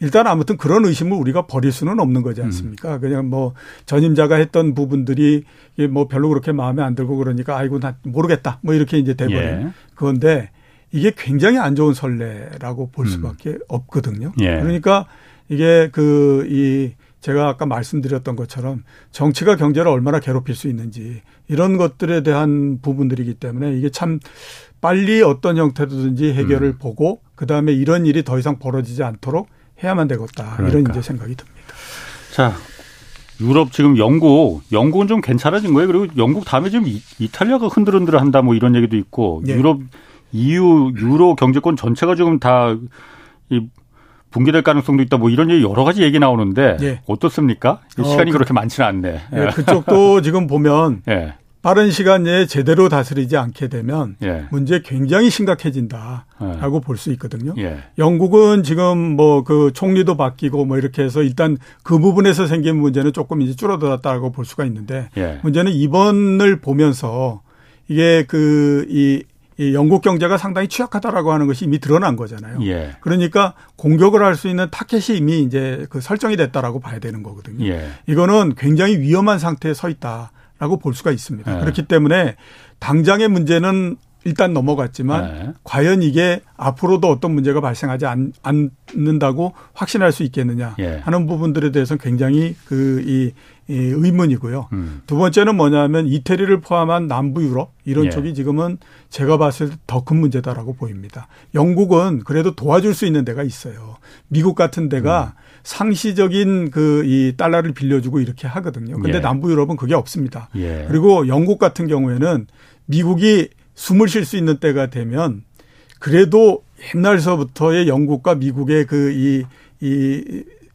일단 0.00 0.26
아무튼 0.26 0.56
그런 0.56 0.84
의심을 0.84 1.16
우리가 1.18 1.46
버릴 1.46 1.72
수는 1.72 1.98
없는 2.00 2.22
거지 2.22 2.40
않습니까? 2.42 2.96
음. 2.96 3.00
그냥 3.00 3.28
뭐 3.28 3.54
전임자가 3.86 4.36
했던 4.36 4.74
부분들이 4.74 5.44
뭐 5.90 6.08
별로 6.08 6.28
그렇게 6.28 6.52
마음에 6.52 6.82
안 6.82 6.94
들고 6.94 7.16
그러니까 7.16 7.58
아이고 7.58 7.80
나 7.80 7.96
모르겠다 8.02 8.60
뭐 8.62 8.74
이렇게 8.74 8.98
이제 8.98 9.14
돼버린 9.14 9.42
예. 9.42 9.66
그건데 9.94 10.50
이게 10.92 11.12
굉장히 11.16 11.58
안 11.58 11.74
좋은 11.74 11.94
선례라고 11.94 12.90
볼 12.90 13.06
음. 13.06 13.10
수밖에 13.10 13.50
음. 13.50 13.58
없거든요. 13.68 14.32
예. 14.40 14.60
그러니까 14.60 15.06
이게 15.48 15.88
그 15.92 16.46
이 16.48 16.92
제가 17.20 17.48
아까 17.48 17.66
말씀드렸던 17.66 18.36
것처럼 18.36 18.82
정치가 19.10 19.56
경제를 19.56 19.90
얼마나 19.90 20.20
괴롭힐 20.20 20.54
수 20.54 20.68
있는지 20.68 21.20
이런 21.48 21.76
것들에 21.76 22.22
대한 22.22 22.78
부분들이기 22.80 23.34
때문에 23.34 23.76
이게 23.76 23.90
참 23.90 24.20
빨리 24.80 25.22
어떤 25.22 25.56
형태든지 25.58 26.32
해결을 26.32 26.68
음. 26.68 26.78
보고 26.78 27.20
그 27.34 27.46
다음에 27.46 27.72
이런 27.72 28.06
일이 28.06 28.24
더 28.24 28.38
이상 28.38 28.58
벌어지지 28.58 29.02
않도록 29.02 29.48
해야만 29.82 30.08
되겠다 30.08 30.56
그러니까. 30.56 30.78
이런 30.78 30.90
이제 30.90 31.02
생각이 31.02 31.34
듭니다. 31.34 31.60
자 32.32 32.54
유럽 33.40 33.72
지금 33.72 33.96
영국, 33.96 34.62
영국은 34.70 35.06
좀 35.06 35.20
괜찮아진 35.20 35.72
거예요. 35.72 35.86
그리고 35.86 36.06
영국 36.16 36.44
다음에 36.44 36.68
지금 36.70 36.84
이탈리아가 37.18 37.68
흔들흔들 37.68 38.20
한다 38.20 38.42
뭐 38.42 38.54
이런 38.54 38.74
얘기도 38.74 38.96
있고 38.96 39.42
예. 39.46 39.54
유럽 39.54 39.80
EU 40.32 40.92
유로 40.96 41.34
경제권 41.34 41.76
전체가 41.76 42.14
지금 42.14 42.38
다 42.38 42.76
이 43.50 43.68
붕괴될 44.30 44.62
가능성도 44.62 45.02
있다 45.02 45.16
뭐 45.16 45.30
이런 45.30 45.50
얘기 45.50 45.62
여러 45.64 45.84
가지 45.84 46.02
얘기 46.02 46.18
나오는데 46.18 46.76
예. 46.82 47.00
어떻습니까? 47.06 47.80
시간이 47.96 48.30
어, 48.30 48.32
그, 48.32 48.38
렇게 48.38 48.52
많지는 48.52 48.88
않네. 48.88 49.20
예, 49.34 49.50
그쪽도 49.54 50.22
지금 50.22 50.46
보면 50.46 51.02
예. 51.08 51.34
빠른 51.62 51.90
시간 51.90 52.22
내에 52.22 52.46
제대로 52.46 52.88
다스리지 52.88 53.36
않게 53.36 53.68
되면 53.68 54.16
예. 54.22 54.46
문제 54.50 54.80
굉장히 54.82 55.28
심각해진다라고 55.28 56.76
예. 56.76 56.80
볼수 56.82 57.12
있거든요. 57.12 57.52
예. 57.58 57.78
영국은 57.98 58.62
지금 58.62 59.16
뭐 59.16 59.42
그 59.44 59.70
총리도 59.74 60.16
바뀌고 60.16 60.64
뭐 60.64 60.78
이렇게 60.78 61.02
해서 61.02 61.22
일단 61.22 61.58
그 61.82 61.98
부분에서 61.98 62.46
생긴 62.46 62.76
문제는 62.76 63.12
조금 63.12 63.42
이제 63.42 63.54
줄어들었다고 63.54 64.32
볼 64.32 64.44
수가 64.46 64.64
있는데 64.64 65.10
예. 65.18 65.38
문제는 65.42 65.72
이번을 65.72 66.60
보면서 66.60 67.42
이게 67.88 68.24
그 68.26 68.86
이 68.88 69.22
이 69.60 69.74
영국 69.74 70.00
경제가 70.00 70.38
상당히 70.38 70.68
취약하다라고 70.68 71.32
하는 71.32 71.46
것이 71.46 71.66
이미 71.66 71.78
드러난 71.80 72.16
거잖아요. 72.16 72.60
예. 72.62 72.96
그러니까 73.02 73.52
공격을 73.76 74.22
할 74.24 74.34
수 74.34 74.48
있는 74.48 74.68
타켓이 74.70 75.18
이미 75.18 75.42
이제 75.42 75.86
그 75.90 76.00
설정이 76.00 76.36
됐다라고 76.36 76.80
봐야 76.80 76.98
되는 76.98 77.22
거거든요. 77.22 77.66
예. 77.66 77.90
이거는 78.06 78.54
굉장히 78.56 78.98
위험한 78.98 79.38
상태에 79.38 79.74
서 79.74 79.90
있다. 79.90 80.32
라고 80.58 80.78
볼 80.78 80.94
수가 80.94 81.10
있습니다. 81.10 81.52
네. 81.52 81.60
그렇기 81.60 81.82
때문에 81.82 82.36
당장의 82.78 83.28
문제는 83.28 83.96
일단 84.24 84.52
넘어갔지만 84.52 85.34
네. 85.34 85.52
과연 85.64 86.02
이게 86.02 86.42
앞으로도 86.56 87.08
어떤 87.08 87.32
문제가 87.32 87.60
발생하지 87.60 88.06
않, 88.06 88.32
않는다고 88.42 89.54
확신할 89.72 90.12
수 90.12 90.22
있겠느냐 90.24 90.74
예. 90.78 90.98
하는 90.98 91.26
부분들에 91.26 91.72
대해서는 91.72 91.98
굉장히 92.00 92.54
그이 92.66 93.32
이 93.68 93.72
의문이고요. 93.72 94.68
음. 94.72 95.02
두 95.06 95.16
번째는 95.16 95.56
뭐냐면 95.56 96.06
이태리를 96.08 96.60
포함한 96.60 97.06
남부 97.06 97.42
유럽 97.44 97.72
이런 97.84 98.06
예. 98.06 98.10
쪽이 98.10 98.34
지금은 98.34 98.78
제가 99.10 99.38
봤을 99.38 99.70
때 99.70 99.76
더 99.86 100.00
큰 100.04 100.16
문제다라고 100.18 100.74
보입니다. 100.74 101.28
영국은 101.54 102.22
그래도 102.24 102.54
도와줄 102.56 102.94
수 102.94 103.06
있는 103.06 103.24
데가 103.24 103.44
있어요. 103.44 103.96
미국 104.28 104.54
같은 104.56 104.88
데가 104.88 105.34
음. 105.36 105.40
상시적인 105.62 106.70
그 106.70 107.04
이 107.06 107.34
달러를 107.36 107.72
빌려주고 107.72 108.20
이렇게 108.20 108.46
하거든요. 108.48 108.96
근데 108.96 109.18
예. 109.18 109.20
남부 109.20 109.50
유럽은 109.50 109.76
그게 109.76 109.94
없습니다. 109.94 110.48
예. 110.56 110.84
그리고 110.88 111.28
영국 111.28 111.58
같은 111.58 111.86
경우에는 111.86 112.46
미국이 112.86 113.48
숨을 113.80 114.08
쉴 114.08 114.26
수 114.26 114.36
있는 114.36 114.58
때가 114.58 114.88
되면 114.88 115.42
그래도 115.98 116.62
옛날서부터의 116.94 117.88
영국과 117.88 118.34
미국의 118.34 118.86
그이이 118.86 119.44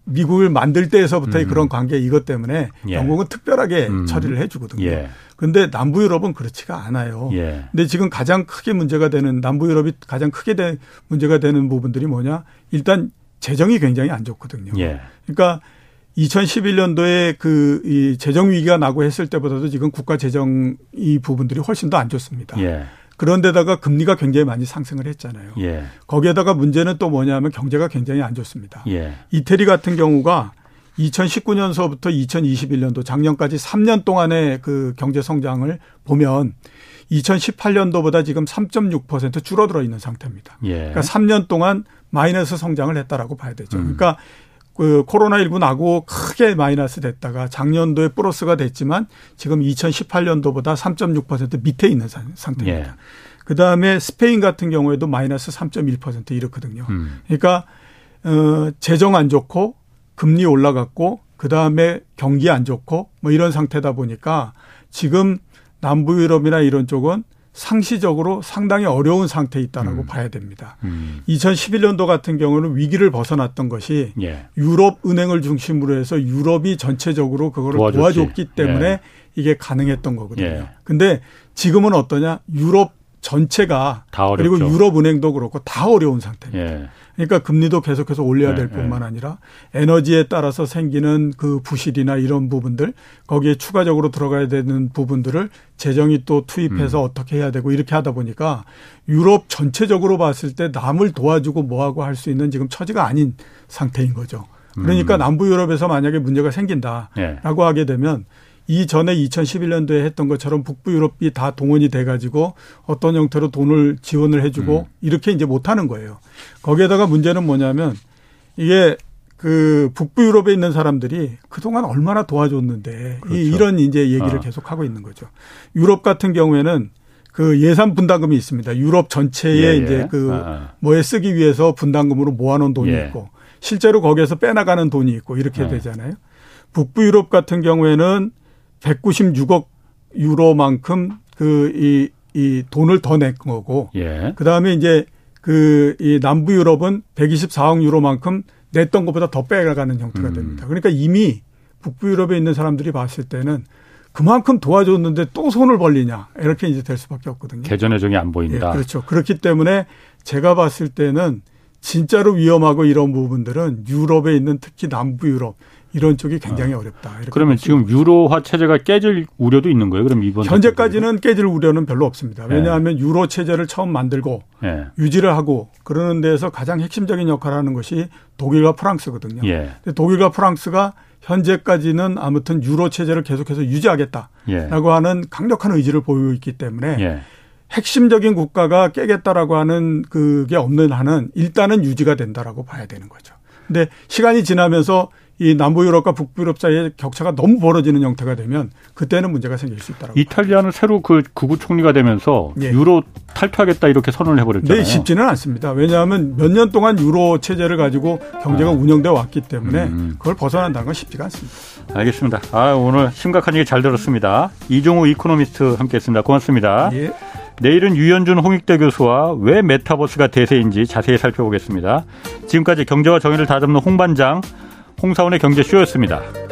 미국을 0.05 0.49
만들 0.49 0.89
때에서부터의 0.89 1.45
음. 1.45 1.49
그런 1.49 1.69
관계 1.69 1.99
이것 1.99 2.25
때문에 2.25 2.69
예. 2.89 2.93
영국은 2.93 3.27
특별하게 3.27 3.87
음. 3.87 4.05
처리를 4.07 4.37
해주거든요. 4.39 4.83
예. 4.87 5.09
근데 5.35 5.69
남부 5.69 6.03
유럽은 6.03 6.33
그렇지가 6.33 6.83
않아요. 6.85 7.29
예. 7.33 7.65
근데 7.71 7.85
지금 7.85 8.09
가장 8.09 8.45
크게 8.45 8.73
문제가 8.73 9.09
되는 9.09 9.39
남부 9.39 9.69
유럽이 9.69 9.93
가장 10.07 10.31
크게 10.31 10.55
된 10.55 10.79
문제가 11.07 11.37
되는 11.37 11.69
부분들이 11.69 12.07
뭐냐? 12.07 12.43
일단 12.71 13.11
재정이 13.39 13.77
굉장히 13.77 14.09
안 14.09 14.25
좋거든요. 14.25 14.71
예. 14.79 14.99
그러니까 15.25 15.61
2011년도에 16.17 17.37
그 17.37 17.81
이 17.85 18.17
재정 18.17 18.51
위기가 18.51 18.77
나고 18.77 19.03
했을 19.03 19.27
때보다도 19.27 19.69
지금 19.69 19.91
국가 19.91 20.17
재정 20.17 20.77
이 20.93 21.19
부분들이 21.19 21.59
훨씬 21.59 21.89
더 21.89 21.97
안 21.97 22.09
좋습니다. 22.09 22.59
예. 22.61 22.85
그런데다가 23.17 23.79
금리가 23.79 24.15
굉장히 24.15 24.43
많이 24.45 24.65
상승을 24.65 25.07
했잖아요. 25.07 25.53
예. 25.59 25.85
거기에다가 26.07 26.53
문제는 26.53 26.97
또 26.97 27.09
뭐냐면 27.09 27.51
경제가 27.51 27.87
굉장히 27.87 28.21
안 28.21 28.33
좋습니다. 28.35 28.83
예. 28.87 29.13
이태리 29.31 29.65
같은 29.65 29.95
경우가 29.95 30.51
2019년서부터 30.99 32.03
2021년도 32.27 33.05
작년까지 33.05 33.57
3년 33.57 34.03
동안의 34.05 34.59
그 34.61 34.93
경제 34.97 35.21
성장을 35.21 35.79
보면 36.03 36.53
2018년도보다 37.11 38.25
지금 38.25 38.45
3.6% 38.45 39.43
줄어들어 39.43 39.81
있는 39.83 39.99
상태입니다. 39.99 40.57
예. 40.63 40.73
그러니까 40.75 41.01
3년 41.01 41.47
동안 41.47 41.85
마이너스 42.09 42.57
성장을 42.57 42.95
했다라고 42.97 43.37
봐야 43.37 43.53
되죠. 43.53 43.77
음. 43.77 43.95
그러니까 43.95 44.17
그 44.75 45.05
코로나19 45.05 45.59
나고 45.59 46.05
크게 46.05 46.53
마이너스 46.53 46.99
됐다가 46.99 47.47
작년도에 47.47 48.09
플러스가 48.09 48.57
됐지만 48.57 49.07
지금 49.37 49.61
2018년도보다 49.61 50.75
3.6% 50.75 51.63
밑에 51.63 51.87
있는 51.87 52.07
상태입니다. 52.07 52.89
예. 52.89 52.93
그 53.45 53.55
다음에 53.55 53.99
스페인 53.99 54.41
같은 54.41 54.69
경우에도 54.69 55.07
마이너스 55.07 55.51
3.1% 55.51 56.31
이렇거든요. 56.31 56.85
음. 56.89 57.21
그러니까 57.25 57.65
어 58.23 58.71
재정 58.79 59.15
안 59.15 59.29
좋고 59.29 59.75
금리 60.15 60.45
올라갔고 60.45 61.21
그 61.37 61.47
다음에 61.47 62.01
경기 62.17 62.49
안 62.49 62.65
좋고 62.65 63.09
뭐 63.21 63.31
이런 63.31 63.51
상태다 63.51 63.93
보니까 63.93 64.53
지금 64.89 65.37
남부 65.79 66.21
유럽이나 66.21 66.59
이런 66.59 66.87
쪽은 66.87 67.23
상시적으로 67.55 68.41
상당히 68.41 68.85
어려운 68.85 69.27
상태에 69.27 69.61
있다라고 69.63 70.01
음. 70.01 70.05
봐야 70.05 70.27
됩니다. 70.27 70.75
음. 70.83 71.21
2011년도 71.29 72.05
같은 72.05 72.37
경우는 72.37 72.75
위기를 72.75 73.11
벗어났던 73.11 73.69
것이 73.69 74.11
예. 74.21 74.47
유럽 74.57 74.99
은행을 75.05 75.41
중심으로 75.41 75.95
해서 75.95 76.21
유럽이 76.21 76.75
전체적으로 76.75 77.51
그거를. 77.51 77.79
도와줬기 77.93 78.49
때문에 78.55 78.85
예. 78.85 78.99
이게 79.35 79.55
가능했던 79.55 80.17
거거든요. 80.17 80.45
예. 80.45 80.69
근데 80.83 81.21
지금은 81.53 81.93
어떠냐? 81.93 82.39
유럽 82.53 82.91
전체가 83.25 84.03
그리고 84.37 84.59
유럽 84.59 84.97
은행도 84.99 85.33
그렇고 85.33 85.57
다 85.59 85.87
어려운 85.87 86.19
상태입니다. 86.19 86.63
예. 86.63 86.89
그러니까 87.15 87.39
금리도 87.39 87.81
계속해서 87.81 88.21
올려야 88.21 88.53
될 88.53 88.69
네, 88.69 88.75
뿐만 88.75 88.99
네. 88.99 89.07
아니라 89.07 89.37
에너지에 89.73 90.25
따라서 90.27 90.67
생기는 90.67 91.33
그 91.35 91.59
부실이나 91.63 92.17
이런 92.17 92.49
부분들 92.49 92.93
거기에 93.25 93.55
추가적으로 93.55 94.11
들어가야 94.11 94.47
되는 94.47 94.89
부분들을 94.89 95.49
재정이 95.77 96.23
또 96.25 96.45
투입해서 96.45 97.01
음. 97.01 97.05
어떻게 97.05 97.37
해야 97.37 97.49
되고 97.49 97.71
이렇게 97.71 97.95
하다 97.95 98.11
보니까 98.11 98.63
유럽 99.07 99.45
전체적으로 99.47 100.19
봤을 100.19 100.53
때 100.53 100.69
남을 100.71 101.13
도와주고 101.13 101.63
뭐하고 101.63 102.03
할 102.03 102.15
수 102.15 102.29
있는 102.29 102.51
지금 102.51 102.69
처지가 102.69 103.07
아닌 103.07 103.33
상태인 103.67 104.13
거죠. 104.13 104.45
그러니까 104.75 105.15
음. 105.15 105.19
남부 105.19 105.47
유럽에서 105.47 105.87
만약에 105.87 106.19
문제가 106.19 106.51
생긴다라고 106.51 107.09
네. 107.15 107.39
하게 107.43 107.85
되면 107.85 108.25
이전에 108.67 109.15
2011년도에 109.15 110.03
했던 110.05 110.27
것처럼 110.27 110.63
북부 110.63 110.91
유럽이 110.91 111.31
다 111.33 111.51
동원이 111.51 111.89
돼 111.89 112.03
가지고 112.03 112.53
어떤 112.85 113.15
형태로 113.15 113.51
돈을 113.51 113.97
지원을 114.01 114.43
해 114.43 114.51
주고 114.51 114.79
음. 114.79 114.93
이렇게 115.01 115.31
이제 115.31 115.45
못 115.45 115.69
하는 115.69 115.87
거예요. 115.87 116.17
거기에다가 116.61 117.07
문제는 117.07 117.45
뭐냐면 117.45 117.95
이게 118.57 118.97
그 119.37 119.91
북부 119.93 120.25
유럽에 120.25 120.53
있는 120.53 120.71
사람들이 120.71 121.37
그동안 121.49 121.85
얼마나 121.85 122.23
도와줬는데 122.23 123.19
그렇죠. 123.21 123.37
이 123.37 123.47
이런 123.47 123.79
이제 123.79 123.99
얘기를 123.99 124.37
아. 124.37 124.39
계속 124.39 124.71
하고 124.71 124.83
있는 124.83 125.03
거죠. 125.03 125.27
유럽 125.75 126.01
같은 126.01 126.33
경우에는 126.33 126.89
그 127.31 127.61
예산 127.61 127.95
분담금이 127.95 128.35
있습니다. 128.35 128.77
유럽 128.77 129.09
전체에 129.09 129.57
예, 129.57 129.67
예. 129.67 129.77
이제 129.77 130.07
그 130.09 130.31
아. 130.33 130.71
뭐에 130.79 131.03
쓰기 131.03 131.35
위해서 131.35 131.75
분담금으로 131.75 132.31
모아놓은 132.31 132.73
돈이 132.73 132.91
예. 132.91 133.07
있고 133.07 133.29
실제로 133.59 134.01
거기에서 134.01 134.35
빼나가는 134.35 134.89
돈이 134.89 135.11
있고 135.11 135.37
이렇게 135.37 135.63
예. 135.63 135.67
되잖아요. 135.67 136.13
북부 136.71 137.03
유럽 137.03 137.29
같은 137.29 137.61
경우에는 137.61 138.31
196억 138.85 139.65
유로만큼 140.15 141.11
그 141.37 141.71
이 141.75 142.09
이 142.37 142.63
돈을 142.69 142.99
더 143.01 143.15
낸 143.17 143.33
거고 143.35 143.89
예. 143.95 144.33
그다음에 144.35 144.73
이제 144.73 145.05
그 145.41 145.95
이 146.01 146.19
남부 146.21 146.53
유럽은 146.53 147.01
124억 147.15 147.81
유로만큼 147.81 148.43
냈던 148.71 149.05
것보다 149.05 149.31
더 149.31 149.43
빼가는 149.45 149.99
형태가 150.01 150.27
음. 150.29 150.33
됩니다. 150.33 150.65
그러니까 150.67 150.89
이미 150.89 151.41
북부 151.81 152.09
유럽에 152.11 152.35
있는 152.37 152.53
사람들이 152.53 152.91
봤을 152.91 153.23
때는 153.23 153.63
그만큼 154.11 154.59
도와줬는데 154.59 155.27
또 155.33 155.49
손을 155.49 155.77
벌리냐 155.77 156.27
이렇게 156.39 156.67
이제 156.67 156.83
될 156.83 156.97
수밖에 156.97 157.29
없거든요. 157.29 157.61
개전의 157.63 158.01
정이 158.01 158.17
안 158.17 158.33
보인다. 158.33 158.69
예, 158.69 158.73
그렇죠. 158.73 159.03
그렇기 159.05 159.37
때문에 159.37 159.85
제가 160.23 160.55
봤을 160.55 160.89
때는 160.89 161.41
진짜로 161.79 162.33
위험하고 162.33 162.83
이런 162.83 163.13
부분들은 163.13 163.85
유럽에 163.87 164.35
있는 164.35 164.57
특히 164.59 164.89
남부 164.89 165.29
유럽 165.29 165.55
이런 165.95 166.17
쪽이 166.17 166.39
굉장히 166.39 166.73
어. 166.73 166.83
렵다 166.83 167.09
그러면 167.31 167.55
지금 167.55 167.89
유로화 167.89 168.41
체제가 168.41 168.79
깨질 168.79 169.25
우려도 169.37 169.69
있는 169.69 169.89
거예요? 169.89 170.03
그럼 170.03 170.23
이번 170.23 170.43
현재까지는 170.43 171.21
깨질 171.21 171.45
우려는 171.45 171.85
별로 171.85 172.05
없습니다. 172.05 172.47
네. 172.47 172.55
왜냐하면 172.55 172.95
네. 172.95 172.99
유로 172.99 173.27
체제를 173.27 173.65
처음 173.65 173.93
만들고 173.93 174.43
네. 174.61 174.87
유지를 174.97 175.33
하고 175.33 175.69
그러는 175.85 176.19
데에서 176.19 176.49
가장 176.49 176.81
핵심적인 176.81 177.29
역할을 177.29 177.57
하는 177.57 177.73
것이 177.73 178.09
독일과 178.35 178.73
프랑스거든요. 178.73 179.47
예. 179.47 179.71
독일과 179.95 180.31
프랑스가 180.31 180.93
현재까지는 181.21 182.17
아무튼 182.17 182.61
유로 182.61 182.89
체제를 182.89 183.23
계속해서 183.23 183.63
유지하겠다라고 183.63 184.29
예. 184.49 184.93
하는 184.93 185.23
강력한 185.29 185.71
의지를 185.71 186.01
보이고 186.01 186.33
있기 186.33 186.57
때문에 186.57 186.97
예. 186.99 187.21
핵심적인 187.71 188.35
국가가 188.35 188.89
깨겠다라고 188.89 189.55
하는 189.55 190.01
그게 190.09 190.57
없는 190.57 190.91
한은 190.91 191.29
일단은 191.35 191.85
유지가 191.85 192.15
된다라고 192.15 192.65
봐야 192.65 192.85
되는 192.85 193.07
거죠. 193.07 193.33
근데 193.67 193.87
시간이 194.07 194.43
지나면서 194.43 195.09
이 195.37 195.55
남부 195.55 195.85
유럽과 195.85 196.13
북부 196.13 196.41
유럽 196.41 196.59
사이에 196.59 196.91
격차가 196.95 197.35
너무 197.35 197.59
벌어지는 197.59 198.01
형태가 198.01 198.35
되면 198.35 198.71
그때는 198.93 199.31
문제가 199.31 199.57
생길 199.57 199.79
수 199.79 199.91
있다고. 199.91 200.13
이탈리아는 200.15 200.71
새로 200.71 201.01
그 201.01 201.23
극우 201.33 201.57
총리가 201.59 201.91
되면서 201.91 202.53
예. 202.61 202.69
유로 202.71 203.03
탈퇴하겠다 203.33 203.89
이렇게 203.89 204.11
선언을 204.11 204.39
해버렸잖아요. 204.41 204.77
네, 204.77 204.83
쉽지는 204.85 205.27
않습니다. 205.29 205.71
왜냐하면 205.71 206.35
몇 206.37 206.51
년 206.55 206.69
동안 206.71 206.97
유로 206.99 207.39
체제를 207.39 207.75
가지고 207.75 208.19
경제가 208.43 208.69
아. 208.69 208.73
운영돼 208.73 209.09
왔기 209.09 209.41
때문에 209.41 209.83
음. 209.83 210.15
그걸 210.17 210.35
벗어난다는 210.35 210.85
건 210.85 210.93
쉽지가 210.93 211.25
않습니다. 211.25 211.53
알겠습니다. 211.93 212.39
아 212.53 212.71
오늘 212.73 213.11
심각한 213.11 213.55
얘기 213.55 213.65
잘 213.65 213.81
들었습니다. 213.81 214.51
이종우 214.69 215.05
이코노미스트 215.07 215.75
함께했습니다. 215.77 216.21
고맙습니다. 216.21 216.89
예. 216.93 217.11
내일은 217.61 217.95
유현준 217.97 218.39
홍익대 218.39 218.77
교수와 218.77 219.33
왜 219.33 219.61
메타버스가 219.61 220.27
대세인지 220.27 220.85
자세히 220.87 221.17
살펴보겠습니다. 221.17 222.05
지금까지 222.47 222.85
경제와 222.85 223.19
정의를 223.19 223.45
다잡는 223.45 223.79
홍반장 223.81 224.41
홍사원의 225.01 225.39
경제쇼였습니다. 225.39 226.44